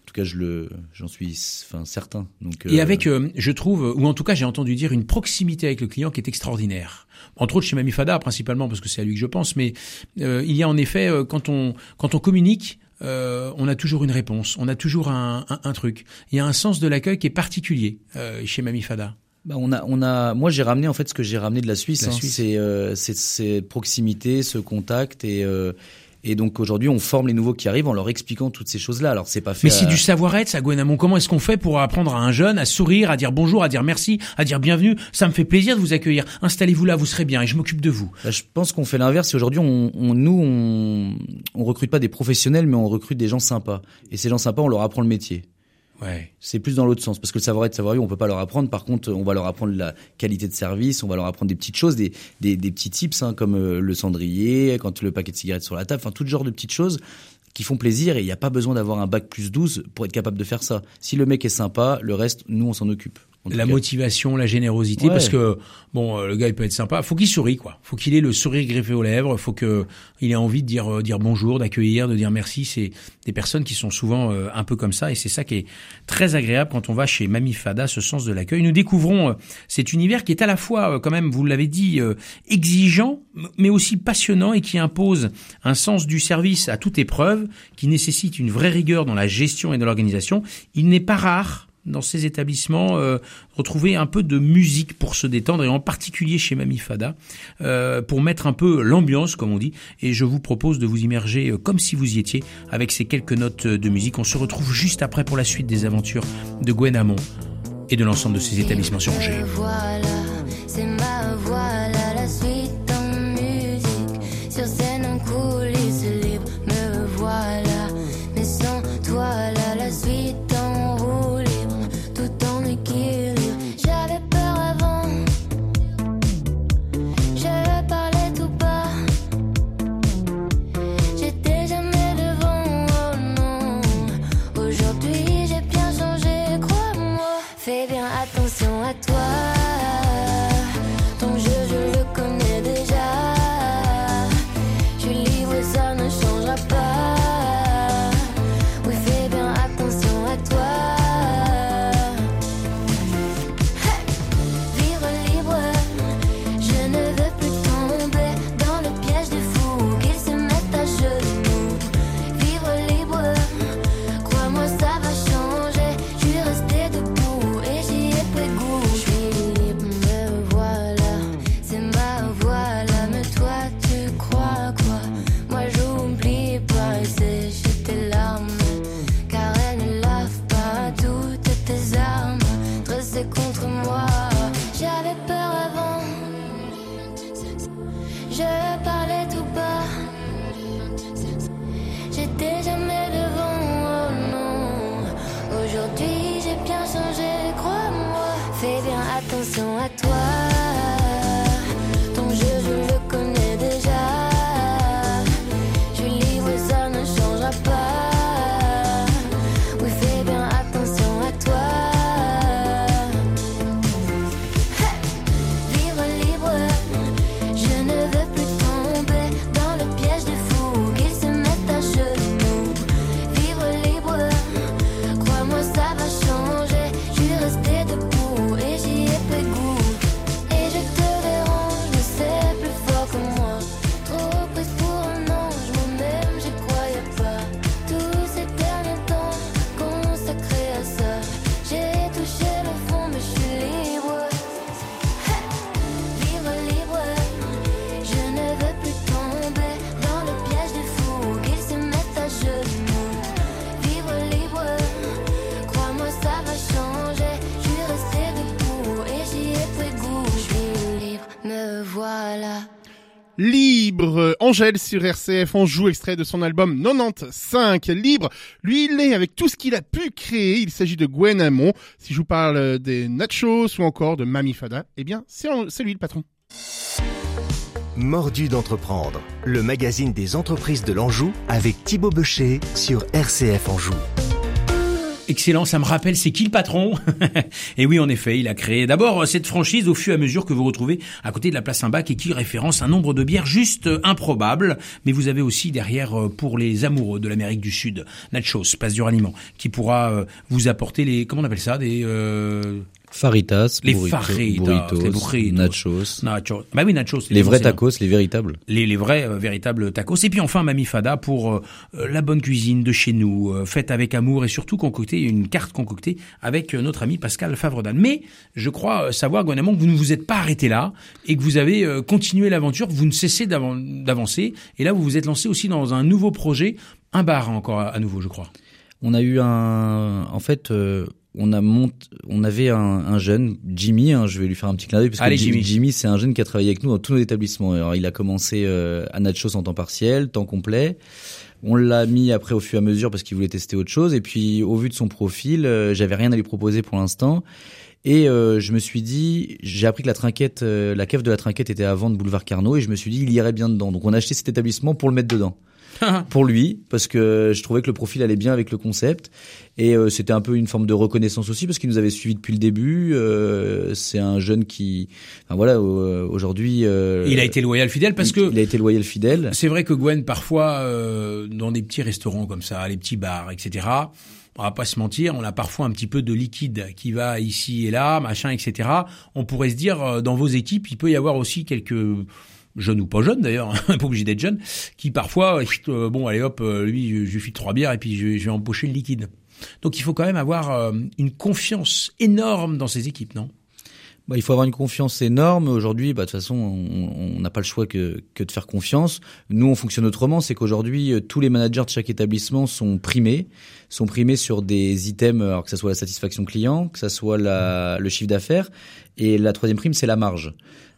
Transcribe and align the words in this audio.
En 0.02 0.06
tout 0.06 0.12
cas, 0.12 0.22
je 0.22 0.36
le, 0.36 0.68
j'en 0.92 1.08
suis, 1.08 1.36
enfin 1.66 1.84
certain. 1.84 2.28
Donc 2.40 2.66
Et 2.66 2.78
euh, 2.78 2.82
avec, 2.82 3.08
euh, 3.08 3.30
je 3.34 3.50
trouve, 3.50 3.94
ou 3.96 4.06
en 4.06 4.14
tout 4.14 4.22
cas 4.22 4.34
j'ai 4.34 4.44
entendu 4.44 4.76
dire, 4.76 4.92
une 4.92 5.06
proximité 5.06 5.66
avec 5.66 5.80
le 5.80 5.88
client 5.88 6.12
qui 6.12 6.20
est 6.20 6.28
extraordinaire. 6.28 7.08
Entre 7.36 7.56
autres 7.56 7.66
chez 7.66 7.74
Mamie 7.74 7.90
Fada, 7.90 8.18
principalement 8.20 8.68
parce 8.68 8.80
que 8.80 8.88
c'est 8.88 9.00
à 9.00 9.04
lui 9.04 9.14
que 9.14 9.20
je 9.20 9.26
pense, 9.26 9.56
mais 9.56 9.72
euh, 10.20 10.44
il 10.46 10.54
y 10.54 10.62
a 10.62 10.68
en 10.68 10.76
effet, 10.76 11.10
quand 11.28 11.48
on 11.48 11.74
quand 11.96 12.14
on 12.14 12.20
communique, 12.20 12.78
on 13.00 13.68
a 13.68 13.74
toujours 13.74 14.04
une 14.04 14.12
réponse, 14.12 14.56
on 14.58 14.68
a 14.68 14.76
toujours 14.76 15.08
un, 15.08 15.44
un, 15.48 15.60
un 15.64 15.72
truc. 15.72 16.04
Il 16.30 16.36
y 16.36 16.38
a 16.38 16.46
un 16.46 16.54
sens 16.54 16.78
de 16.80 16.86
l'accueil 16.86 17.18
qui 17.18 17.26
est 17.26 17.30
particulier 17.30 17.98
chez 18.44 18.62
Mamie 18.62 18.82
Fada. 18.82 19.16
Bah, 19.44 19.56
on 19.58 19.72
a, 19.72 19.84
on 19.86 20.00
a, 20.02 20.32
moi 20.34 20.50
j'ai 20.50 20.62
ramené 20.62 20.88
en 20.88 20.94
fait 20.94 21.08
ce 21.08 21.14
que 21.14 21.22
j'ai 21.22 21.38
ramené 21.38 21.60
de 21.60 21.66
la 21.66 21.74
Suisse. 21.76 22.06
Hein. 22.08 22.12
C'est, 22.22 22.56
euh, 22.56 22.94
c'est, 22.94 23.16
cette 23.16 23.68
proximité, 23.68 24.42
ce 24.42 24.56
contact 24.58 25.24
et 25.24 25.44
euh, 25.44 25.72
Et 26.26 26.34
donc 26.36 26.58
aujourd'hui, 26.58 26.88
on 26.88 26.98
forme 26.98 27.26
les 27.28 27.34
nouveaux 27.34 27.52
qui 27.52 27.68
arrivent 27.68 27.86
en 27.86 27.92
leur 27.92 28.08
expliquant 28.08 28.48
toutes 28.50 28.68
ces 28.68 28.78
choses-là. 28.78 29.10
Alors 29.10 29.28
c'est 29.28 29.42
pas 29.42 29.52
fait. 29.52 29.66
Mais 29.66 29.70
c'est 29.70 29.84
à- 29.84 29.88
du 29.90 29.98
savoir-être, 29.98 30.48
ça, 30.48 30.62
Gwen 30.62 30.80
Hamon. 30.80 30.96
Comment 30.96 31.18
est-ce 31.18 31.28
qu'on 31.28 31.38
fait 31.38 31.58
pour 31.58 31.78
apprendre 31.80 32.14
à 32.14 32.20
un 32.20 32.32
jeune 32.32 32.56
à 32.58 32.64
sourire, 32.64 33.10
à 33.10 33.18
dire 33.18 33.30
bonjour, 33.32 33.62
à 33.62 33.68
dire 33.68 33.82
merci, 33.82 34.18
à 34.38 34.46
dire 34.46 34.58
bienvenue? 34.60 34.96
Ça 35.12 35.28
me 35.28 35.32
fait 35.34 35.44
plaisir 35.44 35.76
de 35.76 35.80
vous 35.82 35.92
accueillir. 35.92 36.24
Installez-vous 36.40 36.86
là, 36.86 36.96
vous 36.96 37.04
serez 37.04 37.26
bien 37.26 37.42
et 37.42 37.46
je 37.46 37.54
m'occupe 37.58 37.82
de 37.82 37.90
vous. 37.90 38.10
Bah, 38.24 38.30
je 38.30 38.40
pense 38.54 38.72
qu'on 38.72 38.86
fait 38.86 38.96
l'inverse. 38.96 39.34
Aujourd'hui, 39.34 39.60
on, 39.60 39.90
on- 39.94 40.14
nous, 40.14 40.40
on, 40.42 41.18
on 41.54 41.64
recrute 41.64 41.90
pas 41.90 41.98
des 41.98 42.08
professionnels, 42.08 42.66
mais 42.66 42.76
on 42.76 42.88
recrute 42.88 43.18
des 43.18 43.28
gens 43.28 43.38
sympas. 43.38 43.82
Et 44.10 44.16
ces 44.16 44.30
gens 44.30 44.38
sympas, 44.38 44.62
on 44.62 44.68
leur 44.68 44.80
apprend 44.80 45.02
le 45.02 45.08
métier. 45.08 45.42
C'est 46.40 46.58
plus 46.58 46.76
dans 46.76 46.86
l'autre 46.86 47.02
sens, 47.02 47.18
parce 47.18 47.32
que 47.32 47.38
le 47.38 47.42
savoir-être, 47.42 47.74
savoir-vivre, 47.74 48.04
on 48.04 48.08
peut 48.08 48.16
pas 48.16 48.26
leur 48.26 48.38
apprendre. 48.38 48.68
Par 48.68 48.84
contre, 48.84 49.12
on 49.12 49.22
va 49.22 49.34
leur 49.34 49.46
apprendre 49.46 49.74
la 49.74 49.94
qualité 50.18 50.48
de 50.48 50.52
service, 50.52 51.02
on 51.02 51.08
va 51.08 51.16
leur 51.16 51.26
apprendre 51.26 51.48
des 51.48 51.54
petites 51.54 51.76
choses, 51.76 51.96
des, 51.96 52.12
des, 52.40 52.56
des 52.56 52.70
petits 52.70 52.90
tips, 52.90 53.22
hein, 53.22 53.34
comme 53.34 53.54
euh, 53.54 53.80
le 53.80 53.94
cendrier, 53.94 54.76
quand 54.78 55.02
le 55.02 55.12
paquet 55.12 55.32
de 55.32 55.36
cigarettes 55.36 55.62
sur 55.62 55.76
la 55.76 55.84
table, 55.84 56.02
enfin 56.04 56.10
tout 56.12 56.26
genre 56.26 56.44
de 56.44 56.50
petites 56.50 56.72
choses 56.72 56.98
qui 57.54 57.62
font 57.62 57.76
plaisir. 57.76 58.16
Et 58.16 58.20
il 58.20 58.26
n'y 58.26 58.32
a 58.32 58.36
pas 58.36 58.50
besoin 58.50 58.74
d'avoir 58.74 58.98
un 58.98 59.06
bac 59.06 59.28
plus 59.28 59.50
12 59.50 59.84
pour 59.94 60.04
être 60.04 60.12
capable 60.12 60.36
de 60.36 60.44
faire 60.44 60.62
ça. 60.62 60.82
Si 61.00 61.16
le 61.16 61.24
mec 61.26 61.44
est 61.44 61.48
sympa, 61.48 61.98
le 62.02 62.14
reste, 62.14 62.44
nous, 62.48 62.66
on 62.66 62.72
s'en 62.72 62.88
occupe. 62.88 63.18
La 63.50 63.64
cas. 63.64 63.70
motivation, 63.70 64.36
la 64.36 64.46
générosité, 64.46 65.04
Ouais. 65.06 65.10
parce 65.10 65.28
que 65.28 65.58
bon, 65.92 66.18
euh, 66.18 66.26
le 66.28 66.36
gars 66.36 66.48
il 66.48 66.54
peut 66.54 66.64
être 66.64 66.72
sympa. 66.72 67.02
Faut 67.02 67.14
qu'il 67.14 67.28
sourie 67.28 67.56
quoi. 67.56 67.78
Faut 67.82 67.94
qu'il 67.96 68.14
ait 68.14 68.20
le 68.22 68.32
sourire 68.32 68.66
greffé 68.66 68.94
aux 68.94 69.02
lèvres. 69.02 69.36
Faut 69.36 69.52
que 69.52 69.84
il 70.22 70.30
ait 70.30 70.34
envie 70.36 70.62
de 70.62 70.66
dire 70.66 70.90
euh, 70.90 71.02
dire 71.02 71.18
bonjour, 71.18 71.58
d'accueillir, 71.58 72.08
de 72.08 72.16
dire 72.16 72.30
merci. 72.30 72.64
C'est 72.64 72.90
des 73.26 73.32
personnes 73.32 73.64
qui 73.64 73.74
sont 73.74 73.90
souvent 73.90 74.32
euh, 74.32 74.48
un 74.54 74.64
peu 74.64 74.76
comme 74.76 74.92
ça, 74.94 75.10
et 75.12 75.14
c'est 75.14 75.28
ça 75.28 75.44
qui 75.44 75.56
est 75.56 75.66
très 76.06 76.34
agréable 76.36 76.70
quand 76.72 76.88
on 76.88 76.94
va 76.94 77.06
chez 77.06 77.26
Mamie 77.26 77.52
Fada, 77.52 77.86
ce 77.86 78.00
sens 78.00 78.24
de 78.24 78.32
l'accueil. 78.32 78.62
Nous 78.62 78.72
découvrons 78.72 79.28
euh, 79.30 79.32
cet 79.68 79.92
univers 79.92 80.24
qui 80.24 80.32
est 80.32 80.40
à 80.40 80.46
la 80.46 80.56
fois 80.56 80.94
euh, 80.94 80.98
quand 80.98 81.10
même, 81.10 81.30
vous 81.30 81.44
l'avez 81.44 81.66
dit, 81.66 82.00
euh, 82.00 82.14
exigeant, 82.48 83.20
mais 83.58 83.68
aussi 83.68 83.96
passionnant 83.98 84.52
et 84.54 84.60
qui 84.62 84.78
impose 84.78 85.30
un 85.64 85.74
sens 85.74 86.06
du 86.06 86.18
service 86.20 86.68
à 86.68 86.76
toute 86.78 86.98
épreuve, 86.98 87.46
qui 87.76 87.88
nécessite 87.88 88.38
une 88.38 88.50
vraie 88.50 88.70
rigueur 88.70 89.04
dans 89.04 89.14
la 89.14 89.26
gestion 89.26 89.74
et 89.74 89.78
dans 89.78 89.86
l'organisation. 89.86 90.42
Il 90.74 90.88
n'est 90.88 91.00
pas 91.00 91.16
rare 91.16 91.68
dans 91.86 92.02
ces 92.02 92.26
établissements 92.26 92.98
euh, 92.98 93.18
retrouver 93.54 93.96
un 93.96 94.06
peu 94.06 94.22
de 94.22 94.38
musique 94.38 94.98
pour 94.98 95.14
se 95.14 95.26
détendre 95.26 95.64
et 95.64 95.68
en 95.68 95.80
particulier 95.80 96.38
chez 96.38 96.54
Mamie 96.54 96.78
Fada 96.78 97.14
euh, 97.60 98.02
pour 98.02 98.22
mettre 98.22 98.46
un 98.46 98.52
peu 98.52 98.82
l'ambiance 98.82 99.36
comme 99.36 99.52
on 99.52 99.58
dit. 99.58 99.72
Et 100.00 100.12
je 100.12 100.24
vous 100.24 100.40
propose 100.40 100.78
de 100.78 100.86
vous 100.86 100.98
immerger 100.98 101.50
euh, 101.50 101.58
comme 101.58 101.78
si 101.78 101.96
vous 101.96 102.16
y 102.16 102.18
étiez 102.18 102.42
avec 102.70 102.92
ces 102.92 103.04
quelques 103.04 103.32
notes 103.32 103.66
de 103.66 103.88
musique. 103.88 104.18
On 104.18 104.24
se 104.24 104.38
retrouve 104.38 104.72
juste 104.72 105.02
après 105.02 105.24
pour 105.24 105.36
la 105.36 105.44
suite 105.44 105.66
des 105.66 105.84
aventures 105.84 106.24
de 106.62 106.72
Gwen 106.72 106.96
Hamon 106.96 107.16
et 107.90 107.96
de 107.96 108.04
l'ensemble 108.04 108.36
de 108.36 108.40
ces 108.40 108.60
établissements 108.60 109.00
sur 109.00 109.12
Angers 109.12 109.44
je 188.34 188.93
Angèle 264.44 264.78
sur 264.78 265.02
RCF, 265.02 265.54
on 265.54 265.64
joue 265.64 265.88
extrait 265.88 266.16
de 266.16 266.22
son 266.22 266.42
album 266.42 266.82
95. 266.82 267.80
Libre, 267.96 268.28
lui 268.62 268.84
il 268.84 269.00
est 269.00 269.14
avec 269.14 269.34
tout 269.34 269.48
ce 269.48 269.56
qu'il 269.56 269.74
a 269.74 269.80
pu 269.80 270.10
créer, 270.10 270.58
il 270.58 270.70
s'agit 270.70 270.96
de 270.96 271.06
Gwen 271.06 271.40
Hamon. 271.40 271.72
Si 271.96 272.12
je 272.12 272.18
vous 272.18 272.26
parle 272.26 272.78
des 272.78 273.08
Nachos 273.08 273.78
ou 273.78 273.84
encore 273.84 274.18
de 274.18 274.24
Mami 274.24 274.52
Fada, 274.52 274.84
eh 274.98 275.04
bien 275.04 275.24
c'est 275.26 275.48
c'est 275.70 275.82
lui 275.82 275.94
le 275.94 275.98
patron. 275.98 276.24
Mordu 277.96 278.48
d'entreprendre, 278.48 279.22
le 279.46 279.62
magazine 279.62 280.12
des 280.12 280.36
entreprises 280.36 280.84
de 280.84 280.92
l'Anjou 280.92 281.32
avec 281.48 281.82
Thibaut 281.84 282.10
Becher 282.10 282.60
sur 282.74 283.06
RCF 283.14 283.70
Anjou. 283.70 283.94
Excellent, 285.26 285.64
ça 285.64 285.78
me 285.78 285.84
rappelle 285.84 286.16
c'est 286.16 286.32
qui 286.32 286.44
le 286.44 286.50
patron 286.50 286.94
Et 287.78 287.86
oui, 287.86 287.98
en 287.98 288.10
effet, 288.10 288.38
il 288.38 288.46
a 288.46 288.54
créé 288.54 288.86
d'abord 288.86 289.26
cette 289.26 289.46
franchise 289.46 289.88
au 289.88 289.94
fur 289.94 290.12
et 290.12 290.16
à 290.16 290.18
mesure 290.18 290.44
que 290.44 290.52
vous 290.52 290.64
retrouvez 290.64 290.98
à 291.22 291.32
côté 291.32 291.48
de 291.48 291.54
la 291.54 291.62
place 291.62 291.78
Saint-Bac 291.78 292.10
et 292.10 292.16
qui 292.16 292.34
référence 292.34 292.82
un 292.82 292.88
nombre 292.88 293.14
de 293.14 293.24
bières 293.24 293.46
juste 293.46 293.86
euh, 293.86 294.00
improbable. 294.04 294.76
Mais 295.06 295.12
vous 295.12 295.28
avez 295.28 295.40
aussi 295.40 295.70
derrière 295.70 296.18
euh, 296.18 296.28
pour 296.28 296.58
les 296.58 296.84
amoureux 296.84 297.20
de 297.20 297.28
l'Amérique 297.28 297.60
du 297.60 297.70
Sud, 297.70 298.04
Nachos, 298.32 298.76
place 298.78 298.92
du 298.92 299.00
ralliement, 299.00 299.32
qui 299.56 299.70
pourra 299.70 300.10
euh, 300.10 300.24
vous 300.50 300.68
apporter 300.68 301.04
les 301.06 301.24
comment 301.24 301.40
on 301.40 301.44
appelle 301.46 301.58
ça 301.58 301.78
des 301.78 302.02
euh, 302.04 302.80
Faritas, 303.16 303.78
Les 303.84 303.94
burrito- 303.94 304.08
faritas, 304.10 304.64
burritos, 304.64 305.02
les 305.04 305.10
burritos. 305.10 305.56
nachos. 305.56 306.22
Nachos. 306.24 306.64
Bah 306.74 306.82
oui, 306.84 306.92
nachos. 306.92 307.20
Les 307.30 307.42
vrais 307.42 307.60
tacos, 307.60 307.90
les 308.00 308.08
véritables. 308.08 308.56
les, 308.66 308.86
les 308.86 308.96
vrais 308.96 309.22
euh, 309.22 309.38
véritables 309.38 309.92
tacos. 309.92 310.16
Et 310.24 310.30
puis 310.30 310.40
enfin 310.40 310.64
Mamie 310.64 310.84
Fada 310.84 311.16
pour 311.16 311.52
euh, 311.54 311.62
euh, 311.94 312.08
la 312.08 312.22
bonne 312.22 312.42
cuisine 312.42 312.82
de 312.82 312.90
chez 312.90 313.12
nous, 313.12 313.52
euh, 313.52 313.64
faite 313.66 313.92
avec 313.92 314.14
amour 314.14 314.44
et 314.44 314.48
surtout 314.48 314.76
concoctée, 314.76 315.20
une 315.20 315.46
carte 315.48 315.72
concoctée 315.72 316.16
avec 316.42 316.74
notre 316.74 317.04
ami 317.04 317.16
Pascal 317.16 317.54
Favredan. 317.54 317.92
Mais 317.94 318.22
je 318.56 318.68
crois 318.68 319.12
savoir, 319.12 319.44
Gwenamon, 319.44 319.76
que 319.76 319.80
vous 319.80 319.86
ne 319.86 319.96
vous 319.96 320.12
êtes 320.12 320.26
pas 320.26 320.38
arrêté 320.38 320.68
là 320.68 320.92
et 321.26 321.36
que 321.36 321.42
vous 321.42 321.56
avez 321.56 321.86
continué 322.08 322.50
l'aventure, 322.50 322.88
vous 322.90 323.06
ne 323.06 323.12
cessez 323.12 323.46
d'avan- 323.46 323.76
d'avancer. 323.76 324.54
Et 324.78 324.82
là, 324.82 324.92
vous 324.92 325.02
vous 325.04 325.16
êtes 325.16 325.26
lancé 325.26 325.48
aussi 325.48 325.68
dans 325.68 325.94
un 325.94 326.02
nouveau 326.02 326.32
projet, 326.32 326.74
un 327.12 327.22
bar 327.22 327.48
encore 327.48 327.78
à, 327.78 327.90
à 327.90 328.00
nouveau, 328.00 328.20
je 328.20 328.26
crois. 328.28 328.50
On 329.02 329.14
a 329.14 329.20
eu 329.22 329.38
un, 329.38 330.24
en 330.32 330.40
fait, 330.40 330.72
on 331.36 331.52
a 331.52 331.60
mont, 331.60 331.90
on 332.28 332.44
avait 332.44 332.68
un, 332.68 332.78
un 332.78 333.18
jeune, 333.18 333.56
Jimmy, 333.74 334.12
hein, 334.12 334.26
je 334.26 334.40
vais 334.40 334.46
lui 334.46 334.54
faire 334.54 334.68
un 334.68 334.74
petit 334.74 334.86
clin 334.86 335.00
d'œil 335.00 335.10
parce 335.10 335.20
Allez, 335.20 335.36
que 335.36 335.42
Jimmy. 335.42 335.62
Jimmy, 335.62 335.92
c'est 335.92 336.06
un 336.06 336.16
jeune 336.16 336.34
qui 336.34 336.40
a 336.40 336.44
travaillé 336.44 336.70
avec 336.70 336.82
nous 336.82 336.90
dans 336.90 336.98
tous 336.98 337.14
nos 337.14 337.18
établissements. 337.18 337.72
Alors, 337.72 337.94
il 337.96 338.06
a 338.06 338.10
commencé 338.10 338.64
euh, 338.64 339.06
à 339.12 339.20
Nachos 339.20 339.56
en 339.56 339.62
temps 339.62 339.74
partiel, 339.74 340.28
temps 340.28 340.44
complet. 340.46 340.96
On 341.62 341.76
l'a 341.76 342.06
mis 342.06 342.30
après 342.30 342.54
au 342.54 342.60
fur 342.60 342.76
et 342.76 342.78
à 342.78 342.82
mesure 342.82 343.10
parce 343.10 343.22
qu'il 343.22 343.36
voulait 343.36 343.48
tester 343.48 343.74
autre 343.74 343.90
chose. 343.90 344.14
Et 344.14 344.20
puis, 344.20 344.62
au 344.62 344.76
vu 344.76 344.88
de 344.88 344.94
son 344.94 345.08
profil, 345.08 345.66
euh, 345.66 345.94
j'avais 345.94 346.14
rien 346.14 346.30
à 346.30 346.36
lui 346.36 346.42
proposer 346.42 346.82
pour 346.82 346.98
l'instant. 346.98 347.42
Et 348.04 348.28
euh, 348.28 348.60
je 348.60 348.72
me 348.72 348.78
suis 348.78 349.00
dit, 349.00 349.56
j'ai 349.62 349.86
appris 349.86 350.02
que 350.02 350.08
la 350.08 350.14
trinquette, 350.14 350.62
euh, 350.62 350.94
la 350.94 351.06
cave 351.06 351.22
de 351.22 351.30
la 351.30 351.38
trinquette 351.38 351.70
était 351.70 351.84
à 351.84 351.94
vendre 351.94 352.18
boulevard 352.18 352.44
Carnot, 352.44 352.76
et 352.76 352.82
je 352.82 352.90
me 352.90 352.96
suis 352.96 353.10
dit, 353.10 353.22
il 353.22 353.30
irait 353.30 353.52
bien 353.52 353.70
dedans. 353.70 353.92
Donc, 353.92 354.04
on 354.04 354.12
a 354.12 354.18
acheté 354.18 354.34
cet 354.34 354.48
établissement 354.48 354.94
pour 354.94 355.08
le 355.08 355.14
mettre 355.14 355.28
dedans 355.28 355.56
pour 356.30 356.44
lui 356.44 356.80
parce 356.90 357.06
que 357.06 357.52
je 357.54 357.62
trouvais 357.62 357.82
que 357.82 357.86
le 357.86 357.92
profil 357.92 358.22
allait 358.22 358.36
bien 358.36 358.52
avec 358.52 358.70
le 358.70 358.78
concept 358.78 359.30
et 359.78 359.96
euh, 359.96 360.08
c'était 360.10 360.32
un 360.32 360.40
peu 360.40 360.56
une 360.56 360.66
forme 360.66 360.86
de 360.86 360.92
reconnaissance 360.94 361.48
aussi 361.48 361.66
parce 361.66 361.78
qu'il 361.78 361.88
nous 361.88 361.98
avait 361.98 362.10
suivi 362.10 362.34
depuis 362.34 362.52
le 362.52 362.58
début 362.58 363.14
euh, 363.14 363.94
c'est 363.94 364.18
un 364.18 364.38
jeune 364.40 364.64
qui 364.64 365.08
enfin 365.44 365.54
voilà 365.56 365.74
euh, 365.74 366.26
aujourd'hui 366.28 366.84
euh, 366.84 367.26
il 367.28 367.38
a 367.40 367.44
été 367.44 367.60
loyal, 367.60 367.88
fidèle, 367.88 368.14
parce 368.14 368.30
il- 368.30 368.34
que 368.34 368.50
il 368.52 368.58
a 368.58 368.62
été 368.62 368.76
loyal 368.78 369.02
fidèle 369.02 369.50
C'est 369.52 369.68
vrai 369.68 369.84
que 369.84 369.94
Gwen, 369.94 370.24
parfois, 370.24 370.84
dans 371.50 371.72
des 371.72 371.82
petits 371.82 372.02
restaurants 372.02 372.46
comme 372.46 372.62
ça, 372.62 372.86
les 372.88 372.96
petits 372.96 373.16
bars, 373.16 373.50
etc., 373.50 373.86
on 374.56 374.62
va 374.62 374.70
pas 374.70 374.84
se 374.84 374.98
mentir, 375.00 375.34
on 375.36 375.42
a 375.42 375.50
parfois 375.52 375.86
un 375.86 375.90
petit 375.90 376.06
peu 376.06 376.22
de 376.22 376.32
liquide 376.32 376.86
qui 376.96 377.10
va 377.12 377.40
ici 377.40 377.86
et 377.86 377.90
là, 377.90 378.20
machin, 378.20 378.50
etc. 378.50 378.88
On 379.34 379.44
pourrait 379.44 379.70
se 379.70 379.74
dire, 379.74 380.22
dans 380.22 380.36
vos 380.36 380.46
équipes, 380.46 380.88
il 380.92 380.96
peut 380.96 381.10
y 381.10 381.16
avoir 381.16 381.34
aussi 381.36 381.64
quelques 381.64 381.94
jeunes 382.76 383.00
ou 383.00 383.06
pas 383.06 383.22
jeunes 383.22 383.40
d'ailleurs, 383.40 383.74
hein, 383.88 383.96
pas 383.98 384.06
obligé 384.06 384.24
d'être 384.24 384.40
jeunes, 384.40 384.58
qui 384.96 385.10
parfois, 385.10 385.62
euh, 385.88 386.10
bon, 386.10 386.26
allez 386.26 386.42
hop, 386.42 386.60
euh, 386.60 386.84
lui, 386.84 387.10
je, 387.10 387.24
je 387.24 387.38
file 387.38 387.52
trois 387.52 387.72
bières 387.72 387.92
et 387.92 387.98
puis 387.98 388.16
je, 388.16 388.38
je 388.38 388.50
vais 388.50 388.56
le 388.56 388.92
liquide. 388.92 389.28
Donc 389.82 389.98
il 389.98 390.02
faut 390.02 390.14
quand 390.14 390.24
même 390.24 390.36
avoir 390.36 390.70
euh, 390.70 390.92
une 391.18 391.30
confiance 391.30 392.12
énorme 392.18 392.78
dans 392.78 392.88
ses 392.88 393.08
équipes, 393.08 393.34
non? 393.34 393.50
Bah, 394.26 394.36
il 394.36 394.42
faut 394.42 394.54
avoir 394.54 394.64
une 394.64 394.72
confiance 394.72 395.20
énorme. 395.20 395.68
Aujourd'hui, 395.68 396.14
bah, 396.14 396.22
de 396.22 396.30
toute 396.30 396.40
façon, 396.40 396.54
on 396.54 397.40
n'a 397.40 397.50
pas 397.50 397.60
le 397.60 397.64
choix 397.64 397.86
que, 397.86 398.22
de 398.34 398.52
faire 398.52 398.66
confiance. 398.66 399.20
Nous, 399.50 399.66
on 399.66 399.74
fonctionne 399.74 400.06
autrement. 400.06 400.40
C'est 400.40 400.54
qu'aujourd'hui, 400.54 401.12
euh, 401.12 401.20
tous 401.20 401.40
les 401.40 401.50
managers 401.50 401.84
de 401.84 401.90
chaque 401.90 402.08
établissement 402.08 402.66
sont 402.66 402.96
primés, 402.96 403.48
sont 403.90 404.06
primés 404.06 404.36
sur 404.36 404.62
des 404.62 405.10
items, 405.10 405.42
alors 405.42 405.64
que 405.64 405.68
ça 405.68 405.76
soit 405.76 405.90
la 405.90 405.94
satisfaction 405.94 406.46
client, 406.46 406.88
que 406.88 406.98
ça 406.98 407.10
soit 407.10 407.36
le 407.36 408.08
chiffre 408.08 408.28
d'affaires. 408.28 408.70
Et 409.18 409.36
la 409.36 409.52
troisième 409.52 409.76
prime, 409.76 409.92
c'est 409.92 410.06
la 410.06 410.16
marge. 410.16 410.54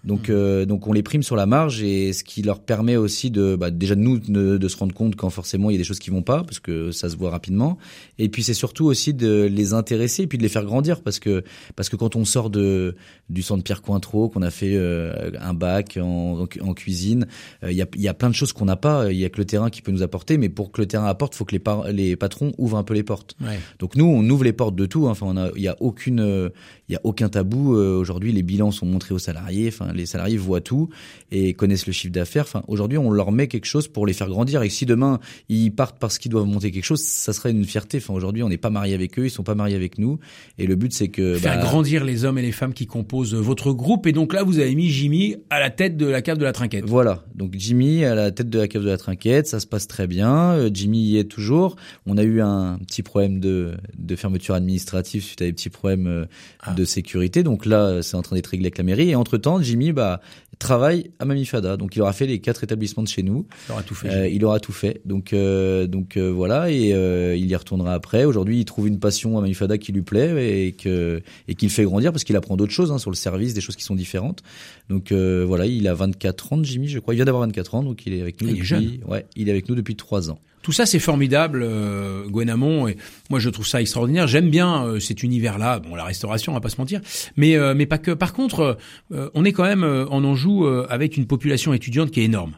Donc, 0.07 0.31
euh, 0.31 0.65
donc 0.67 0.87
on 0.87 0.93
les 0.93 1.03
prime 1.03 1.23
sur 1.25 1.35
la 1.37 1.47
marge 1.47 1.83
et 1.83 2.13
ce 2.13 2.23
qui 2.23 2.41
leur 2.43 2.61
permet 2.61 2.97
aussi 2.97 3.31
de, 3.33 3.57
bah, 3.57 3.71
déjà 3.73 3.97
de 3.97 4.01
nous 4.01 4.19
de, 4.21 4.57
de 4.57 4.69
se 4.69 4.77
rendre 4.77 4.95
compte 4.95 5.17
quand 5.17 5.31
forcément 5.31 5.69
il 5.69 5.73
y 5.73 5.77
a 5.77 5.79
des 5.79 5.85
choses 5.85 5.99
qui 5.99 6.11
vont 6.11 6.23
pas 6.23 6.45
parce 6.45 6.61
que 6.61 6.93
ça 6.93 7.09
se 7.11 7.17
voit 7.17 7.31
rapidement. 7.31 7.77
Et 8.19 8.29
puis 8.29 8.45
c'est 8.45 8.55
surtout 8.55 8.85
aussi 8.87 9.13
de 9.15 9.49
les 9.51 9.75
intéresser 9.75 10.23
et 10.23 10.27
puis 10.29 10.39
de 10.39 10.45
les 10.45 10.49
faire 10.49 10.65
grandir 10.65 11.01
parce 11.03 11.19
que 11.19 11.43
parce 11.75 11.89
que 11.89 11.97
quand 11.97 12.15
on 12.15 12.25
sort 12.25 12.51
de 12.51 12.95
du 13.29 13.43
centre 13.43 13.65
Pierre 13.65 13.83
Cointreau, 13.83 14.29
qu'on 14.29 14.43
a 14.43 14.51
fait 14.51 14.77
euh, 14.77 15.33
un 15.41 15.55
bac 15.55 15.99
en, 16.01 16.45
en, 16.45 16.69
en 16.69 16.75
cuisine, 16.75 17.27
euh, 17.65 17.73
il 17.73 17.77
y, 17.77 17.83
a, 17.83 17.87
il 17.97 18.01
y 18.01 18.07
a 18.07 18.15
plein 18.15 18.31
de 18.31 18.35
choses 18.35 18.53
qu'on 18.53 18.67
n'a 18.67 18.77
pas. 18.77 19.11
Il 19.11 19.19
y 19.19 19.25
a 19.25 19.29
que 19.29 19.39
le 19.39 19.45
terrain 19.45 19.69
qui 19.71 19.83
peut 19.83 19.91
nous 19.91 20.03
apporter, 20.05 20.39
mais 20.39 20.49
pour 20.49 20.71
que 20.71 20.81
le 20.81 20.87
terrain 20.87 21.07
apporte, 21.09 21.35
faut 21.35 21.45
que 21.45 21.51
les, 21.53 21.59
par- 21.59 21.89
les 21.91 22.15
patrons 22.15 22.53
ouvrent 22.59 22.77
un 22.79 22.85
peu 22.85 22.95
les 22.95 23.03
portes. 23.03 23.35
Ouais. 23.41 23.59
Donc 23.81 23.97
nous, 23.97 24.05
on 24.05 24.23
ouvre 24.31 24.45
les 24.45 24.53
portes 24.53 24.77
de 24.77 24.87
tout. 24.87 25.09
hein. 25.09 25.11
Enfin, 25.11 25.27
on 25.29 25.37
a, 25.37 25.51
il 25.57 25.63
y 25.63 25.67
a 25.69 25.75
aucune, 25.81 26.21
euh, 26.21 26.51
il 26.89 26.93
y 26.93 26.97
a 26.97 27.01
aucun 27.03 27.29
tabou. 27.29 27.75
Aujourd'hui, 27.75 28.31
les 28.31 28.45
bilans 28.45 28.71
sont 28.71 28.87
montrés 28.87 29.13
aux 29.13 29.19
salariés. 29.19 29.67
Enfin, 29.69 29.93
les 29.97 30.07
salariés 30.07 30.37
voient 30.37 30.61
tout 30.61 30.89
et 31.33 31.55
connaissent 31.55 31.87
le 31.87 31.93
chiffre 31.93 32.13
d'affaires. 32.13 32.45
Enfin, 32.45 32.63
aujourd'hui, 32.69 32.99
on 32.99 33.11
leur 33.11 33.33
met 33.33 33.49
quelque 33.49 33.65
chose 33.65 33.89
pour 33.89 34.07
les 34.07 34.13
faire 34.13 34.29
grandir. 34.29 34.63
Et 34.63 34.69
si 34.69 34.87
demain 34.87 35.19
ils 35.49 35.71
partent 35.71 35.99
parce 35.99 36.19
qu'ils 36.19 36.31
doivent 36.31 36.47
monter 36.47 36.71
quelque 36.71 36.85
chose, 36.85 37.03
ça 37.03 37.33
serait 37.33 37.51
une 37.51 37.65
fierté. 37.65 37.99
Enfin, 37.99 38.15
aujourd'hui, 38.15 38.43
on 38.43 38.49
n'est 38.49 38.57
pas 38.59 38.71
marié 38.71 38.95
avec 38.95 39.19
eux, 39.19 39.27
ils 39.27 39.31
sont 39.31 39.43
pas 39.43 39.55
mariés 39.55 39.75
avec 39.77 39.99
nous. 39.99 40.19
Et 40.59 40.67
le 40.67 40.77
but, 40.77 40.93
c'est 40.93 41.09
que 41.09 41.35
Faire 41.35 41.57
bah, 41.57 41.63
grandir 41.63 42.05
les 42.05 42.25
hommes 42.25 42.39
et 42.39 42.43
les 42.43 42.53
femmes 42.53 42.75
qui 42.75 42.87
composent 42.87 43.35
votre 43.35 43.73
groupe. 43.73 44.07
Et 44.07 44.13
donc 44.13 44.33
là, 44.33 44.43
vous 44.43 44.59
avez 44.59 44.75
mis 44.75 44.89
Jimmy 44.91 45.37
à 45.51 45.59
la 45.61 45.71
tête 45.71 45.97
de 45.97 46.07
la 46.07 46.23
cave 46.23 46.39
de 46.39 46.45
la 46.45 46.53
trinquette. 46.53 46.85
Voilà, 46.87 47.25
donc 47.35 47.55
Jimmy 47.57 48.05
à 48.05 48.15
la 48.15 48.31
tête 48.31 48.51
de 48.51 48.59
la 48.59 48.69
cave 48.69 48.83
de 48.83 48.89
la 48.89 48.99
trinquette, 48.99 49.47
ça 49.47 49.61
se 49.61 49.67
passe 49.67 49.87
très 49.89 50.07
bien. 50.07 50.53
Euh, 50.53 50.71
Jimmy 50.73 51.01
y 51.01 51.19
est 51.19 51.25
toujours. 51.25 51.77
On 52.07 52.19
a 52.19 52.23
eu 52.23 52.41
un 52.41 52.79
petit 52.87 53.03
problème 53.03 53.41
de, 53.41 53.73
de 53.99 54.17
fermeture 54.17 54.55
administrative 54.55 55.23
suite 55.23 55.43
à 55.43 55.47
des 55.47 55.53
petits 55.53 55.71
problèmes 55.71 56.07
euh, 56.07 56.25
Ah. 56.63 56.73
de 56.75 56.85
sécurité. 56.85 57.43
Donc 57.43 57.65
là, 57.67 58.03
c'est 58.03 58.17
en 58.17 58.23
train 58.23 58.37
d'être 58.37 58.49
réglé 58.49 58.67
avec 58.67 58.79
la 58.79 58.85
mairie. 58.85 59.11
Et 59.11 59.15
entre 59.15 59.37
temps, 59.37 59.61
Jimmy 59.63 59.86
bah, 59.93 60.21
travaille 60.59 61.11
à 61.19 61.25
Mamifada. 61.25 61.77
Donc 61.77 61.97
il 61.97 62.03
aura 62.03 62.13
fait 62.13 62.27
les 62.27 62.41
quatre 62.41 62.65
établissements 62.65 63.03
de 63.03 63.09
chez 63.09 63.23
nous. 63.23 63.47
Il 63.69 63.73
aura 63.73 63.83
tout 63.83 63.95
fait. 63.95 64.09
Euh, 64.09 64.29
il 64.29 64.45
aura 64.45 64.61
tout 64.61 64.73
fait. 64.73 65.01
Donc 65.05 65.33
euh, 65.33 65.87
donc 65.87 66.17
euh, 66.17 66.31
voilà 66.31 66.71
et 66.71 66.91
il 67.37 67.47
y 67.47 67.57
retournera 67.57 67.95
après. 67.95 68.25
Aujourd'hui, 68.25 68.61
il 68.61 68.65
trouve 68.65 68.89
une 68.89 68.99
passion 68.99 69.39
à 69.39 69.41
Manifada 69.41 69.79
qui 69.79 69.93
lui 69.93 70.03
plaît 70.03 70.67
et 70.67 70.73
que 70.73 71.23
et 71.49 71.55
qu'il 71.55 71.71
fait 71.71 71.85
grandir 71.85 72.13
parce 72.13 72.25
qu'il 72.25 72.37
apprend 72.37 72.57
d'autres 72.57 72.73
choses 72.73 72.93
hein, 72.93 72.99
sur 72.99 73.11
le 73.11 73.17
service, 73.17 73.55
des 73.55 73.61
choses 73.61 73.77
qui 73.77 73.85
sont 73.85 73.95
différentes. 73.95 74.43
Donc 74.89 75.13
voilà, 75.13 75.67
il 75.67 75.89
a 75.89 75.95
24 75.95 76.53
ans, 76.53 76.63
Jimmy, 76.63 76.89
je 76.89 76.99
crois. 76.99 77.15
Il 77.15 77.17
vient 77.17 77.25
d'avoir 77.25 77.45
24 77.45 77.75
ans, 77.75 77.83
donc 77.83 78.07
il 78.07 78.15
est 78.15 78.21
avec 78.21 78.41
nous 78.41 78.49
Il 78.49 78.51
est 78.51 78.55
depuis. 78.55 78.67
jeune. 78.67 78.99
Ouais, 79.07 79.27
il 79.37 79.49
est 79.49 79.53
avec 79.53 79.69
nous 79.69 79.75
depuis 79.75 79.97
trois 79.97 80.31
ans. 80.31 80.39
Tout 80.67 80.73
ça, 80.73 80.85
c'est 80.85 80.99
formidable, 80.99 81.63
euh, 81.63 82.25
et 82.27 82.97
moi 83.31 83.39
je 83.39 83.51
trouve 83.51 83.69
ça 83.69 83.81
extraordinaire. 83.81 84.27
J'aime 84.27 84.51
bien 84.51 84.85
euh, 84.85 84.99
cet 84.99 85.23
univers-là. 85.23 85.79
Bon, 85.79 85.95
la 85.95 86.03
restauration, 86.03 86.51
on 86.51 86.57
va 86.57 86.61
pas 86.61 86.71
se 86.71 86.81
mentir, 86.81 87.01
mais 87.37 87.55
euh, 87.55 87.73
mais 87.73 87.87
pas 87.87 87.99
que. 87.99 88.11
Par 88.11 88.33
contre, 88.33 88.77
euh, 89.13 89.31
on 89.35 89.45
est 89.45 89.53
quand 89.53 89.63
même 89.63 89.85
en 89.85 90.25
Anjou 90.25 90.67
avec 90.67 91.17
une 91.17 91.29
population 91.29 91.73
étudiante 91.73 92.11
qui 92.11 92.21
est 92.21 92.25
énorme. 92.25 92.57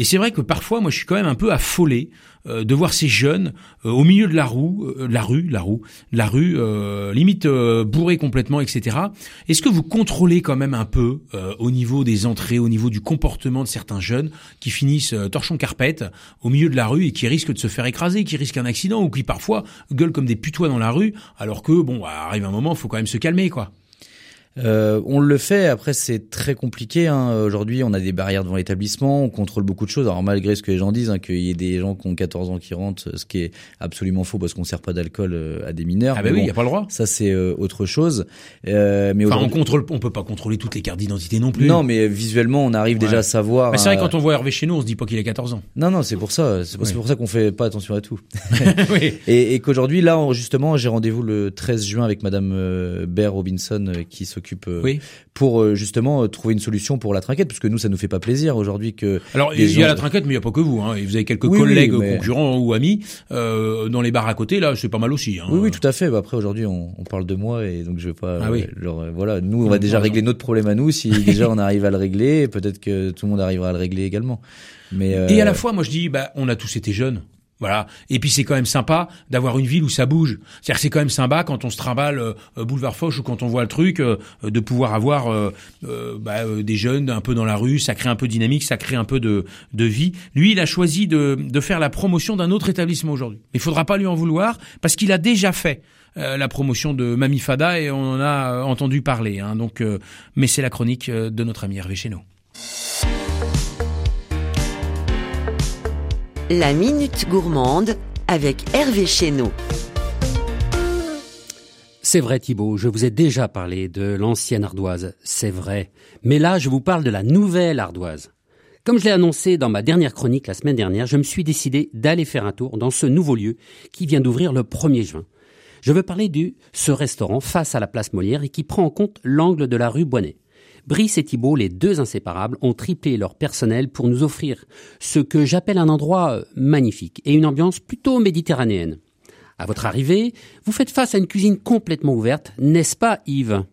Et 0.00 0.04
c'est 0.04 0.16
vrai 0.16 0.30
que 0.30 0.40
parfois, 0.40 0.80
moi, 0.80 0.90
je 0.90 0.96
suis 0.96 1.04
quand 1.04 1.14
même 1.14 1.26
un 1.26 1.34
peu 1.34 1.52
affolé 1.52 2.08
euh, 2.46 2.64
de 2.64 2.74
voir 2.74 2.94
ces 2.94 3.06
jeunes 3.06 3.52
euh, 3.84 3.90
au 3.90 4.02
milieu 4.02 4.28
de 4.28 4.34
la 4.34 4.46
roue, 4.46 4.86
euh, 4.86 5.06
la 5.06 5.20
rue, 5.20 5.42
la 5.42 5.60
roue, 5.60 5.82
la 6.10 6.26
rue, 6.26 6.54
euh, 6.56 7.12
limite 7.12 7.44
euh, 7.44 7.84
bourrés 7.84 8.16
complètement, 8.16 8.62
etc. 8.62 8.96
Est-ce 9.46 9.60
que 9.60 9.68
vous 9.68 9.82
contrôlez 9.82 10.40
quand 10.40 10.56
même 10.56 10.72
un 10.72 10.86
peu 10.86 11.18
au 11.58 11.70
niveau 11.70 12.02
des 12.02 12.24
entrées, 12.24 12.58
au 12.58 12.70
niveau 12.70 12.88
du 12.88 13.02
comportement 13.02 13.62
de 13.62 13.68
certains 13.68 14.00
jeunes 14.00 14.30
qui 14.58 14.70
finissent 14.70 15.14
torchon 15.30 15.58
carpette 15.58 16.06
au 16.40 16.48
milieu 16.48 16.70
de 16.70 16.76
la 16.76 16.86
rue 16.86 17.04
et 17.04 17.12
qui 17.12 17.28
risquent 17.28 17.52
de 17.52 17.58
se 17.58 17.68
faire 17.68 17.84
écraser, 17.84 18.24
qui 18.24 18.38
risquent 18.38 18.56
un 18.56 18.64
accident 18.64 19.02
ou 19.02 19.10
qui 19.10 19.22
parfois 19.22 19.64
gueulent 19.92 20.12
comme 20.12 20.24
des 20.24 20.36
putois 20.36 20.68
dans 20.68 20.78
la 20.78 20.92
rue, 20.92 21.12
alors 21.38 21.62
que 21.62 21.78
bon, 21.82 21.98
bah, 21.98 22.26
arrive 22.28 22.46
un 22.46 22.50
moment, 22.50 22.74
faut 22.74 22.88
quand 22.88 22.96
même 22.96 23.06
se 23.06 23.18
calmer, 23.18 23.50
quoi. 23.50 23.70
Euh, 24.58 25.00
on 25.06 25.20
le 25.20 25.38
fait. 25.38 25.66
Après, 25.68 25.92
c'est 25.92 26.28
très 26.28 26.54
compliqué. 26.54 27.06
Hein. 27.06 27.32
Aujourd'hui, 27.44 27.84
on 27.84 27.92
a 27.92 28.00
des 28.00 28.12
barrières 28.12 28.42
devant 28.42 28.56
l'établissement. 28.56 29.22
On 29.24 29.28
contrôle 29.28 29.62
beaucoup 29.62 29.86
de 29.86 29.90
choses. 29.90 30.06
Alors, 30.06 30.22
malgré 30.22 30.56
ce 30.56 30.62
que 30.62 30.72
les 30.72 30.78
gens 30.78 30.90
disent, 30.92 31.10
hein, 31.10 31.18
qu'il 31.20 31.38
y 31.38 31.50
ait 31.50 31.54
des 31.54 31.78
gens 31.78 31.94
qui 31.94 32.08
ont 32.08 32.14
14 32.16 32.50
ans 32.50 32.58
qui 32.58 32.74
rentrent, 32.74 33.16
ce 33.16 33.24
qui 33.24 33.38
est 33.42 33.52
absolument 33.78 34.24
faux 34.24 34.38
parce 34.38 34.52
qu'on 34.54 34.64
sert 34.64 34.80
pas 34.80 34.92
d'alcool 34.92 35.32
euh, 35.34 35.68
à 35.68 35.72
des 35.72 35.84
mineurs. 35.84 36.16
Ah 36.18 36.22
bah 36.22 36.30
Mais 36.30 36.32
oui, 36.32 36.38
il 36.38 36.42
bon, 36.42 36.46
y 36.48 36.50
a 36.50 36.54
pas 36.54 36.62
le 36.62 36.68
droit. 36.68 36.86
Ça, 36.88 37.06
c'est 37.06 37.30
euh, 37.30 37.54
autre 37.58 37.86
chose. 37.86 38.26
Euh, 38.66 39.12
mais 39.14 39.24
Enfin, 39.24 39.38
on 39.40 39.48
contrôle, 39.48 39.86
on 39.90 39.98
peut 40.00 40.10
pas 40.10 40.24
contrôler 40.24 40.58
toutes 40.58 40.74
les 40.74 40.82
cartes 40.82 40.98
d'identité 40.98 41.38
non 41.38 41.52
plus. 41.52 41.66
non, 41.66 41.82
mais 41.84 42.08
visuellement, 42.08 42.64
on 42.66 42.74
arrive 42.74 42.98
déjà 42.98 43.18
à 43.18 43.22
savoir. 43.22 43.70
Bah, 43.70 43.78
c'est 43.78 43.88
vrai 43.88 43.98
euh, 43.98 44.00
quand 44.00 44.14
on 44.14 44.18
voit 44.18 44.32
Hervé 44.34 44.50
chez 44.50 44.66
nous, 44.66 44.74
on 44.74 44.80
se 44.80 44.86
dit 44.86 44.96
pas 44.96 45.06
qu'il 45.06 45.18
a 45.18 45.22
14 45.22 45.54
ans. 45.54 45.62
Non, 45.76 45.90
non, 45.92 46.02
c'est 46.02 46.16
pour 46.16 46.32
ça. 46.32 46.64
C'est 46.64 46.76
pour, 46.76 46.86
c'est 46.86 46.92
Oui. 46.92 46.96
pour 46.98 47.08
ça 47.08 47.14
qu'on 47.14 47.26
fait 47.28 47.52
pas 47.52 47.66
attention 47.66 47.94
à 47.94 48.00
tout. 48.00 48.18
oui. 48.90 49.14
Et, 49.28 49.54
et 49.54 49.60
qu'aujourd'hui, 49.60 50.00
là, 50.00 50.18
justement, 50.32 50.76
j'ai 50.76 50.88
rendez-vous 50.88 51.22
le 51.22 51.50
13 51.52 51.84
juin 51.84 52.04
avec 52.04 52.22
Madame 52.24 53.04
Baird 53.06 53.32
Robinson 53.34 53.92
qui 54.08 54.24
s'occupe 54.40 54.66
euh, 54.68 54.80
Oui. 54.82 55.00
pour 55.34 55.62
euh, 55.62 55.74
justement 55.74 56.22
euh, 56.24 56.28
trouver 56.28 56.54
une 56.54 56.60
solution 56.60 56.98
pour 56.98 57.14
la 57.14 57.20
trinquette, 57.20 57.48
parce 57.48 57.60
que 57.60 57.68
nous, 57.68 57.78
ça 57.78 57.88
nous 57.88 57.96
fait 57.96 58.08
pas 58.08 58.20
plaisir 58.20 58.56
aujourd'hui 58.56 58.94
que. 58.94 59.20
Alors, 59.34 59.54
il 59.54 59.70
y 59.70 59.82
a 59.84 59.86
la 59.88 59.94
trinquette, 59.94 60.24
mais 60.24 60.30
il 60.30 60.36
n'y 60.36 60.36
a 60.38 60.40
pas 60.40 60.50
que 60.50 60.60
vous. 60.60 60.80
Hein. 60.80 60.94
Et 60.96 61.02
Vous 61.04 61.14
avez 61.16 61.24
quelques 61.24 61.44
Oui, 61.44 61.50
oui, 61.52 61.58
collègues 61.58 61.92
mais- 61.92 62.16
concurrents 62.16 62.58
ou 62.58 62.72
amis 62.72 63.00
euh, 63.32 63.88
dans 63.88 64.00
les 64.00 64.10
bars 64.10 64.26
à 64.28 64.34
côté. 64.34 64.60
Là, 64.60 64.74
c'est 64.76 64.88
pas 64.88 64.98
mal 64.98 65.12
aussi. 65.12 65.38
Hein. 65.40 65.46
Oui, 65.50 65.58
oui, 65.62 65.70
tout 65.70 65.86
à 65.86 65.92
fait. 65.92 66.08
Bah, 66.10 66.18
après, 66.18 66.36
aujourd'hui, 66.36 66.66
on, 66.66 66.92
on 66.98 67.04
parle 67.04 67.26
de 67.26 67.34
moi 67.34 67.66
et 67.66 67.82
donc 67.82 67.98
je 67.98 68.08
veux 68.08 68.14
pas. 68.14 68.38
Ah 68.42 68.50
oui. 68.50 68.64
leur- 68.76 69.10
voilà, 69.12 69.40
nous, 69.40 69.64
on 69.66 69.68
va 69.68 69.78
déjà 69.78 70.00
régler 70.00 70.22
notre 70.22 70.38
problème 70.38 70.66
à 70.66 70.74
nous. 70.74 70.90
Si 70.90 71.10
déjà 71.24 71.48
on 71.50 71.58
arrive 71.58 71.84
à 71.84 71.90
le 71.90 71.96
régler, 71.96 72.48
peut-être 72.48 72.80
que 72.80 73.10
tout 73.10 73.26
le 73.26 73.30
monde 73.30 73.40
arrivera 73.40 73.68
à 73.68 73.72
le 73.72 73.78
régler 73.78 74.04
également. 74.04 74.40
Mais 74.92 75.14
euh, 75.14 75.28
Et 75.28 75.40
à 75.40 75.44
la 75.44 75.54
fois, 75.54 75.72
moi, 75.72 75.84
je 75.84 75.90
dis, 75.90 76.08
bah, 76.08 76.30
on 76.34 76.48
a 76.48 76.56
tous 76.56 76.74
été 76.76 76.92
jeunes. 76.92 77.20
Voilà. 77.60 77.86
Et 78.08 78.18
puis 78.18 78.30
c'est 78.30 78.44
quand 78.44 78.54
même 78.54 78.66
sympa 78.66 79.08
d'avoir 79.28 79.58
une 79.58 79.66
ville 79.66 79.84
où 79.84 79.88
ça 79.90 80.06
bouge. 80.06 80.38
C'est-à-dire 80.62 80.80
c'est 80.80 80.90
quand 80.90 80.98
même 80.98 81.10
sympa 81.10 81.44
quand 81.44 81.64
on 81.64 81.70
se 81.70 81.76
trimballe 81.76 82.18
euh, 82.18 82.32
euh, 82.58 82.64
boulevard 82.64 82.96
Foch 82.96 83.18
ou 83.18 83.22
quand 83.22 83.42
on 83.42 83.48
voit 83.48 83.62
le 83.62 83.68
truc 83.68 84.00
euh, 84.00 84.16
euh, 84.44 84.50
de 84.50 84.60
pouvoir 84.60 84.94
avoir 84.94 85.30
euh, 85.30 85.52
euh, 85.86 86.16
bah, 86.18 86.44
des 86.62 86.76
jeunes 86.76 87.10
un 87.10 87.20
peu 87.20 87.34
dans 87.34 87.44
la 87.44 87.56
rue. 87.56 87.78
Ça 87.78 87.94
crée 87.94 88.08
un 88.08 88.16
peu 88.16 88.26
de 88.26 88.32
dynamique, 88.32 88.62
ça 88.62 88.78
crée 88.78 88.96
un 88.96 89.04
peu 89.04 89.20
de, 89.20 89.44
de 89.74 89.84
vie. 89.84 90.12
Lui, 90.34 90.52
il 90.52 90.60
a 90.60 90.66
choisi 90.66 91.06
de, 91.06 91.36
de 91.38 91.60
faire 91.60 91.78
la 91.78 91.90
promotion 91.90 92.34
d'un 92.36 92.50
autre 92.50 92.70
établissement 92.70 93.12
aujourd'hui. 93.12 93.40
Il 93.54 93.60
faudra 93.60 93.84
pas 93.84 93.98
lui 93.98 94.06
en 94.06 94.14
vouloir 94.14 94.58
parce 94.80 94.96
qu'il 94.96 95.12
a 95.12 95.18
déjà 95.18 95.52
fait. 95.52 95.82
la 96.16 96.48
promotion 96.48 96.92
de 96.92 97.14
Mamifada 97.14 97.78
et 97.80 97.90
on 97.90 98.14
en 98.14 98.20
a 98.20 98.62
entendu 98.64 99.00
parler. 99.00 99.38
Hein, 99.40 99.54
donc, 99.54 99.82
mais 100.34 100.46
c'est 100.48 100.62
la 100.62 100.70
chronique 100.70 101.10
de 101.10 101.44
notre 101.44 101.64
ami 101.64 101.76
Hervé 101.76 101.94
Chéneau. 101.94 102.22
La 106.52 106.72
Minute 106.72 107.28
Gourmande 107.28 107.96
avec 108.26 108.74
Hervé 108.74 109.06
Chéneau. 109.06 109.52
C'est 112.02 112.18
vrai 112.18 112.40
Thibault, 112.40 112.76
je 112.76 112.88
vous 112.88 113.04
ai 113.04 113.12
déjà 113.12 113.46
parlé 113.46 113.88
de 113.88 114.16
l'ancienne 114.18 114.64
ardoise, 114.64 115.14
c'est 115.22 115.52
vrai. 115.52 115.92
Mais 116.24 116.40
là, 116.40 116.58
je 116.58 116.68
vous 116.68 116.80
parle 116.80 117.04
de 117.04 117.10
la 117.10 117.22
nouvelle 117.22 117.78
ardoise. 117.78 118.32
Comme 118.82 118.98
je 118.98 119.04
l'ai 119.04 119.12
annoncé 119.12 119.58
dans 119.58 119.68
ma 119.68 119.82
dernière 119.82 120.12
chronique 120.12 120.48
la 120.48 120.54
semaine 120.54 120.74
dernière, 120.74 121.06
je 121.06 121.18
me 121.18 121.22
suis 121.22 121.44
décidé 121.44 121.88
d'aller 121.94 122.24
faire 122.24 122.46
un 122.46 122.52
tour 122.52 122.78
dans 122.78 122.90
ce 122.90 123.06
nouveau 123.06 123.36
lieu 123.36 123.56
qui 123.92 124.06
vient 124.06 124.20
d'ouvrir 124.20 124.52
le 124.52 124.62
1er 124.64 125.04
juin. 125.04 125.26
Je 125.82 125.92
veux 125.92 126.02
parler 126.02 126.28
de 126.28 126.54
ce 126.72 126.90
restaurant 126.90 127.38
face 127.38 127.76
à 127.76 127.80
la 127.80 127.86
place 127.86 128.12
Molière 128.12 128.42
et 128.42 128.48
qui 128.48 128.64
prend 128.64 128.82
en 128.82 128.90
compte 128.90 129.20
l'angle 129.22 129.68
de 129.68 129.76
la 129.76 129.88
rue 129.88 130.04
Boinet. 130.04 130.36
Brice 130.86 131.18
et 131.18 131.24
Thibault, 131.24 131.56
les 131.56 131.68
deux 131.68 132.00
inséparables, 132.00 132.56
ont 132.60 132.74
triplé 132.74 133.16
leur 133.16 133.34
personnel 133.34 133.88
pour 133.88 134.08
nous 134.08 134.22
offrir 134.22 134.64
ce 134.98 135.20
que 135.20 135.44
j'appelle 135.44 135.78
un 135.78 135.88
endroit 135.88 136.32
euh, 136.32 136.44
magnifique 136.56 137.20
et 137.24 137.34
une 137.34 137.46
ambiance 137.46 137.80
plutôt 137.80 138.18
méditerranéenne. 138.18 138.98
À 139.58 139.66
votre 139.66 139.86
arrivée, 139.86 140.32
vous 140.64 140.72
faites 140.72 140.90
face 140.90 141.14
à 141.14 141.18
une 141.18 141.26
cuisine 141.26 141.58
complètement 141.58 142.14
ouverte, 142.14 142.52
n'est-ce 142.58 142.96
pas 142.96 143.20
Yves? 143.26 143.64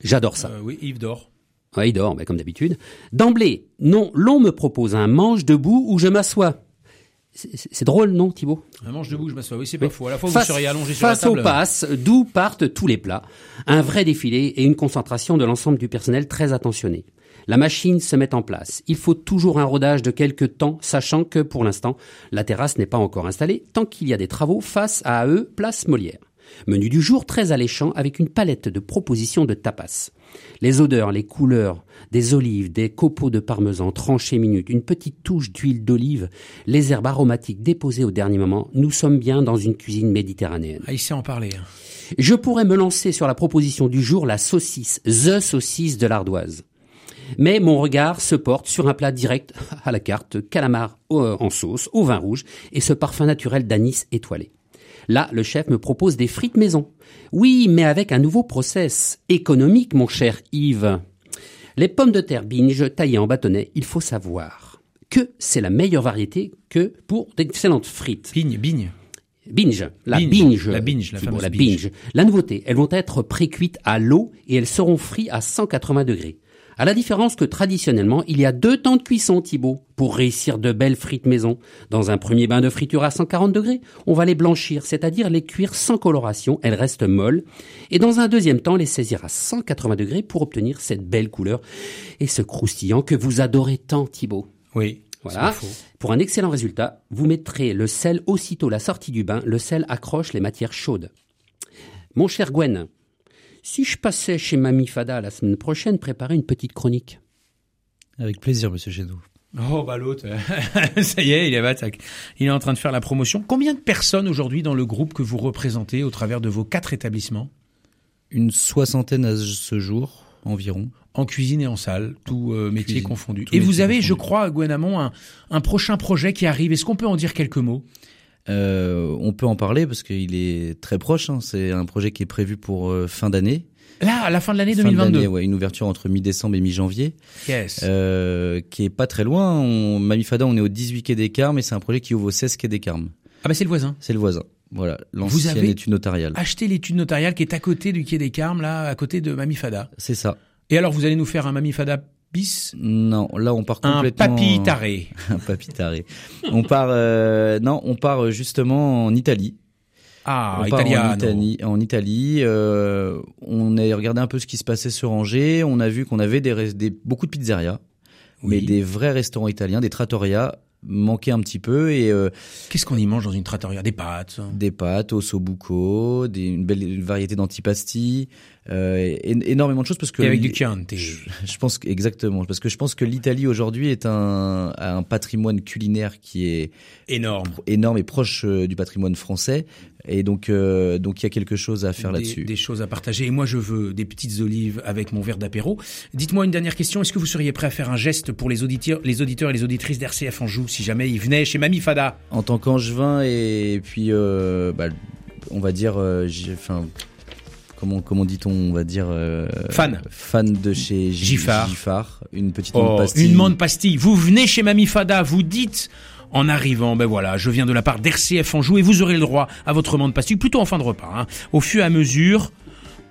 J'adore 0.00 0.36
ça. 0.36 0.48
Euh, 0.48 0.60
oui, 0.62 0.78
Yves 0.80 0.98
dort. 0.98 1.30
Ouais, 1.76 1.90
il 1.90 1.92
dort, 1.92 2.16
mais 2.16 2.24
comme 2.24 2.38
d'habitude. 2.38 2.78
D'emblée, 3.12 3.68
non, 3.78 4.10
l'on 4.14 4.40
me 4.40 4.50
propose 4.50 4.94
un 4.94 5.06
manche 5.06 5.44
debout 5.44 5.84
où 5.88 5.98
je 5.98 6.08
m'assois. 6.08 6.64
C'est- 7.40 7.84
drôle, 7.84 8.10
non, 8.10 8.32
Thibault 8.32 8.64
Un 8.84 8.90
manche 8.90 9.08
debout, 9.10 9.28
je 9.28 9.34
m'assois. 9.34 9.56
Oui, 9.58 9.66
c'est 9.66 9.78
pas. 9.78 9.86
À 9.86 10.10
la 10.10 10.18
fois, 10.18 10.28
Face- 10.28 10.48
vous 10.48 10.52
seriez 10.54 10.66
allongé 10.66 10.92
sur 10.92 11.06
la 11.06 11.12
Face 11.14 11.20
table. 11.20 11.38
au 11.38 11.42
pass, 11.44 11.86
d'où 11.88 12.24
partent 12.24 12.74
tous 12.74 12.88
les 12.88 12.96
plats. 12.98 13.22
Un 13.68 13.80
vrai 13.80 14.04
défilé 14.04 14.38
et 14.56 14.64
une 14.64 14.74
concentration 14.74 15.36
de 15.36 15.44
l'ensemble 15.44 15.78
du 15.78 15.88
personnel 15.88 16.26
très 16.26 16.52
attentionné. 16.52 17.04
La 17.46 17.56
machine 17.56 18.00
se 18.00 18.16
met 18.16 18.34
en 18.34 18.42
place. 18.42 18.82
Il 18.88 18.96
faut 18.96 19.14
toujours 19.14 19.60
un 19.60 19.64
rodage 19.64 20.02
de 20.02 20.10
quelques 20.10 20.58
temps, 20.58 20.78
sachant 20.82 21.22
que 21.24 21.38
pour 21.38 21.62
l'instant, 21.64 21.96
la 22.32 22.42
terrasse 22.44 22.76
n'est 22.76 22.86
pas 22.86 22.98
encore 22.98 23.26
installée, 23.28 23.64
tant 23.72 23.86
qu'il 23.86 24.08
y 24.08 24.12
a 24.12 24.16
des 24.18 24.28
travaux 24.28 24.60
face 24.60 25.00
à 25.04 25.26
eux, 25.26 25.50
place 25.56 25.86
Molière. 25.86 26.18
Menu 26.66 26.88
du 26.88 27.00
jour 27.00 27.26
très 27.26 27.52
alléchant 27.52 27.90
avec 27.92 28.18
une 28.18 28.28
palette 28.28 28.68
de 28.68 28.80
propositions 28.80 29.44
de 29.44 29.54
tapas. 29.54 30.10
Les 30.60 30.80
odeurs, 30.80 31.12
les 31.12 31.24
couleurs, 31.24 31.84
des 32.12 32.34
olives, 32.34 32.70
des 32.70 32.90
copeaux 32.90 33.30
de 33.30 33.40
parmesan 33.40 33.92
tranchés 33.92 34.38
minutes, 34.38 34.68
une 34.68 34.82
petite 34.82 35.22
touche 35.22 35.52
d'huile 35.52 35.84
d'olive, 35.84 36.28
les 36.66 36.92
herbes 36.92 37.06
aromatiques 37.06 37.62
déposées 37.62 38.04
au 38.04 38.10
dernier 38.10 38.38
moment, 38.38 38.68
nous 38.74 38.90
sommes 38.90 39.18
bien 39.18 39.42
dans 39.42 39.56
une 39.56 39.76
cuisine 39.76 40.10
méditerranéenne. 40.10 40.82
Ah, 40.86 40.92
il 40.92 40.98
sait 40.98 41.14
en 41.14 41.22
parler. 41.22 41.50
hein. 41.58 41.64
Je 42.16 42.34
pourrais 42.34 42.64
me 42.64 42.74
lancer 42.74 43.12
sur 43.12 43.26
la 43.26 43.34
proposition 43.34 43.88
du 43.88 44.02
jour, 44.02 44.26
la 44.26 44.38
saucisse, 44.38 45.00
the 45.04 45.40
saucisse 45.40 45.98
de 45.98 46.06
l'ardoise. 46.06 46.64
Mais 47.36 47.60
mon 47.60 47.78
regard 47.78 48.22
se 48.22 48.34
porte 48.34 48.66
sur 48.66 48.88
un 48.88 48.94
plat 48.94 49.12
direct 49.12 49.52
à 49.84 49.92
la 49.92 50.00
carte, 50.00 50.48
calamar 50.48 50.98
euh, 51.12 51.36
en 51.40 51.50
sauce, 51.50 51.90
au 51.92 52.04
vin 52.04 52.16
rouge 52.16 52.44
et 52.72 52.80
ce 52.80 52.94
parfum 52.94 53.26
naturel 53.26 53.66
d'anis 53.66 54.06
étoilé. 54.12 54.50
Là, 55.08 55.28
le 55.32 55.42
chef 55.42 55.68
me 55.68 55.78
propose 55.78 56.16
des 56.16 56.26
frites 56.26 56.56
maison. 56.56 56.90
Oui, 57.32 57.66
mais 57.68 57.84
avec 57.84 58.12
un 58.12 58.18
nouveau 58.18 58.42
process 58.42 59.20
économique, 59.28 59.94
mon 59.94 60.06
cher 60.06 60.40
Yves. 60.52 61.00
Les 61.76 61.88
pommes 61.88 62.12
de 62.12 62.20
terre 62.20 62.44
binge 62.44 62.94
taillées 62.94 63.18
en 63.18 63.26
bâtonnets, 63.26 63.70
il 63.74 63.84
faut 63.84 64.00
savoir 64.00 64.82
que 65.10 65.30
c'est 65.38 65.60
la 65.60 65.70
meilleure 65.70 66.02
variété 66.02 66.52
que 66.68 66.92
pour 67.06 67.28
d'excellentes 67.36 67.86
frites. 67.86 68.32
Bigne, 68.34 68.58
bigne. 68.58 68.90
Binge, 69.50 69.88
la 70.04 70.18
Binge, 70.18 70.28
binge, 70.28 70.68
la 70.68 70.80
binge, 70.80 71.12
la 71.12 71.18
fameuse 71.20 71.42
la 71.42 71.48
binge. 71.48 71.84
binge. 71.84 71.90
La 72.12 72.24
nouveauté, 72.24 72.62
elles 72.66 72.76
vont 72.76 72.88
être 72.90 73.22
précuites 73.22 73.78
à 73.84 73.98
l'eau 73.98 74.30
et 74.46 74.56
elles 74.56 74.66
seront 74.66 74.98
frites 74.98 75.30
à 75.30 75.40
180 75.40 76.04
degrés. 76.04 76.38
À 76.80 76.84
la 76.84 76.94
différence 76.94 77.34
que 77.34 77.44
traditionnellement, 77.44 78.22
il 78.28 78.38
y 78.38 78.46
a 78.46 78.52
deux 78.52 78.80
temps 78.80 78.94
de 78.94 79.02
cuisson, 79.02 79.42
Thibaut, 79.42 79.80
pour 79.96 80.14
réussir 80.14 80.58
de 80.58 80.70
belles 80.70 80.94
frites 80.94 81.26
maison. 81.26 81.58
Dans 81.90 82.12
un 82.12 82.18
premier 82.18 82.46
bain 82.46 82.60
de 82.60 82.70
friture 82.70 83.02
à 83.02 83.10
140 83.10 83.52
degrés, 83.52 83.80
on 84.06 84.12
va 84.12 84.24
les 84.24 84.36
blanchir, 84.36 84.86
c'est-à-dire 84.86 85.28
les 85.28 85.42
cuire 85.42 85.74
sans 85.74 85.98
coloration, 85.98 86.60
elles 86.62 86.74
restent 86.74 87.02
molles. 87.02 87.42
Et 87.90 87.98
dans 87.98 88.20
un 88.20 88.28
deuxième 88.28 88.60
temps, 88.60 88.76
les 88.76 88.86
saisir 88.86 89.24
à 89.24 89.28
180 89.28 89.96
degrés 89.96 90.22
pour 90.22 90.40
obtenir 90.40 90.80
cette 90.80 91.04
belle 91.04 91.30
couleur 91.30 91.60
et 92.20 92.28
ce 92.28 92.42
croustillant 92.42 93.02
que 93.02 93.16
vous 93.16 93.40
adorez 93.40 93.78
tant, 93.78 94.06
Thibaut. 94.06 94.46
Oui. 94.76 95.02
Voilà. 95.24 95.52
Pour 95.98 96.12
un 96.12 96.20
excellent 96.20 96.48
résultat, 96.48 97.02
vous 97.10 97.26
mettrez 97.26 97.72
le 97.72 97.88
sel 97.88 98.22
aussitôt 98.26 98.68
la 98.68 98.78
sortie 98.78 99.10
du 99.10 99.24
bain. 99.24 99.42
Le 99.44 99.58
sel 99.58 99.84
accroche 99.88 100.32
les 100.32 100.38
matières 100.38 100.72
chaudes. 100.72 101.10
Mon 102.14 102.28
cher 102.28 102.52
Gwen, 102.52 102.86
si 103.68 103.84
je 103.84 103.98
passais 103.98 104.38
chez 104.38 104.56
Mamie 104.56 104.86
Fada 104.86 105.20
la 105.20 105.30
semaine 105.30 105.56
prochaine 105.56 105.98
préparer 105.98 106.34
une 106.34 106.42
petite 106.42 106.72
chronique. 106.72 107.20
Avec 108.18 108.40
plaisir, 108.40 108.70
monsieur 108.70 108.90
Chéneau. 108.90 109.20
Oh 109.70 109.82
bah 109.82 109.98
l'autre, 109.98 110.26
ça 111.02 111.22
y 111.22 111.32
est, 111.32 111.48
il 111.48 111.54
est, 111.54 111.58
attaque. 111.58 111.98
il 112.38 112.46
est 112.46 112.50
en 112.50 112.58
train 112.58 112.72
de 112.72 112.78
faire 112.78 112.92
la 112.92 113.00
promotion. 113.00 113.44
Combien 113.46 113.74
de 113.74 113.78
personnes 113.78 114.26
aujourd'hui 114.26 114.62
dans 114.62 114.74
le 114.74 114.86
groupe 114.86 115.12
que 115.12 115.22
vous 115.22 115.36
représentez 115.36 116.02
au 116.02 116.10
travers 116.10 116.40
de 116.40 116.48
vos 116.48 116.64
quatre 116.64 116.94
établissements? 116.94 117.50
Une 118.30 118.50
soixantaine 118.50 119.26
à 119.26 119.36
ce 119.36 119.78
jour, 119.78 120.24
environ. 120.44 120.88
En 121.12 121.26
cuisine 121.26 121.60
et 121.60 121.66
en 121.66 121.76
salle, 121.76 122.14
tout 122.24 122.52
euh, 122.52 122.70
métier 122.70 122.84
Cuisine, 122.84 123.02
confondu. 123.02 123.44
tout 123.44 123.54
Et 123.54 123.60
vous 123.60 123.80
avez, 123.80 124.00
je 124.00 124.14
crois, 124.14 124.50
Gwen 124.50 124.70
Hamon, 124.70 124.98
un, 124.98 125.12
un 125.50 125.60
prochain 125.60 125.96
projet 125.98 126.32
qui 126.32 126.46
arrive. 126.46 126.72
Est-ce 126.72 126.84
qu'on 126.86 126.96
peut 126.96 127.06
en 127.06 127.16
dire 127.16 127.34
quelques 127.34 127.56
mots? 127.58 127.84
Euh, 128.48 129.14
on 129.20 129.32
peut 129.32 129.46
en 129.46 129.56
parler 129.56 129.86
parce 129.86 130.02
qu'il 130.02 130.34
est 130.34 130.80
très 130.80 130.98
proche. 130.98 131.30
hein. 131.30 131.38
C'est 131.40 131.70
un 131.70 131.84
projet 131.84 132.10
qui 132.12 132.22
est 132.22 132.26
prévu 132.26 132.56
pour 132.56 132.90
euh, 132.90 133.06
fin 133.06 133.30
d'année. 133.30 133.66
Là, 134.00 134.22
à 134.22 134.30
la 134.30 134.40
fin 134.40 134.52
de 134.52 134.58
l'année 134.58 134.74
Fin 134.74 134.84
2022. 134.84 135.10
d'année, 135.12 135.26
ouais, 135.26 135.42
une 135.44 135.54
ouverture 135.54 135.86
entre 135.86 136.08
mi-décembre 136.08 136.54
et 136.54 136.60
mi-janvier, 136.60 137.14
Yes. 137.48 137.80
euh, 137.82 138.60
qui 138.70 138.84
est 138.84 138.90
pas 138.90 139.08
très 139.08 139.24
loin. 139.24 139.58
On, 139.58 139.98
Mamifada, 139.98 140.46
on 140.46 140.56
est 140.56 140.60
au 140.60 140.68
18 140.68 141.02
quai 141.02 141.14
des 141.16 141.30
Carmes 141.30 141.58
et 141.58 141.62
c'est 141.62 141.74
un 141.74 141.80
projet 141.80 142.00
qui 142.00 142.14
ouvre 142.14 142.26
au 142.26 142.30
16 142.30 142.56
quai 142.56 142.68
des 142.68 142.78
Carmes. 142.78 143.08
Ah 143.44 143.48
bah 143.48 143.54
c'est 143.54 143.64
le 143.64 143.68
voisin. 143.68 143.96
C'est 143.98 144.12
le 144.12 144.18
voisin. 144.20 144.42
Voilà, 144.70 144.98
Vous 145.14 145.20
l'ancienne 145.20 145.56
avez 145.56 145.70
étude 145.70 145.90
notariale. 145.90 146.32
Acheter 146.36 146.68
l'étude 146.68 146.94
notariale 146.96 147.34
qui 147.34 147.42
est 147.42 147.54
à 147.54 147.58
côté 147.58 147.92
du 147.92 148.04
quai 148.04 148.18
des 148.18 148.30
Carmes, 148.30 148.60
là, 148.60 148.86
à 148.86 148.94
côté 148.94 149.20
de 149.20 149.32
Mamifada. 149.32 149.90
C'est 149.98 150.14
ça. 150.14 150.36
Et 150.70 150.76
alors, 150.78 150.92
vous 150.92 151.04
allez 151.06 151.16
nous 151.16 151.24
faire 151.24 151.46
un 151.46 151.52
Mamifada 151.52 152.02
bis? 152.32 152.74
Non, 152.78 153.28
là 153.36 153.54
on 153.54 153.64
part 153.64 153.80
Un 153.82 153.94
complètement. 153.94 154.26
papy 154.36 154.60
taré. 154.64 155.08
un 155.30 155.38
papy 155.38 155.68
taré. 155.68 156.04
On 156.52 156.62
part, 156.62 156.88
euh, 156.90 157.58
non, 157.60 157.80
on 157.84 157.94
part 157.94 158.24
euh, 158.24 158.30
justement 158.30 159.04
en 159.06 159.14
Italie. 159.14 159.56
Ah, 160.24 160.60
on 160.64 160.68
part 160.68 160.80
en 160.80 161.14
Italie. 161.14 161.58
En 161.64 161.80
Italie 161.80 162.38
euh, 162.42 163.18
on 163.40 163.78
a 163.78 163.82
regardé 163.96 164.20
un 164.20 164.26
peu 164.26 164.38
ce 164.38 164.46
qui 164.46 164.58
se 164.58 164.64
passait 164.64 164.90
sur 164.90 165.10
Angers. 165.10 165.64
On 165.64 165.80
a 165.80 165.88
vu 165.88 166.04
qu'on 166.04 166.18
avait 166.18 166.40
des, 166.42 166.90
beaucoup 167.04 167.24
de 167.26 167.30
pizzerias, 167.30 167.78
mais 168.42 168.56
Oui. 168.58 168.66
des 168.66 168.82
vrais 168.82 169.12
restaurants 169.12 169.48
italiens, 169.48 169.80
des 169.80 169.88
trattoria 169.90 170.56
manquaient 170.84 171.32
un 171.32 171.40
petit 171.40 171.58
peu 171.58 171.90
et 171.92 172.12
euh, 172.12 172.30
Qu'est-ce 172.68 172.86
qu'on 172.86 172.96
y 172.96 173.06
mange 173.06 173.24
dans 173.24 173.32
une 173.32 173.42
trattoria? 173.42 173.82
Des 173.82 173.90
pâtes. 173.90 174.38
des 174.52 174.70
pâtes 174.70 175.12
au 175.12 175.20
sobuco, 175.20 176.28
des, 176.28 176.46
une 176.46 176.64
belle 176.66 177.02
variété 177.02 177.34
d'antipasti, 177.34 178.28
euh, 178.70 179.16
énormément 179.24 179.82
de 179.82 179.86
choses 179.86 179.96
parce 179.98 180.12
que 180.12 180.22
Et 180.22 180.26
avec 180.26 180.40
du 180.40 180.52
Chianti. 180.54 180.96
Je, 180.96 181.16
je 181.44 181.58
pense 181.58 181.80
exactement 181.86 182.44
parce 182.44 182.60
que 182.60 182.68
je 182.68 182.76
pense 182.76 182.94
que 182.94 183.04
l'Italie 183.04 183.46
aujourd'hui 183.46 183.88
est 183.88 184.04
un, 184.06 184.72
a 184.76 184.94
un 184.94 185.02
patrimoine 185.02 185.62
culinaire 185.62 186.20
qui 186.20 186.46
est 186.46 186.70
Énorme. 187.08 187.48
énorme 187.66 187.96
et 187.98 188.02
proche 188.02 188.44
euh, 188.44 188.66
du 188.66 188.76
patrimoine 188.76 189.14
français 189.14 189.64
et 190.06 190.22
donc 190.22 190.48
euh, 190.48 190.98
donc 190.98 191.22
il 191.22 191.24
y 191.24 191.26
a 191.26 191.30
quelque 191.30 191.56
chose 191.56 191.84
à 191.84 191.92
faire 191.92 192.12
des, 192.12 192.18
là-dessus. 192.20 192.44
des 192.44 192.56
choses 192.56 192.82
à 192.82 192.86
partager. 192.86 193.26
Et 193.26 193.30
moi, 193.30 193.46
je 193.46 193.56
veux 193.58 193.92
des 193.94 194.04
petites 194.04 194.40
olives 194.40 194.82
avec 194.84 195.12
mon 195.12 195.20
verre 195.20 195.38
d'apéro. 195.38 195.78
Dites-moi 196.14 196.44
une 196.44 196.50
dernière 196.50 196.76
question. 196.76 197.00
Est-ce 197.02 197.12
que 197.12 197.18
vous 197.18 197.26
seriez 197.26 197.52
prêt 197.52 197.66
à 197.66 197.70
faire 197.70 197.90
un 197.90 197.96
geste 197.96 198.32
pour 198.32 198.48
les 198.50 198.62
auditeurs, 198.62 199.00
les 199.04 199.22
auditeurs 199.22 199.50
et 199.50 199.52
les 199.52 199.64
auditrices 199.64 199.98
d'RCF 199.98 200.42
Anjou 200.42 200.68
si 200.68 200.82
jamais 200.82 201.08
ils 201.10 201.20
venaient 201.20 201.44
chez 201.44 201.58
Mamie 201.58 201.80
Fada? 201.80 202.18
En 202.30 202.42
tant 202.42 202.58
qu'angevin 202.58 203.22
et 203.22 203.80
puis 203.82 204.12
euh, 204.12 204.72
bah, 204.72 204.88
on 205.50 205.60
va 205.60 205.72
dire 205.72 205.96
enfin 206.52 206.86
comment 207.78 208.00
comment 208.00 208.24
dit-on 208.24 208.50
on 208.50 208.72
va 208.72 208.84
dire 208.84 209.06
euh, 209.08 209.48
Fan. 209.70 210.00
fan 210.10 210.52
de 210.52 210.72
chez 210.72 211.12
Giffard. 211.12 211.68
Giffard 211.68 212.20
une 212.32 212.52
petite 212.52 212.74
Oh, 212.76 212.82
menthe 212.82 212.98
pastille. 212.98 213.26
une 213.26 213.34
menthe 213.34 213.56
pastille. 213.58 213.96
Vous 213.96 214.14
venez 214.16 214.46
chez 214.46 214.62
Mamie 214.62 214.86
Fada, 214.86 215.22
vous 215.22 215.42
dites 215.42 215.88
en 216.30 216.48
arrivant, 216.48 216.94
ben 216.96 217.06
voilà, 217.06 217.38
je 217.38 217.48
viens 217.50 217.64
de 217.64 217.72
la 217.72 217.80
part 217.82 218.00
d'RCF 218.00 218.54
Anjou 218.54 218.76
et 218.78 218.82
vous 218.82 219.00
aurez 219.00 219.14
le 219.14 219.20
droit 219.20 219.48
à 219.64 219.72
votre 219.72 219.96
menthe 219.96 220.12
pastille, 220.12 220.36
plutôt 220.36 220.60
en 220.60 220.66
fin 220.66 220.76
de 220.78 220.82
repas. 220.82 221.10
hein. 221.14 221.26
Au 221.52 221.60
fur 221.60 221.80
et 221.80 221.84
à 221.84 221.90
mesure, 221.90 222.50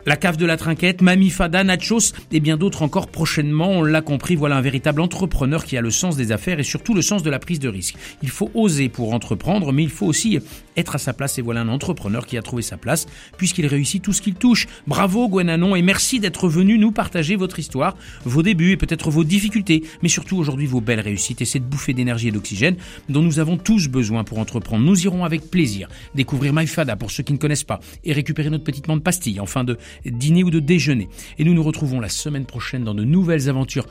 La 0.05 0.15
cave 0.15 0.37
de 0.37 0.45
la 0.45 0.55
trinquette, 0.55 1.01
Mamie 1.01 1.31
Fada, 1.31 1.63
Nachos 1.65 2.13
et 2.31 2.39
bien 2.39 2.55
d'autres 2.55 2.81
encore 2.83 3.07
prochainement. 3.07 3.71
On 3.71 3.83
l'a 3.83 4.01
compris, 4.01 4.35
voilà 4.37 4.55
un 4.55 4.61
véritable 4.61 5.01
entrepreneur 5.01 5.65
qui 5.65 5.75
a 5.77 5.81
le 5.81 5.91
sens 5.91 6.15
des 6.15 6.31
affaires 6.31 6.59
et 6.59 6.63
surtout 6.63 6.93
le 6.93 7.01
sens 7.01 7.23
de 7.23 7.29
la 7.29 7.39
prise 7.39 7.59
de 7.59 7.67
risque. 7.67 7.95
Il 8.23 8.29
faut 8.29 8.49
oser 8.53 8.87
pour 8.87 9.13
entreprendre, 9.13 9.73
mais 9.73 9.83
il 9.83 9.89
faut 9.89 10.05
aussi 10.05 10.39
être 10.77 10.95
à 10.95 10.97
sa 10.97 11.13
place 11.13 11.37
et 11.37 11.41
voilà 11.41 11.61
un 11.61 11.69
entrepreneur 11.69 12.25
qui 12.25 12.37
a 12.37 12.41
trouvé 12.41 12.61
sa 12.61 12.77
place 12.77 13.05
puisqu'il 13.37 13.65
réussit 13.67 14.01
tout 14.01 14.13
ce 14.13 14.21
qu'il 14.21 14.35
touche. 14.35 14.67
Bravo 14.87 15.27
Gwenanon 15.27 15.75
et 15.75 15.81
merci 15.81 16.19
d'être 16.19 16.47
venu 16.47 16.77
nous 16.77 16.91
partager 16.91 17.35
votre 17.35 17.59
histoire, 17.59 17.95
vos 18.23 18.43
débuts 18.43 18.71
et 18.71 18.77
peut-être 18.77 19.09
vos 19.09 19.23
difficultés, 19.23 19.83
mais 20.01 20.09
surtout 20.09 20.37
aujourd'hui 20.37 20.67
vos 20.67 20.81
belles 20.81 20.99
réussites 20.99 21.41
et 21.41 21.45
cette 21.45 21.67
bouffée 21.67 21.93
d'énergie 21.93 22.29
et 22.29 22.31
d'oxygène 22.31 22.77
dont 23.09 23.21
nous 23.21 23.39
avons 23.39 23.57
tous 23.57 23.87
besoin 23.87 24.23
pour 24.23 24.39
entreprendre. 24.39 24.85
Nous 24.85 25.03
irons 25.03 25.25
avec 25.25 25.49
plaisir 25.49 25.87
découvrir 26.15 26.53
MyFada 26.53 26.95
pour 26.95 27.11
ceux 27.11 27.23
qui 27.23 27.33
ne 27.33 27.37
connaissent 27.37 27.63
pas 27.63 27.79
et 28.03 28.13
récupérer 28.13 28.49
notre 28.49 28.63
petite 28.63 28.87
de 28.87 28.99
pastille 28.99 29.39
en 29.39 29.45
fin 29.45 29.63
de 29.63 29.77
dîner 30.05 30.43
ou 30.43 30.49
de 30.49 30.59
déjeuner. 30.59 31.09
Et 31.37 31.43
nous 31.43 31.53
nous 31.53 31.63
retrouvons 31.63 31.99
la 31.99 32.09
semaine 32.09 32.45
prochaine 32.45 32.83
dans 32.83 32.93
de 32.93 33.03
nouvelles 33.03 33.49
aventures 33.49 33.85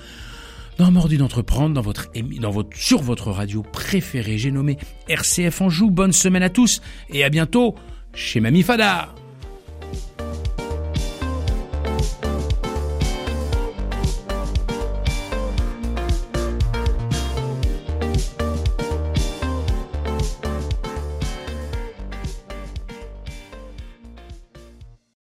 dans 0.79 0.91
Mordu 0.91 1.17
d'entreprendre, 1.17 1.75
dans 1.75 1.83
votre, 1.83 2.11
dans 2.41 2.51
votre, 2.51 2.77
sur 2.77 3.03
votre 3.03 3.31
radio 3.31 3.63
préférée. 3.63 4.39
J'ai 4.39 4.51
nommé 4.51 4.79
RCF 5.09 5.61
Anjou. 5.61 5.91
Bonne 5.91 6.13
semaine 6.13 6.43
à 6.43 6.51
tous 6.51 6.81
et 7.11 7.25
à 7.25 7.31
bientôt 7.31 7.75
chez 8.15 8.41
Mamie 8.41 8.63
Fada. 8.63 9.15